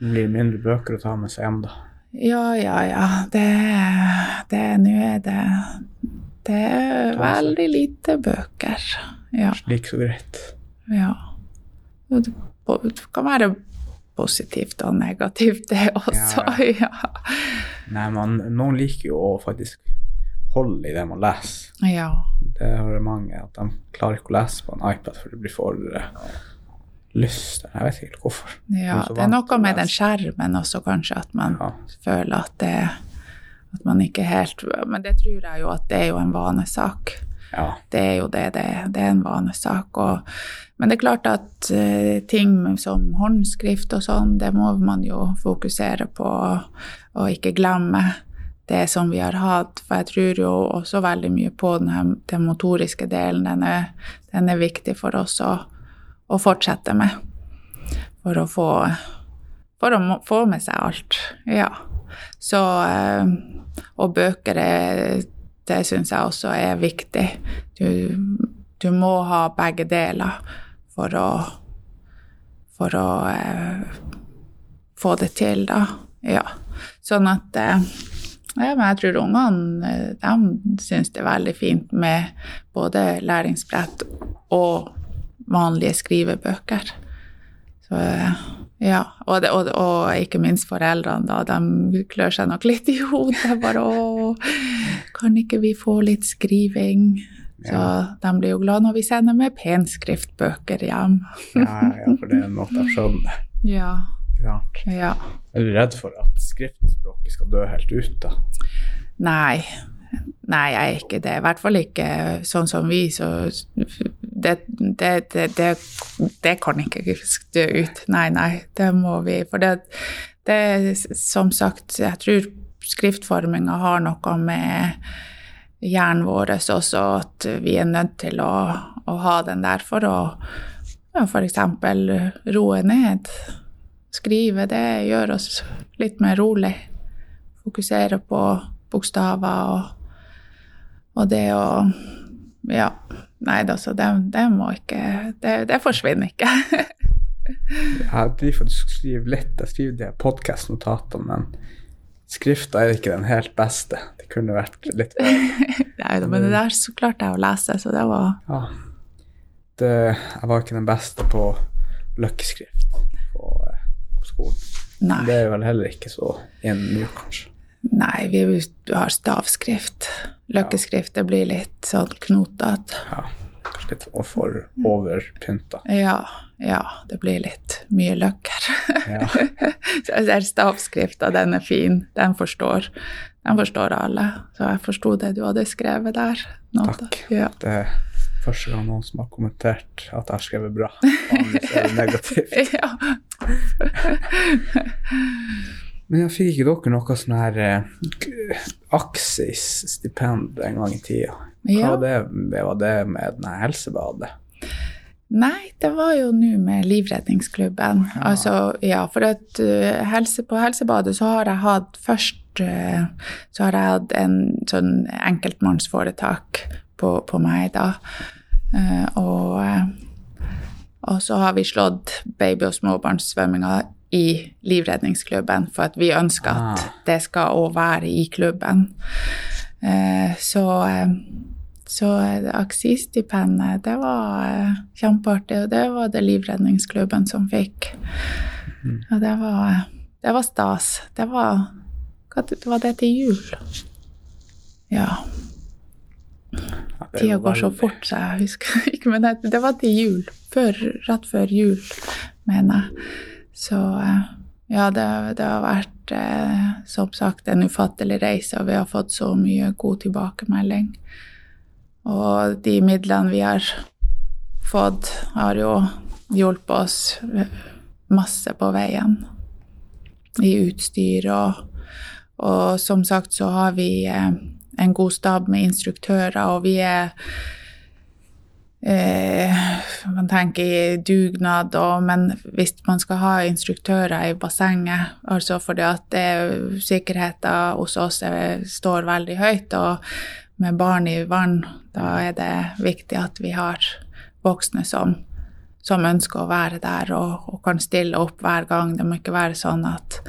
Det 0.00 0.08
blir 0.08 0.32
mindre 0.32 0.64
bøker 0.64 0.96
å 0.96 1.04
ta 1.04 1.12
med 1.20 1.36
seg 1.36 1.44
hjem, 1.44 1.60
da. 1.66 1.76
Ja, 2.16 2.46
ja, 2.56 2.80
ja. 2.88 3.04
Det, 3.30 3.46
det 4.50 4.64
Nå 4.80 4.96
er 5.12 5.20
det 5.22 5.44
Det 6.46 6.56
er 6.56 7.18
veldig 7.20 7.66
lite 7.70 8.16
bøker. 8.22 8.84
Ja. 9.36 9.52
Slik 9.60 9.86
så 9.90 9.98
greit. 10.00 10.38
ja. 10.90 11.12
Det 12.10 12.32
kan 13.14 13.24
være 13.24 13.52
positivt 14.18 14.82
og 14.82 14.96
negativt, 14.98 15.68
det 15.70 15.90
også. 15.94 16.42
Ja. 16.80 16.88
Nei, 17.90 18.08
man, 18.14 18.36
noen 18.54 18.76
liker 18.78 19.08
jo 19.12 19.18
å 19.18 19.30
faktisk 19.42 19.78
holde 20.54 20.90
i 20.90 20.94
det 20.94 21.04
man 21.06 21.20
leser. 21.22 21.70
ja. 21.86 22.08
Det 22.58 22.66
har 22.76 23.00
mange 23.06 23.38
at 23.38 23.54
de 23.56 23.68
klarer 23.96 24.18
ikke 24.18 24.32
å 24.34 24.38
lese 24.40 24.64
på 24.66 24.74
en 24.74 24.82
iPad 24.90 25.16
for 25.16 25.30
det 25.32 25.38
blir 25.40 25.54
for 25.54 25.78
uh, 25.94 26.08
lyst. 27.16 27.64
Jeg 27.70 27.86
vet 27.86 27.94
ikke 28.00 28.08
helt 28.10 28.24
hvorfor. 28.26 28.56
Ja, 28.74 28.98
det 29.08 29.22
er 29.24 29.30
noe 29.32 29.58
med 29.62 29.78
den 29.78 29.88
skjermen 29.90 30.58
også, 30.58 30.82
kanskje, 30.84 31.22
at 31.22 31.32
man 31.38 31.56
Ja. 31.60 31.70
føler 32.04 32.36
at 32.42 32.52
det 32.60 32.74
at 33.74 33.84
man 33.86 34.00
ikke 34.02 34.24
helt 34.26 34.64
Men 34.86 35.02
det 35.02 35.20
tror 35.20 35.44
jeg 35.44 35.60
jo 35.62 35.68
at 35.70 35.84
det 35.90 35.98
er 35.98 36.08
jo 36.10 36.18
en 36.18 36.32
vanesak. 36.34 37.12
Ja. 37.52 37.72
Det 37.88 38.00
er 38.00 38.16
jo 38.20 38.28
det 38.30 38.46
det 38.54 38.62
er. 38.62 38.88
Det 38.88 39.02
er 39.02 39.12
en 39.14 39.24
vanesak. 39.24 39.98
Og, 39.98 40.32
men 40.78 40.88
det 40.88 40.96
er 40.96 41.02
klart 41.04 41.26
at 41.26 41.70
uh, 41.74 42.18
ting 42.30 42.78
som 42.78 43.12
håndskrift 43.18 43.92
og 43.96 44.04
sånn, 44.06 44.38
det 44.38 44.52
må 44.54 44.72
man 44.78 45.04
jo 45.06 45.32
fokusere 45.42 46.06
på 46.14 46.30
og 46.30 47.30
ikke 47.30 47.54
glemme. 47.56 48.04
det 48.70 48.86
som 48.86 49.10
vi 49.10 49.18
har 49.18 49.34
hatt. 49.34 49.80
For 49.82 49.98
jeg 49.98 50.06
tror 50.06 50.38
jo 50.38 50.50
også 50.78 51.00
veldig 51.02 51.30
mye 51.34 51.50
på 51.50 51.72
den, 51.78 51.88
her, 51.90 52.12
den 52.30 52.44
motoriske 52.46 53.08
delen. 53.10 53.42
Den 53.44 53.64
er, 53.66 53.88
den 54.30 54.48
er, 54.48 54.60
viktig 54.60 54.94
for 54.94 55.16
oss 55.18 55.40
å, 55.42 55.56
å, 56.30 56.38
fortsette 56.38 56.94
med. 56.94 57.16
For 58.22 58.38
å 58.38 58.46
få, 58.46 58.68
for 59.82 59.96
å 59.96 60.20
få 60.22 60.44
med 60.46 60.62
seg 60.62 60.78
alt. 60.78 61.18
Ja. 61.50 61.66
Så 62.38 62.60
eh, 62.86 63.34
Og 64.00 64.14
bøker 64.14 64.54
det, 64.54 65.26
Det 65.70 65.84
syns 65.86 66.10
jeg 66.10 66.26
også 66.26 66.50
er 66.50 66.80
viktig. 66.80 67.26
Du, 67.78 67.86
du 68.82 68.90
må 68.90 69.22
ha 69.28 69.48
begge 69.54 69.84
deler 69.84 70.40
for 70.90 71.14
å 71.14 71.30
For 72.80 72.94
å 72.96 73.08
eh, 73.28 73.82
få 74.96 75.10
det 75.20 75.34
til, 75.36 75.66
da. 75.68 75.82
Ja. 76.24 76.46
Sånn 77.04 77.28
at 77.28 77.56
eh, 77.60 77.82
ja, 78.56 78.72
men 78.74 78.82
jeg 78.88 78.98
tror 79.02 79.18
ungene 79.20 79.90
de 80.16 80.80
syns 80.82 81.12
det 81.12 81.20
er 81.20 81.28
veldig 81.28 81.54
fint 81.58 81.92
med 81.92 82.32
både 82.74 83.20
læringsbrett 83.20 84.02
og 84.56 84.88
vanlige 85.50 85.94
skrivebøker. 86.00 86.90
Så 87.86 88.00
eh, 88.00 88.42
ja. 88.80 89.02
Og, 89.26 89.42
det, 89.44 89.50
og, 89.54 89.70
og, 89.76 90.08
ikke 90.16 90.40
minst 90.42 90.68
foreldrene, 90.70 91.28
da. 91.28 91.42
De 91.46 92.04
klør 92.10 92.34
seg 92.34 92.48
nok 92.50 92.64
litt 92.68 92.88
i 92.88 92.98
hodet. 93.00 93.58
Bare 93.62 93.82
'Å, 93.84 94.32
kan 95.16 95.36
ikke 95.36 95.60
vi 95.64 95.74
få 95.76 96.00
litt 96.06 96.26
skriving?' 96.28 97.12
Så 97.60 97.76
ja. 97.76 98.16
de 98.22 98.30
blir 98.40 98.54
jo 98.54 98.60
glad 98.62 98.86
når 98.86 98.94
vi 98.96 99.02
sender 99.04 99.36
med 99.36 99.52
penskriftbøker 99.52 100.80
hjem. 100.80 101.18
ja, 101.60 101.74
ja, 101.92 102.14
for 102.16 102.30
det 102.30 102.38
er 102.40 102.48
noe 102.48 102.64
de 102.72 102.86
skjønner. 102.94 103.42
Ja. 103.68 103.92
Ja. 104.40 105.12
Er 105.52 105.66
du 105.66 105.74
redd 105.74 105.92
for 106.00 106.14
at 106.16 106.40
skriftspråket 106.40 107.34
skal 107.34 107.50
dø 107.52 107.66
helt 107.68 107.92
ut, 107.92 108.14
da? 108.22 108.30
Nei. 109.20 109.60
Nei, 110.50 110.66
jeg 110.74 110.80
er 110.80 110.96
ikke 110.98 111.20
det. 111.22 111.36
I 111.38 111.44
hvert 111.44 111.60
fall 111.62 111.78
ikke 111.78 112.08
sånn 112.46 112.68
som 112.70 112.88
vi, 112.90 113.04
så 113.14 113.28
det, 114.20 114.56
det, 114.68 115.12
det, 115.30 115.70
det 116.42 116.54
kan 116.64 116.80
ikke 116.82 117.04
dø 117.54 117.66
ut. 117.84 118.02
Nei, 118.10 118.26
nei, 118.34 118.50
det 118.78 118.90
må 118.96 119.20
vi. 119.26 119.40
For 119.50 119.62
det, 119.62 119.76
det 120.48 120.96
som 121.18 121.52
sagt, 121.54 122.00
jeg 122.02 122.22
tror 122.24 122.48
skriftforminga 122.90 123.78
har 123.82 124.02
noe 124.02 124.34
med 124.40 125.06
hjernen 125.80 126.26
vår 126.26 126.56
også, 126.58 127.04
at 127.20 127.46
vi 127.62 127.76
er 127.80 127.88
nødt 127.88 128.18
til 128.20 128.42
å, 128.42 128.52
å 129.06 129.16
ha 129.24 129.38
den 129.46 129.62
der 129.64 129.84
for 129.84 130.04
å 130.04 130.16
ja, 131.14 131.24
f.eks. 131.24 131.58
roe 132.54 132.82
ned 132.86 133.30
Skrive, 134.10 134.64
det 134.66 135.06
gjør 135.06 135.36
oss 135.36 135.60
litt 136.02 136.18
mer 136.18 136.34
rolig. 136.40 136.72
Fokusere 137.62 138.18
på 138.18 138.40
bokstaver 138.90 139.70
og, 139.70 139.99
og 141.20 141.28
det 141.32 141.48
å 141.56 141.66
Ja. 142.70 142.92
Nei 143.40 143.62
da, 143.64 143.78
så 143.80 143.94
det, 143.96 144.06
det 144.34 144.42
må 144.52 144.68
ikke 144.76 145.00
Det, 145.40 145.54
det 145.70 145.78
forsvinner 145.80 146.28
ikke. 146.28 146.50
jeg 148.12 148.34
driver 148.40 148.58
faktisk 148.58 148.92
skriver 148.98 149.32
litt. 149.36 149.54
Jeg 149.62 149.72
skriver 149.72 149.96
de 149.96 150.10
podkast-notatene, 150.20 151.24
men 151.26 151.46
skrifta 152.30 152.84
er 152.84 152.94
ikke 152.94 153.14
den 153.14 153.26
helt 153.30 153.54
beste. 153.58 153.98
Det 154.20 154.28
kunne 154.32 154.58
vært 154.58 154.90
litt 154.92 155.16
bedre. 155.18 155.72
Nei 156.02 156.20
da, 156.20 156.28
men 156.28 156.46
det 156.46 156.52
der 156.52 156.76
så 156.76 156.94
klarte 156.96 157.28
jeg 157.28 157.38
å 157.38 157.42
lese, 157.42 157.78
så 157.80 157.94
det 157.94 158.06
var 158.10 158.30
Ja. 158.50 158.62
Det, 159.80 159.94
jeg 160.12 160.48
var 160.50 160.60
ikke 160.60 160.76
den 160.76 160.88
beste 160.88 161.24
på 161.32 161.44
løkkeskrift. 162.20 162.98
På, 163.32 163.54
skolen. 164.28 164.58
Nei. 165.00 165.22
Det 165.24 165.38
er 165.46 165.48
vel 165.54 165.64
heller 165.64 165.88
ikke 165.88 166.12
så 166.12 166.34
inn 166.60 166.82
nå, 166.92 167.06
kanskje. 167.16 167.49
Nei, 167.80 168.28
vi 168.28 168.60
har 168.92 169.08
stavskrift. 169.08 170.08
Løkkeskrift 170.52 171.14
det 171.16 171.24
blir 171.28 171.46
litt 171.48 171.86
sånn 171.86 172.12
knotete. 172.20 172.98
Ja, 173.08 173.24
kanskje 173.64 173.94
litt 173.94 174.06
for 174.28 174.58
overpynta. 174.84 175.80
Ja, 175.88 176.18
ja, 176.60 176.82
det 177.08 177.20
blir 177.22 177.40
litt 177.40 177.80
mye 177.88 178.18
løkker. 178.18 178.68
Ja. 179.08 179.28
så 180.06 180.40
stavskrifta, 180.44 181.30
den 181.32 181.56
er 181.56 181.64
fin. 181.64 182.02
Den 182.18 182.36
forstår. 182.36 182.90
Den 183.46 183.56
forstår 183.56 183.96
alle. 183.96 184.26
Så 184.56 184.68
jeg 184.68 184.84
forsto 184.84 185.16
det 185.22 185.32
du 185.38 185.44
hadde 185.46 185.64
skrevet 185.68 186.14
der. 186.18 186.44
Nå, 186.76 186.84
Takk. 187.00 187.22
Ja. 187.32 187.48
Det 187.62 187.76
er 187.82 187.94
første 188.44 188.74
gang 188.74 188.84
noen 188.88 189.04
som 189.06 189.22
har 189.24 189.30
kommentert 189.32 190.08
at 190.10 190.28
jeg 190.28 190.34
har 190.34 190.44
skrevet 190.44 190.76
bra. 190.76 190.90
Vanligvis 191.00 191.72
er 191.72 191.88
det 191.88 191.96
negativt. 191.96 192.52
ja. 192.76 192.88
Men 196.10 196.24
jeg 196.24 196.34
fikk 196.34 196.50
ikke 196.52 196.66
dere 196.66 196.92
noe 196.96 197.16
sånn 197.18 197.36
her 197.38 197.58
uh, 197.62 198.68
Aksis-stipend 198.98 200.58
en 200.66 200.80
gang 200.80 200.96
i 200.96 201.02
tida? 201.04 201.36
Hva 201.68 201.76
ja. 201.76 201.96
det, 202.00 202.14
var 202.66 202.78
det 202.80 202.94
med 203.06 203.36
denne 203.36 203.52
helsebadet? 203.60 204.32
Nei, 205.30 205.70
det 205.78 205.92
var 205.94 206.16
jo 206.18 206.32
nå 206.34 206.56
med 206.58 206.88
Livredningsklubben. 206.90 208.02
Ja. 208.16 208.22
Altså, 208.32 208.54
ja, 208.82 209.04
for 209.12 209.28
at 209.28 209.62
uh, 209.62 210.02
helse, 210.10 210.42
på 210.42 210.58
Helsebadet 210.58 211.14
så 211.20 211.36
har 211.36 211.52
jeg 211.52 211.62
hatt 211.62 212.00
først 212.02 212.64
uh, 212.64 213.06
Så 213.54 213.68
har 213.68 213.78
jeg 213.78 213.94
hatt 213.94 214.14
en 214.18 214.38
sånn 214.70 214.94
enkeltmannsforetak 215.14 216.64
på, 216.98 217.14
på 217.30 217.42
meg, 217.42 217.70
da. 217.78 217.92
Uh, 218.74 219.06
og 219.18 220.00
og 221.10 221.22
så 221.24 221.38
har 221.40 221.54
vi 221.56 221.64
slått 221.64 222.12
baby- 222.38 222.66
og 222.68 222.74
småbarnssvømminga 222.76 223.78
i 224.10 224.52
Livredningsklubben, 224.66 225.68
for 225.74 225.90
at 225.90 225.98
vi 225.98 226.10
ønsker 226.14 226.50
at 226.50 226.80
ah. 226.80 226.88
det 227.06 227.20
skal 227.22 227.54
òg 227.54 227.74
være 227.76 228.08
i 228.10 228.26
klubben. 228.32 228.88
Eh, 229.82 230.34
så 230.38 230.64
eh, 230.88 231.14
så 231.90 232.08
Aksistipendet, 232.54 233.84
det 233.84 233.96
var 233.98 234.44
eh, 234.46 234.74
kjempeartig, 234.94 235.64
og 235.64 235.70
det 235.72 235.88
var 235.90 236.10
det 236.14 236.20
Livredningsklubben 236.22 237.26
som 237.26 237.48
fikk. 237.50 237.88
Mm. 238.84 239.00
Og 239.10 239.16
det 239.20 239.32
var, 239.40 239.80
det 240.22 240.34
var 240.36 240.46
stas. 240.46 241.00
Det 241.16 241.26
var 241.26 241.66
Det 242.30 242.66
var 242.66 242.78
det 242.78 242.98
til 242.98 243.08
jul. 243.08 243.40
Ja. 244.88 245.08
Tida 247.18 247.38
går 247.38 247.54
så 247.54 247.70
fort, 247.70 248.06
så 248.06 248.16
jeg 248.16 248.38
husker 248.40 248.86
ikke, 248.94 249.10
men 249.10 249.22
det, 249.22 249.50
det 249.50 249.62
var 249.62 249.74
til 249.80 249.90
jul. 249.90 250.30
Før, 250.54 250.78
rett 251.08 251.26
før 251.26 251.50
jul, 251.50 251.76
mener 252.46 252.74
jeg. 252.74 253.29
Så 253.52 253.78
eh, 254.00 254.22
ja, 254.70 254.90
det, 254.94 255.06
det 255.38 255.46
har 255.46 255.64
vært 255.64 256.12
eh, 256.14 256.66
som 256.86 257.10
sagt 257.16 257.48
en 257.48 257.64
ufattelig 257.66 258.20
reise, 258.22 258.60
og 258.60 258.68
vi 258.70 258.78
har 258.78 258.88
fått 258.88 259.12
så 259.12 259.32
mye 259.38 259.72
god 259.78 260.04
tilbakemelding. 260.04 260.92
Og 262.10 262.60
de 262.64 262.76
midlene 262.84 263.32
vi 263.32 263.42
har 263.44 263.66
fått, 264.70 265.10
har 265.34 265.58
jo 265.58 265.74
hjulpet 266.30 266.76
oss 266.76 267.18
masse 268.10 268.54
på 268.58 268.70
veien. 268.74 269.18
I 270.40 270.54
utstyr 270.62 271.26
og, 271.34 271.64
og 272.38 272.78
som 272.80 273.02
sagt 273.04 273.34
så 273.34 273.50
har 273.50 273.74
vi 273.78 274.06
eh, 274.06 274.30
en 274.80 274.94
god 274.94 275.12
stab 275.12 275.48
med 275.50 275.72
instruktører, 275.72 276.38
og 276.46 276.62
vi 276.64 276.78
er 276.78 277.10
eh, 278.82 279.56
Man 280.14 280.28
tenker 280.28 280.64
i 280.64 280.96
dugnad, 280.96 281.74
og, 281.76 282.02
men 282.02 282.30
hvis 282.56 282.74
man 282.86 283.00
skal 283.02 283.20
ha 283.20 283.32
instruktører 283.44 284.30
i 284.30 284.36
bassenget, 284.38 285.16
altså 285.28 285.58
fordi 285.62 285.86
at 285.86 286.04
det, 286.12 286.82
sikkerheten 286.84 287.76
hos 287.78 287.96
oss 288.00 288.22
er, 288.26 288.64
står 288.64 289.08
veldig 289.08 289.36
høyt, 289.40 289.74
og 289.74 290.06
med 290.60 290.76
barn 290.76 291.08
i 291.08 291.22
vann, 291.24 291.62
da 291.94 292.18
er 292.20 292.36
det 292.36 292.54
viktig 292.84 293.16
at 293.16 293.40
vi 293.40 293.52
har 293.56 293.80
voksne 294.44 294.84
som, 294.84 295.14
som 295.84 296.04
ønsker 296.04 296.42
å 296.42 296.50
være 296.50 296.80
der 296.82 297.12
og, 297.16 297.48
og 297.52 297.62
kan 297.64 297.80
stille 297.80 298.18
opp 298.20 298.42
hver 298.44 298.68
gang. 298.68 298.96
Det 298.96 299.06
må 299.06 299.20
ikke 299.20 299.34
være 299.36 299.56
sånn 299.56 299.86
at 299.88 300.20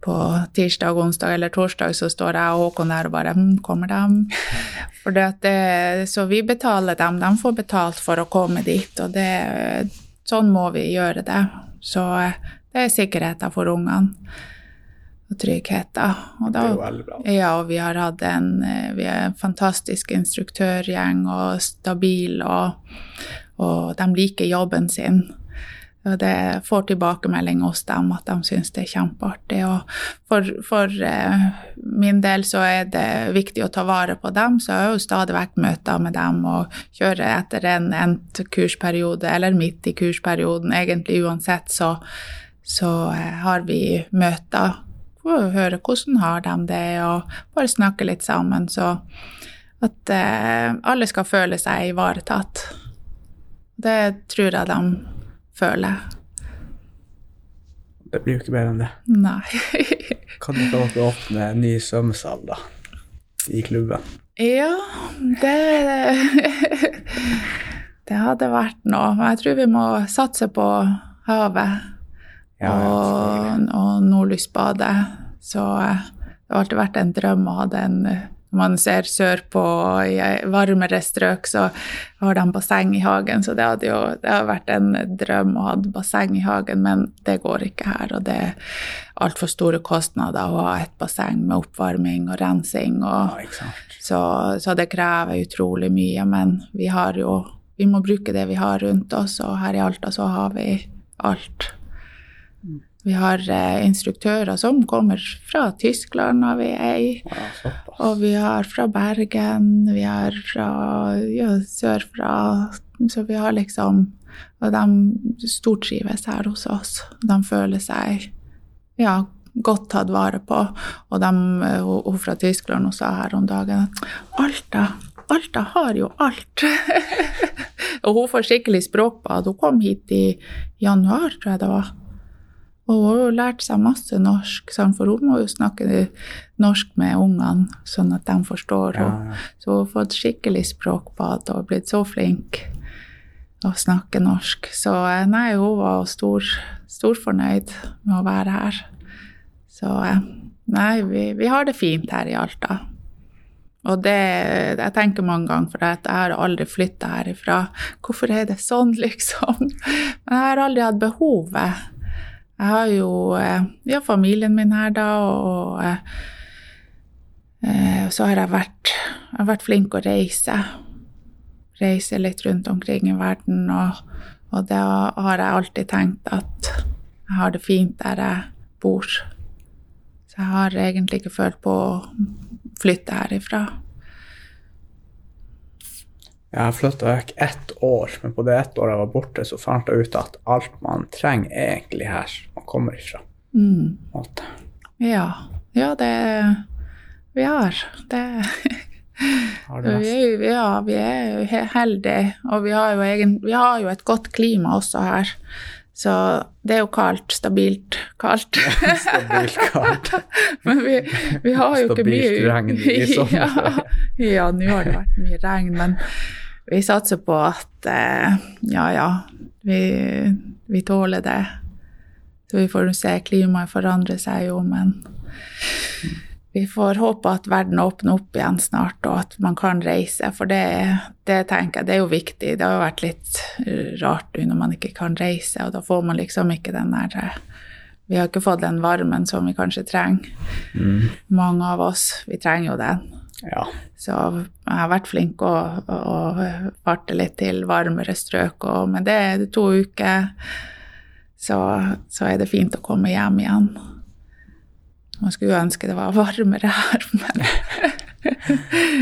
på 0.00 0.40
tirsdag, 0.54 0.98
onsdag 0.98 1.34
eller 1.34 1.48
torsdag 1.48 1.94
så 1.96 2.08
står 2.10 2.38
jeg 2.38 2.56
og 2.56 2.64
Håkon 2.66 2.92
der 2.92 3.08
og 3.08 3.14
bare 3.14 3.34
hm, 3.36 3.58
Kommer 3.64 3.90
de? 3.90 4.36
For 5.02 5.14
det, 5.14 6.08
så 6.10 6.26
vi 6.30 6.42
betaler 6.42 6.98
dem. 6.98 7.20
De 7.22 7.30
får 7.38 7.52
betalt 7.62 8.00
for 8.02 8.18
å 8.18 8.26
komme 8.30 8.64
dit, 8.66 8.90
og 8.98 9.12
det, 9.14 9.86
sånn 10.26 10.50
må 10.50 10.64
vi 10.74 10.88
gjøre 10.96 11.22
det. 11.26 11.42
Så 11.78 12.02
det 12.74 12.82
er 12.82 12.90
sikkerheten 12.90 13.54
for 13.54 13.70
ungene. 13.70 14.16
Og 15.30 15.38
tryggheten. 15.38 16.26
Og 16.42 16.50
da, 16.50 16.58
det 16.58 16.64
er 16.64 16.74
jo 16.74 16.82
veldig 16.82 17.06
bra. 17.06 17.20
Ja, 17.30 17.52
og 17.60 17.70
vi 17.70 17.78
har 17.78 17.98
hatt 18.02 18.22
en, 18.26 18.50
vi 18.98 19.06
er 19.06 19.28
en 19.28 19.38
fantastisk 19.38 20.10
instruktørgjeng 20.14 21.22
og 21.30 21.62
stabil, 21.62 22.42
og, 22.42 22.98
og 23.62 23.94
de 23.98 24.10
liker 24.18 24.50
jobben 24.50 24.90
sin. 24.90 25.22
Og 26.06 26.18
det 26.20 26.62
får 26.66 26.86
tilbakemelding 26.90 27.64
hos 27.66 27.82
dem 27.88 28.12
at 28.14 28.28
de 28.28 28.36
syns 28.46 28.70
det 28.74 28.84
er 28.84 28.92
kjempeartig. 28.92 29.60
Og 29.66 29.96
for, 30.30 30.50
for 30.66 30.92
eh, 31.02 31.46
min 31.82 32.22
del 32.24 32.46
så 32.46 32.62
er 32.62 32.88
det 32.92 33.34
viktig 33.36 33.64
å 33.66 33.70
ta 33.74 33.82
vare 33.88 34.14
på 34.20 34.30
dem, 34.36 34.60
så 34.62 34.72
jeg 34.72 34.84
har 34.84 34.94
jo 34.94 35.02
stadig 35.02 35.36
vekk 35.36 35.60
møter 35.66 36.02
med 36.02 36.16
dem 36.16 36.42
og 36.46 36.80
kjører 36.96 37.26
etter 37.40 37.68
en 37.74 37.92
endt 37.96 38.44
kursperiode, 38.54 39.28
eller 39.30 39.56
midt 39.58 39.90
i 39.90 39.96
kursperioden, 39.98 40.74
egentlig 40.76 41.22
uansett, 41.26 41.72
så, 41.74 41.96
så 42.62 42.92
eh, 43.10 43.38
har 43.42 43.66
vi 43.66 43.80
møter 44.14 44.82
får 45.26 45.50
høre 45.56 45.80
hvordan 45.82 46.20
har 46.22 46.44
de 46.44 46.54
det, 46.70 46.86
og 47.02 47.36
bare 47.56 47.70
snakke 47.70 48.06
litt 48.06 48.22
sammen. 48.22 48.68
Så 48.70 48.94
at 49.84 50.12
eh, 50.12 50.70
alle 50.86 51.08
skal 51.10 51.28
føle 51.28 51.58
seg 51.60 51.90
ivaretatt. 51.90 52.62
Det 53.76 54.00
tror 54.32 54.54
jeg 54.54 54.70
de 54.70 55.15
føler. 55.56 56.04
Det 58.12 58.22
blir 58.24 58.36
jo 58.36 58.42
ikke 58.44 58.54
bedre 58.54 58.72
enn 58.74 58.82
det. 58.84 58.90
Nei. 59.10 59.42
Kan 60.42 60.58
du 60.58 60.66
få 60.70 61.08
åpne 61.08 61.50
en 61.50 61.62
ny 61.64 61.74
svømmesal, 61.82 62.44
da? 62.48 62.60
I 63.50 63.62
klubben? 63.66 64.02
Ja, 64.40 64.72
det 65.40 65.56
Det 68.06 68.14
hadde 68.14 68.48
vært 68.52 68.78
noe. 68.86 69.14
Men 69.18 69.32
jeg 69.32 69.40
tror 69.40 69.56
vi 69.58 69.66
må 69.70 69.84
satse 70.10 70.46
på 70.54 70.66
havet 71.26 71.92
Ja, 72.62 72.72
og, 72.72 73.64
og 73.74 74.04
Nordlysbadet. 74.06 74.94
Så 75.42 75.64
eh, 75.82 76.04
det 76.46 76.54
har 76.54 76.62
alltid 76.62 76.78
vært 76.78 77.00
en 77.00 77.12
drøm 77.16 77.48
å 77.50 77.56
ha 77.58 77.66
den 77.70 78.04
Når 78.06 78.35
man 78.56 78.76
ser 78.80 79.08
sørpå 79.08 79.62
i 80.08 80.16
varmere 80.52 81.00
strøk, 81.04 81.48
så 81.50 81.68
har 82.22 82.38
de 82.38 82.44
basseng 82.54 82.94
i 82.96 83.02
hagen. 83.04 83.44
Så 83.44 83.54
det 83.56 83.66
hadde 83.66 83.88
jo 83.90 84.00
det 84.22 84.32
hadde 84.32 84.50
vært 84.50 84.72
en 84.72 85.16
drøm 85.20 85.56
å 85.56 85.66
ha 85.68 85.74
basseng 85.96 86.36
i 86.38 86.44
hagen, 86.44 86.82
men 86.86 87.06
det 87.28 87.40
går 87.44 87.68
ikke 87.70 87.90
her. 87.92 88.16
Og 88.18 88.26
det 88.28 88.36
er 88.48 88.54
altfor 89.22 89.50
store 89.50 89.80
kostnader 89.84 90.52
å 90.52 90.64
ha 90.68 90.78
et 90.82 90.94
basseng 91.00 91.42
med 91.44 91.58
oppvarming 91.60 92.30
og 92.30 92.40
rensing. 92.42 93.02
og 93.04 93.36
Ja, 93.60 93.70
så, 94.00 94.20
så 94.62 94.74
det 94.78 94.90
krever 94.92 95.42
utrolig 95.42 95.90
mye, 95.92 96.24
men 96.28 96.60
vi 96.72 96.90
har 96.92 97.18
jo 97.18 97.44
Vi 97.76 97.84
må 97.84 97.98
bruke 98.00 98.32
det 98.32 98.46
vi 98.48 98.54
har 98.56 98.78
rundt 98.80 99.12
oss, 99.12 99.34
og 99.44 99.58
her 99.60 99.76
i 99.76 99.80
Alta 99.84 100.08
så 100.08 100.30
har 100.32 100.54
vi 100.54 100.78
alt. 101.28 101.66
Vi 103.06 103.14
har 103.14 103.38
eh, 103.38 103.84
instruktører 103.86 104.56
som 104.58 104.80
kommer 104.90 105.20
fra 105.46 105.68
Tyskland, 105.78 106.42
har 106.42 106.56
vi 106.58 106.70
ei. 106.74 107.04
Ja. 107.22 107.72
Og 108.02 108.18
vi 108.18 108.32
har 108.34 108.66
fra 108.66 108.88
Bergen, 108.90 109.86
vi 109.94 110.02
har 110.02 110.34
fra 110.50 110.66
ja, 111.30 111.52
sørfra 111.62 112.32
Så 113.08 113.22
vi 113.28 113.38
har 113.38 113.54
liksom 113.54 114.02
Og 114.60 114.72
de 114.72 115.46
stortrives 115.48 116.26
her 116.26 116.48
hos 116.50 116.66
oss. 116.66 116.98
De 117.22 117.36
føler 117.46 117.78
seg 117.78 118.32
ja, 118.98 119.20
godt 119.54 119.90
tatt 119.92 120.10
vare 120.10 120.40
på. 120.40 120.64
Og 121.12 121.20
de, 121.22 121.30
eh, 121.68 121.84
hun 121.84 122.02
hun 122.08 122.18
fra 122.18 122.34
Tyskland 122.34 122.88
hun 122.88 122.96
sa 122.96 123.12
her 123.20 123.36
om 123.38 123.46
dagen 123.46 123.86
at 123.86 124.40
Alta, 124.40 124.86
Alta 125.30 125.62
har 125.76 125.94
jo 125.94 126.10
alt. 126.18 126.64
og 128.04 128.18
hun 128.18 128.28
får 128.34 128.48
skikkelig 128.50 128.82
språkbad. 128.88 129.46
Hun 129.46 129.60
kom 129.60 129.80
hit 129.80 130.10
i 130.10 130.40
januar, 130.82 131.30
tror 131.38 131.52
jeg 131.52 131.62
det 131.62 131.70
var. 131.70 131.94
Og 132.86 133.02
hun 133.02 133.20
har 133.20 133.34
lært 133.34 133.64
seg 133.66 133.82
masse 133.82 134.18
norsk, 134.22 134.70
for 134.94 135.10
hun 135.10 135.26
må 135.26 135.40
jo 135.42 135.50
snakke 135.50 136.06
norsk 136.62 136.92
med 137.00 137.18
ungene, 137.18 137.66
sånn 137.88 138.12
at 138.14 138.26
de 138.28 138.36
forstår 138.46 139.00
henne. 139.00 139.34
ja. 139.34 139.44
Så 139.58 139.72
hun 139.72 139.80
har 139.80 139.92
fått 139.94 140.14
skikkelig 140.14 140.68
språkbad 140.70 141.50
og 141.54 141.66
blitt 141.70 141.90
så 141.90 142.04
flink 142.06 142.62
å 143.66 143.72
snakke 143.74 144.20
norsk. 144.22 144.68
Så 144.70 144.92
eh, 145.10 145.24
nei, 145.26 145.56
hun 145.58 145.80
var 145.80 146.06
stor, 146.10 146.44
storfornøyd 146.90 147.72
med 148.06 148.18
å 148.20 148.26
være 148.26 148.54
her. 148.54 148.82
Så 149.66 149.90
eh, 150.06 150.20
nei, 150.70 150.92
vi, 151.08 151.30
vi 151.38 151.50
har 151.50 151.66
det 151.66 151.74
fint 151.78 152.12
her 152.14 152.30
i 152.30 152.36
Alta. 152.38 152.84
Og 153.86 154.02
det 154.02 154.16
jeg 154.80 154.94
tenker 154.96 155.26
mange 155.26 155.50
ganger, 155.50 155.70
for 155.70 155.84
jeg 155.84 156.00
har 156.06 156.34
aldri 156.34 156.66
flytta 156.66 157.10
herifra. 157.20 157.58
Hvorfor 158.02 158.32
er 158.34 158.48
det 158.48 158.58
sånn, 158.62 158.94
liksom? 159.04 159.68
Men 159.68 160.38
jeg 160.38 160.46
har 160.50 160.64
aldri 160.68 160.86
hatt 160.86 161.02
behovet. 161.02 161.92
Jeg 162.56 162.72
har 162.72 162.88
jo 162.88 163.10
eh, 163.36 163.64
ja, 163.84 164.00
familien 164.00 164.54
min 164.56 164.72
her, 164.72 164.92
da, 164.96 165.06
og 165.20 165.80
eh, 165.84 165.98
eh, 167.68 168.06
så 168.08 168.30
har 168.30 168.40
jeg 168.40 168.52
vært, 168.54 168.92
jeg 168.94 169.40
har 169.42 169.48
vært 169.50 169.66
flink 169.66 169.96
å 169.96 170.00
reise. 170.04 170.56
Reise 171.76 172.16
litt 172.16 172.40
rundt 172.46 172.70
omkring 172.72 173.10
i 173.10 173.16
verden, 173.18 173.68
og, 173.68 174.00
og 174.56 174.70
da 174.70 174.86
har 175.20 175.42
jeg 175.42 175.58
alltid 175.58 175.90
tenkt 175.92 176.32
at 176.32 176.70
jeg 176.72 177.36
har 177.36 177.52
det 177.52 177.60
fint 177.60 177.98
der 178.00 178.24
jeg 178.24 178.48
bor. 178.80 179.04
Så 179.04 180.40
jeg 180.40 180.48
har 180.54 180.80
egentlig 180.86 181.20
ikke 181.20 181.36
følt 181.36 181.60
på 181.60 181.76
å 181.76 181.90
flytte 182.80 183.20
herifra. 183.20 183.66
Jeg 186.56 186.62
har 186.62 186.72
flytta 186.72 187.12
vekk 187.12 187.36
ett 187.36 187.78
år, 187.84 188.16
men 188.22 188.32
på 188.32 188.48
det 188.48 188.56
ett 188.56 188.78
året 188.80 188.94
jeg 188.94 189.04
var 189.04 189.12
borte, 189.12 189.44
så 189.44 189.60
fant 189.60 189.92
jeg 189.92 190.06
ut 190.06 190.16
at 190.16 190.40
alt 190.48 190.76
man 190.80 191.04
trenger, 191.12 191.52
er 191.52 191.74
egentlig 191.74 192.08
her 192.08 192.42
kommer 192.66 192.98
ifra. 192.98 193.22
Mm. 193.54 193.96
Ja. 195.02 195.32
Ja, 195.76 195.94
det 195.94 196.54
Vi 197.34 197.42
har 197.42 197.74
det. 198.10 198.44
Har 199.66 199.82
Vi 199.82 200.46
ja, 200.46 200.80
vi 200.84 200.92
er 200.92 201.38
jo 201.38 201.62
heldige, 201.72 202.34
og 202.44 202.64
vi 202.64 202.70
har, 202.70 202.92
jo 202.92 203.00
egen, 203.00 203.38
vi 203.44 203.52
har 203.52 203.78
jo 203.80 203.88
et 203.88 204.04
godt 204.04 204.28
klima 204.32 204.74
også 204.76 205.00
her. 205.00 205.30
Så 205.96 206.12
det 206.60 206.76
er 206.76 206.82
jo 206.82 206.90
kaldt, 206.92 207.32
stabilt 207.32 207.96
kaldt. 208.20 208.58
Stabilt 209.04 209.56
kaldt. 209.72 210.12
Men 210.68 210.82
vi, 210.84 210.98
vi 211.42 211.54
har 211.56 211.78
jo 211.80 211.94
ikke 211.94 212.04
mye 212.04 212.26
Stabilt 212.28 212.50
regn 212.52 212.70
i 212.76 213.06
sommer. 213.14 213.56
ja, 214.18 214.26
ja, 214.34 214.50
nå 214.52 214.68
har 214.68 214.84
det 214.84 214.96
vært 214.98 215.16
mye 215.24 215.40
regn, 215.44 215.72
men 215.76 215.96
vi 216.68 216.82
satser 216.84 217.20
på 217.22 217.36
at 217.46 217.88
eh, 217.88 218.36
ja, 218.68 218.86
ja, 218.92 219.08
vi, 219.64 219.80
vi 220.68 220.82
tåler 220.84 221.24
det. 221.24 221.40
Så 222.50 222.56
vi 222.60 222.68
får 222.70 222.92
se, 222.94 223.16
klimaet 223.26 223.70
forandrer 223.72 224.18
seg 224.22 224.46
jo, 224.48 224.60
men 224.62 224.92
vi 226.56 226.62
får 226.66 226.94
håpe 227.02 227.28
at 227.28 227.48
verden 227.50 227.80
åpner 227.82 228.14
opp 228.16 228.36
igjen 228.38 228.56
snart, 228.62 228.96
og 229.04 229.18
at 229.26 229.34
man 229.44 229.56
kan 229.58 229.82
reise. 229.84 230.30
For 230.32 230.48
det, 230.48 230.62
det 231.28 231.42
tenker 231.50 231.82
jeg, 231.82 231.88
det 231.88 231.94
er 231.96 232.00
jo 232.00 232.06
viktig. 232.12 232.52
Det 232.56 232.64
har 232.64 232.76
jo 232.78 232.84
vært 232.84 233.02
litt 233.04 233.40
rart 234.00 234.38
når 234.40 234.56
man 234.62 234.72
ikke 234.72 234.94
kan 234.96 235.18
reise, 235.20 235.66
og 235.66 235.74
da 235.74 235.82
får 235.84 236.06
man 236.08 236.16
liksom 236.16 236.54
ikke 236.54 236.72
den 236.76 236.94
der 236.96 237.18
eh, 237.20 237.36
Vi 238.06 238.16
har 238.16 238.28
ikke 238.30 238.40
fått 238.44 238.62
den 238.62 238.78
varmen 238.80 239.26
som 239.26 239.44
vi 239.50 239.52
kanskje 239.58 239.82
trenger, 239.90 240.30
Mm. 240.76 241.08
mange 241.28 241.64
av 241.66 241.80
oss. 241.80 242.22
Vi 242.28 242.38
trenger 242.38 242.70
jo 242.70 242.76
den. 242.78 243.00
Ja. 243.50 243.66
Så 243.98 244.12
jeg 244.14 244.76
har 244.78 244.88
vært 244.88 245.08
flink 245.10 245.42
å, 245.42 245.52
å, 245.88 245.96
å 245.96 246.72
farte 246.84 247.16
litt 247.16 247.36
til 247.40 247.64
varmere 247.66 248.14
strøk, 248.14 248.64
og 248.64 248.88
men 248.94 249.04
det 249.04 249.12
er 249.12 249.44
to 249.52 249.66
uker, 249.82 250.28
så, 251.36 251.58
så 252.08 252.30
er 252.30 252.40
det 252.40 252.50
fint 252.50 252.76
å 252.76 252.82
komme 252.84 253.12
hjem 253.12 253.40
igjen. 253.44 253.68
Man 255.20 255.32
skulle 255.32 255.60
ønske 255.60 255.88
det 255.88 255.96
var 255.96 256.16
varmere 256.16 256.72
her, 256.72 257.06
men 257.22 257.46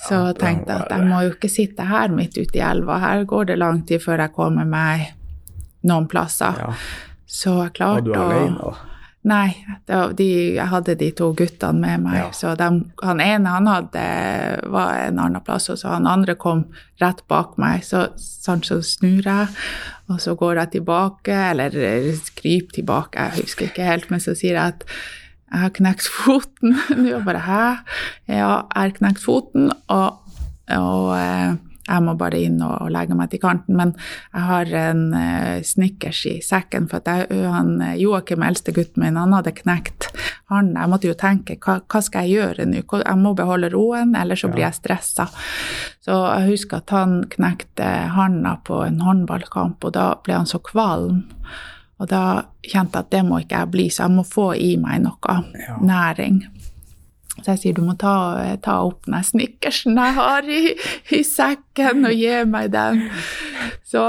Så 0.09 0.19
Ja, 0.19 0.33
tenkte 0.35 0.73
jeg 0.75 0.83
at 0.87 0.91
jeg 0.97 1.09
må 1.09 1.21
jo 1.23 1.33
ikke 1.37 1.51
sitte 1.53 1.87
her 1.87 2.09
midt 2.11 2.37
ute 2.39 2.59
i 2.59 2.65
elva. 2.67 2.99
Her 2.99 3.25
går 3.25 3.45
det 3.53 3.59
lang 3.59 3.85
tid 3.87 4.03
før 4.03 4.25
jeg 4.25 4.35
kommer 4.35 4.65
meg 4.69 5.13
noen 5.87 6.09
plasser. 6.11 6.59
ja. 6.59 6.73
Så 7.33 7.55
jeg 7.63 7.73
klarte 7.79 8.11
å 8.11 8.13
Var 8.13 8.13
du 8.13 8.19
alene 8.21 8.59
da? 8.59 8.73
Nei, 9.23 9.55
de, 10.19 10.27
jeg 10.57 10.67
hadde 10.67 10.97
de 10.99 11.13
to 11.15 11.29
guttene 11.39 11.79
med 11.79 12.03
meg. 12.03 12.17
Ja. 12.19 12.31
Så 12.35 12.57
de, 12.59 12.67
han 13.07 13.21
ene 13.23 13.53
han 13.55 13.69
hadde, 13.71 14.03
var 14.75 14.97
en 15.05 15.21
annen 15.23 15.45
plass, 15.47 15.69
og 15.71 15.79
så 15.79 15.93
han 15.95 16.09
andre 16.11 16.35
kom 16.35 16.65
rett 17.01 17.23
bak 17.31 17.55
meg. 17.63 17.85
Så, 17.87 18.09
sånn, 18.19 18.65
så 18.67 18.81
snur 18.83 19.23
jeg, 19.23 19.47
og 20.11 20.19
så 20.21 20.35
går 20.35 20.59
jeg 20.65 20.73
tilbake, 20.75 21.39
eller 21.53 21.79
skriper 22.19 22.81
tilbake, 22.81 23.29
jeg 23.31 23.45
husker 23.47 23.71
ikke 23.71 23.87
helt, 23.87 24.11
men 24.11 24.21
så 24.21 24.35
sier 24.35 24.59
jeg 24.59 24.75
at 24.75 24.85
jeg 25.53 25.61
har 25.61 25.75
knekt 25.77 26.09
foten. 26.09 26.79
Nå 27.03 27.21
bare 27.27 27.45
hæ? 27.45 27.65
Ja, 28.31 28.65
jeg 28.65 28.73
har 28.73 28.97
knekt 28.99 29.23
foten, 29.25 29.71
og 29.93 30.19
og 30.73 31.11
eh, 31.19 31.55
jeg 31.83 32.05
må 32.07 32.15
bare 32.17 32.39
inn 32.39 32.61
og, 32.63 32.87
legge 32.95 33.17
meg 33.19 33.33
til 33.33 33.43
kanten. 33.43 33.77
Men 33.79 33.95
jeg 34.31 34.45
har 34.49 34.71
en 34.85 35.03
uh, 35.13 35.59
Snickers 35.67 36.23
i 36.31 36.37
sekken, 36.45 36.87
for 36.91 37.03
at 37.03 37.11
jeg, 37.11 37.43
han, 37.51 37.75
Joakim, 37.99 38.45
eldstegutten 38.47 39.03
min, 39.03 39.19
han 39.19 39.35
hadde 39.35 39.55
knekt 39.59 40.09
han. 40.53 40.73
Jeg 40.77 40.93
måtte 40.93 41.11
jo 41.11 41.19
tenke 41.19 41.59
hva, 41.59 41.81
hva 41.83 42.03
skal 42.05 42.29
jeg 42.29 42.39
gjøre 42.39 42.69
nå? 42.71 42.85
Jeg 43.03 43.19
må 43.21 43.35
beholde 43.39 43.73
roen, 43.75 44.15
eller 44.19 44.39
så 44.39 44.53
blir 44.53 44.67
jeg 44.69 44.79
stressa. 44.79 45.29
Så 46.03 46.17
jeg 46.17 46.53
husker 46.53 46.83
at 46.83 46.95
han 46.95 47.21
knekte 47.33 47.91
handa 48.15 48.57
på 48.65 48.85
en 48.87 49.03
håndballkamp, 49.03 49.83
og 49.83 49.97
da 49.99 50.13
ble 50.23 50.39
han 50.39 50.49
så 50.49 50.63
kvalm. 50.63 51.25
Og 52.03 52.11
da 52.11 52.25
kjente 52.67 52.99
jeg 52.99 53.07
at 53.07 53.15
det 53.15 53.23
må 53.27 53.39
ikke 53.43 53.63
jeg 53.63 53.73
bli, 53.73 53.87
så 53.93 54.09
jeg 54.09 54.17
må 54.17 54.27
få 54.27 54.51
i 54.59 54.75
meg 54.81 55.05
noe 55.05 55.39
ja. 55.55 55.79
næring. 55.79 56.43
Så 57.43 57.55
jeg 57.55 57.61
sier 57.63 57.77
du 57.77 57.83
må 57.87 57.95
ta, 57.99 58.15
ta 58.63 58.75
opp 58.85 59.07
den 59.09 59.23
snickersen 59.25 59.97
jeg 59.97 60.15
har 60.19 60.47
i, 60.47 60.75
i, 61.17 61.23
sekken, 61.25 62.05
og 62.07 62.13
gi 62.15 62.35
meg 62.51 62.69
den. 62.75 63.07
Så, 63.89 64.03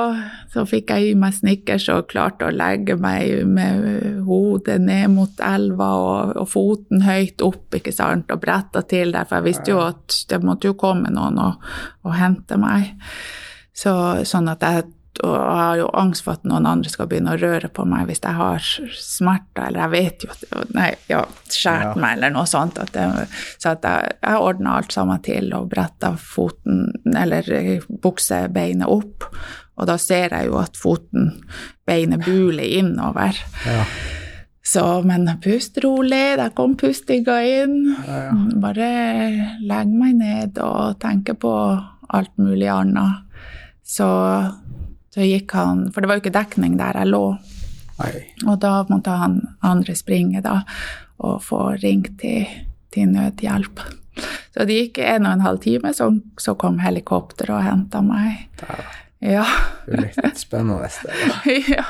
så 0.52 0.66
fikk 0.70 0.92
jeg 0.92 1.14
i 1.14 1.14
meg 1.20 1.38
snickers 1.38 1.88
og 1.94 2.10
klarte 2.12 2.50
å 2.50 2.54
legge 2.54 2.98
meg 3.00 3.46
med 3.48 4.26
hodet 4.28 4.80
ned 4.84 5.14
mot 5.16 5.44
elva 5.44 5.90
og, 6.02 6.34
og 6.44 6.50
foten 6.52 7.06
høyt 7.08 7.42
opp 7.46 7.80
ikke 7.80 7.96
sant, 7.96 8.32
og 8.34 8.44
bretta 8.44 8.84
til 8.90 9.16
der, 9.16 9.30
for 9.30 9.40
jeg 9.40 9.50
visste 9.54 9.74
jo 9.74 9.82
at 9.86 10.20
det 10.30 10.42
måtte 10.44 10.70
jo 10.72 10.78
komme 10.80 11.14
noen 11.14 11.40
og, 11.42 11.72
og 12.04 12.18
hente 12.20 12.60
meg. 12.60 12.92
Så, 13.74 13.96
sånn 14.28 14.52
at 14.52 14.68
jeg 14.68 14.92
og 15.22 15.34
jeg 15.36 15.58
har 15.60 15.76
jo 15.78 15.90
angst 15.94 16.26
for 16.26 16.40
at 16.40 16.46
noen 16.50 16.66
andre 16.66 16.90
skal 16.90 17.08
begynne 17.10 17.36
å 17.36 17.40
røre 17.40 17.70
på 17.70 17.86
meg 17.86 18.08
hvis 18.10 18.24
jeg 18.24 18.34
har 18.38 18.70
smerter, 18.98 19.68
eller 19.68 19.84
jeg 19.84 19.94
vet 19.94 20.26
jo 20.26 20.32
at 20.34 20.72
Nei, 20.74 20.88
ja, 21.12 21.20
skjært 21.54 21.92
ja. 21.92 22.00
meg, 22.02 22.16
eller 22.18 22.34
noe 22.34 22.50
sånt. 22.50 22.80
At 22.82 22.96
det, 22.96 23.28
så 23.62 23.76
at 23.76 23.86
jeg, 23.86 24.16
jeg 24.24 24.42
ordna 24.48 24.80
alt 24.80 24.96
sammen 24.96 25.22
til 25.26 25.54
og 25.54 25.70
bretta 25.74 26.16
foten, 26.18 26.88
eller 27.14 27.46
buksebeinet 28.02 28.90
opp. 28.90 29.30
Og 29.78 29.90
da 29.90 30.00
ser 30.02 30.34
jeg 30.34 30.50
jo 30.50 30.58
at 30.62 30.78
foten, 30.80 31.32
beinet 31.86 32.26
buler 32.26 32.66
innover. 32.82 33.38
Ja. 33.68 33.86
Så, 34.64 34.84
men 35.04 35.28
pust 35.44 35.78
rolig, 35.84 36.38
der 36.40 36.54
kom 36.56 36.78
pustinga 36.80 37.38
inn. 37.44 37.80
Ja, 38.08 38.30
Bare 38.64 38.90
legg 39.62 39.92
meg 39.92 40.18
ned 40.22 40.62
og 40.64 41.02
tenke 41.04 41.36
på 41.36 41.52
alt 42.14 42.34
mulig 42.40 42.70
annet. 42.72 43.28
Så 43.84 44.08
så 45.14 45.26
gikk 45.26 45.54
han 45.54 45.88
For 45.94 46.02
det 46.02 46.10
var 46.10 46.18
jo 46.18 46.24
ikke 46.24 46.36
dekning 46.36 46.78
der 46.80 46.98
jeg 46.98 47.12
lå. 47.12 47.26
Nei. 48.00 48.14
Og 48.48 48.58
da 48.64 48.80
måtte 48.90 49.14
han 49.14 49.42
andre 49.62 49.94
springe 49.96 50.42
da, 50.42 50.64
og 51.22 51.44
få 51.46 51.76
ringt 51.84 52.18
til, 52.24 52.48
til 52.94 53.12
nødhjelp. 53.14 53.84
Så 54.54 54.66
det 54.70 54.80
gikk 54.80 55.00
en 55.06 55.28
og 55.28 55.36
en 55.36 55.46
halv 55.46 55.62
time, 55.62 55.94
så, 55.94 56.10
så 56.42 56.56
kom 56.60 56.80
helikopteret 56.82 57.56
og 57.56 57.66
henta 57.66 58.02
meg. 58.06 58.48
Ja. 59.24 59.46
Det 59.86 60.02
er 60.02 60.28
litt 60.28 60.42
spennende. 60.42 60.90
Ja. 61.78 61.86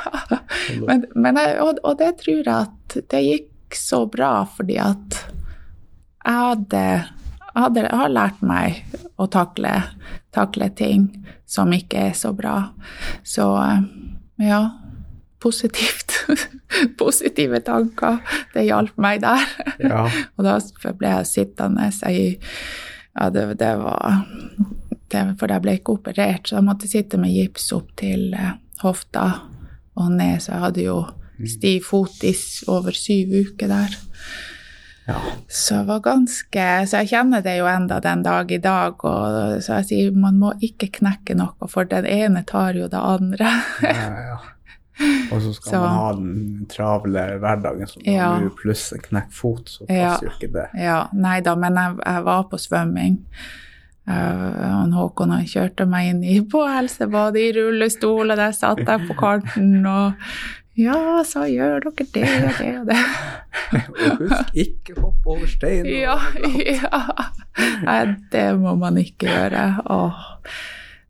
Men, 0.86 1.07
men 1.15 1.39
jeg, 1.39 1.57
og, 1.63 1.80
og, 1.84 1.97
det 1.99 2.13
tror 2.21 2.39
jeg 2.39 2.53
at 2.53 2.97
det 3.11 3.21
gikk 3.26 3.78
så 3.78 4.03
bra 4.09 4.43
fordi 4.45 4.78
at 4.82 5.17
jeg 6.24 6.39
hadde 6.39 6.84
hadde, 7.55 7.87
har 7.89 8.11
lært 8.11 8.41
meg 8.45 8.83
å 9.21 9.27
takle, 9.31 9.71
takle, 10.33 10.69
ting 10.75 11.09
som 11.45 11.73
ikke 11.75 12.09
er 12.09 12.15
så 12.17 12.33
bra. 12.35 12.57
Så 13.23 13.45
eh, 13.61 13.83
ja, 14.49 14.63
positivt. 15.43 16.17
Positive 16.97 17.59
tanker. 17.61 18.17
Det 18.53 18.65
hjalp 18.65 18.97
meg 19.01 19.21
der. 19.21 19.45
Ja. 19.83 20.07
og 20.35 20.47
da 20.47 20.57
ble 20.97 21.15
jeg 21.19 21.29
sittende 21.29 21.89
i 22.09 22.25
Ja, 23.13 23.29
det, 23.29 23.43
det 23.59 23.73
var 23.77 24.23
det, 25.13 25.21
For 25.37 25.51
jeg 25.51 25.61
ble 25.61 25.75
ikke 25.77 25.97
operert, 25.99 26.47
så 26.47 26.57
jeg 26.57 26.65
måtte 26.65 26.89
sitte 26.89 27.19
med 27.21 27.35
gips 27.35 27.67
opp 27.75 27.91
til 27.99 28.31
eh, 28.33 28.55
hofta 28.81 29.27
og 29.93 30.09
ned, 30.15 30.41
så 30.41 30.55
jeg 30.55 30.63
hadde 30.63 30.87
jo 30.87 30.97
mm. 31.05 31.49
stiv 31.53 31.85
fot 31.85 32.25
i 32.25 32.33
over 32.73 32.97
syv 32.97 33.35
uker 33.43 33.69
der. 33.69 33.99
Ja. 35.05 35.17
Så 35.51 35.81
var 35.83 35.99
ganske 35.99 36.65
Så 36.87 37.01
jeg 37.01 37.09
kjenner 37.11 37.41
det 37.43 37.57
jo 37.57 37.67
enda 37.67 37.99
den 38.03 38.23
dag 38.23 38.51
i 38.51 38.61
dag. 38.63 39.03
Og 39.03 39.63
så 39.63 39.81
jeg 39.81 39.89
sier 39.89 40.17
man 40.17 40.39
må 40.39 40.53
ikke 40.63 40.91
knekke 40.99 41.35
noe, 41.39 41.69
for 41.71 41.89
den 41.89 42.07
ene 42.09 42.45
tar 42.47 42.77
jo 42.79 42.89
det 42.91 42.99
andre. 42.99 43.57
ja, 43.83 44.09
ja. 44.29 44.41
Og 45.33 45.41
så 45.41 45.53
skal 45.57 45.69
så, 45.71 45.81
man 45.81 45.97
ha 45.97 46.07
den 46.13 46.65
travle 46.69 47.25
hverdagen, 47.41 47.89
så 47.89 48.01
ja. 48.05 48.29
du 48.39 48.51
pluss 48.53 48.91
en 48.93 49.01
knekt 49.01 49.33
fot, 49.33 49.69
så 49.69 49.87
passer 49.89 50.27
jo 50.27 50.33
ikke 50.35 50.51
det. 50.53 50.67
Ja, 50.77 50.99
Nei 51.17 51.39
da, 51.45 51.55
men 51.59 51.79
jeg, 51.79 51.99
jeg 52.05 52.25
var 52.29 52.47
på 52.51 52.61
svømming. 52.61 53.19
Uh, 54.03 54.91
Håkon 54.91 55.31
han 55.31 55.45
kjørte 55.47 55.85
meg 55.87 56.09
inn 56.11 56.25
i 56.27 56.41
på 56.43 56.59
helsebadet 56.67 57.39
i 57.39 57.53
rullestol, 57.55 58.33
og 58.33 58.37
der 58.37 58.51
satt 58.55 58.83
jeg 58.83 59.07
på 59.07 59.15
kanten 59.17 59.87
og 59.87 60.19
ja, 60.74 61.21
så 61.28 61.45
gjør 61.45 61.84
dere 61.86 62.05
det 62.13 62.30
og 62.34 62.55
det 62.57 62.69
og 62.80 62.88
det. 62.89 63.01
og 64.07 64.24
husk 64.24 64.55
ikke 64.57 64.95
hoppe 64.97 65.36
over 65.36 65.49
steinen. 65.49 65.91
Ja, 65.93 66.17
ja. 66.80 67.01
Nei, 67.86 67.99
det 68.34 68.47
må 68.57 68.74
man 68.82 68.97
ikke 68.97 69.30
gjøre. 69.30 69.67
Åh. 69.93 70.26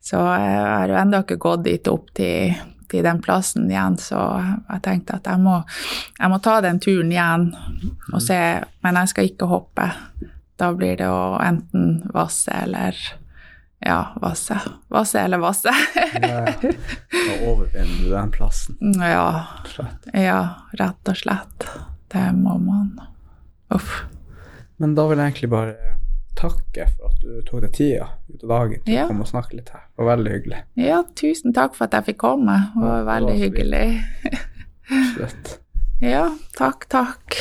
Så 0.04 0.20
jeg 0.20 0.60
har 0.60 0.92
jo 0.92 1.00
ennå 1.00 1.24
ikke 1.24 1.40
gått 1.40 1.64
dit 1.64 1.88
opp 1.88 2.12
til, 2.18 2.58
til, 2.92 3.06
den 3.06 3.22
plassen 3.24 3.70
igjen, 3.72 3.96
så 3.96 4.20
jeg 4.68 4.84
tenkte 4.84 5.16
at 5.22 5.30
jeg 5.32 5.40
må, 5.40 5.62
jeg 6.20 6.34
må 6.34 6.42
ta 6.44 6.58
den 6.66 6.82
turen 6.84 7.14
igjen 7.14 7.48
og 8.12 8.20
se. 8.24 8.40
Men 8.84 9.00
jeg 9.00 9.14
skal 9.14 9.32
ikke 9.32 9.48
hoppe. 9.48 9.88
Da 10.60 10.74
blir 10.76 11.00
det 11.00 11.08
å 11.08 11.38
enten 11.40 12.02
vasse 12.12 12.52
eller 12.66 13.00
ja, 13.86 14.14
Vasse. 14.22 14.60
Vasse 14.88 15.20
eller 15.20 15.38
Vasse. 15.38 15.74
ja, 16.22 16.46
Da 16.46 17.36
overvinner 17.48 18.04
du 18.04 18.10
den 18.10 18.32
plassen. 18.32 18.78
Ja. 19.00 19.46
ja, 20.14 20.40
rett 20.80 21.10
og 21.10 21.18
slett. 21.18 21.68
Det 22.14 22.30
må 22.38 22.58
man. 22.62 22.96
Uff. 23.74 24.04
Men 24.78 24.96
da 24.96 25.08
vil 25.10 25.20
jeg 25.20 25.34
egentlig 25.34 25.50
bare 25.54 25.76
takke 26.38 26.88
for 26.96 27.12
at 27.12 27.20
du 27.22 27.42
tok 27.46 27.64
deg 27.66 27.74
tida 27.78 28.08
ut 28.30 28.46
av 28.46 28.54
dagen 28.54 28.86
til 28.86 28.96
ja. 28.96 29.04
å 29.06 29.12
komme 29.12 29.26
og 29.26 29.30
snakke 29.30 29.58
litt 29.60 29.74
her. 29.74 29.84
Det 29.90 30.02
var 30.02 30.10
veldig 30.16 30.34
hyggelig. 30.34 30.62
Ja, 30.82 31.02
tusen 31.20 31.56
takk 31.56 31.76
for 31.78 31.88
at 31.88 31.98
jeg 31.98 32.10
fikk 32.12 32.22
komme. 32.26 32.56
Det 32.76 32.88
var 32.88 33.06
veldig 33.12 33.36
hyggelig. 33.42 33.90
Slutt. 35.14 35.58
Ja, 36.04 36.26
takk, 36.58 36.84
takk. 36.92 37.38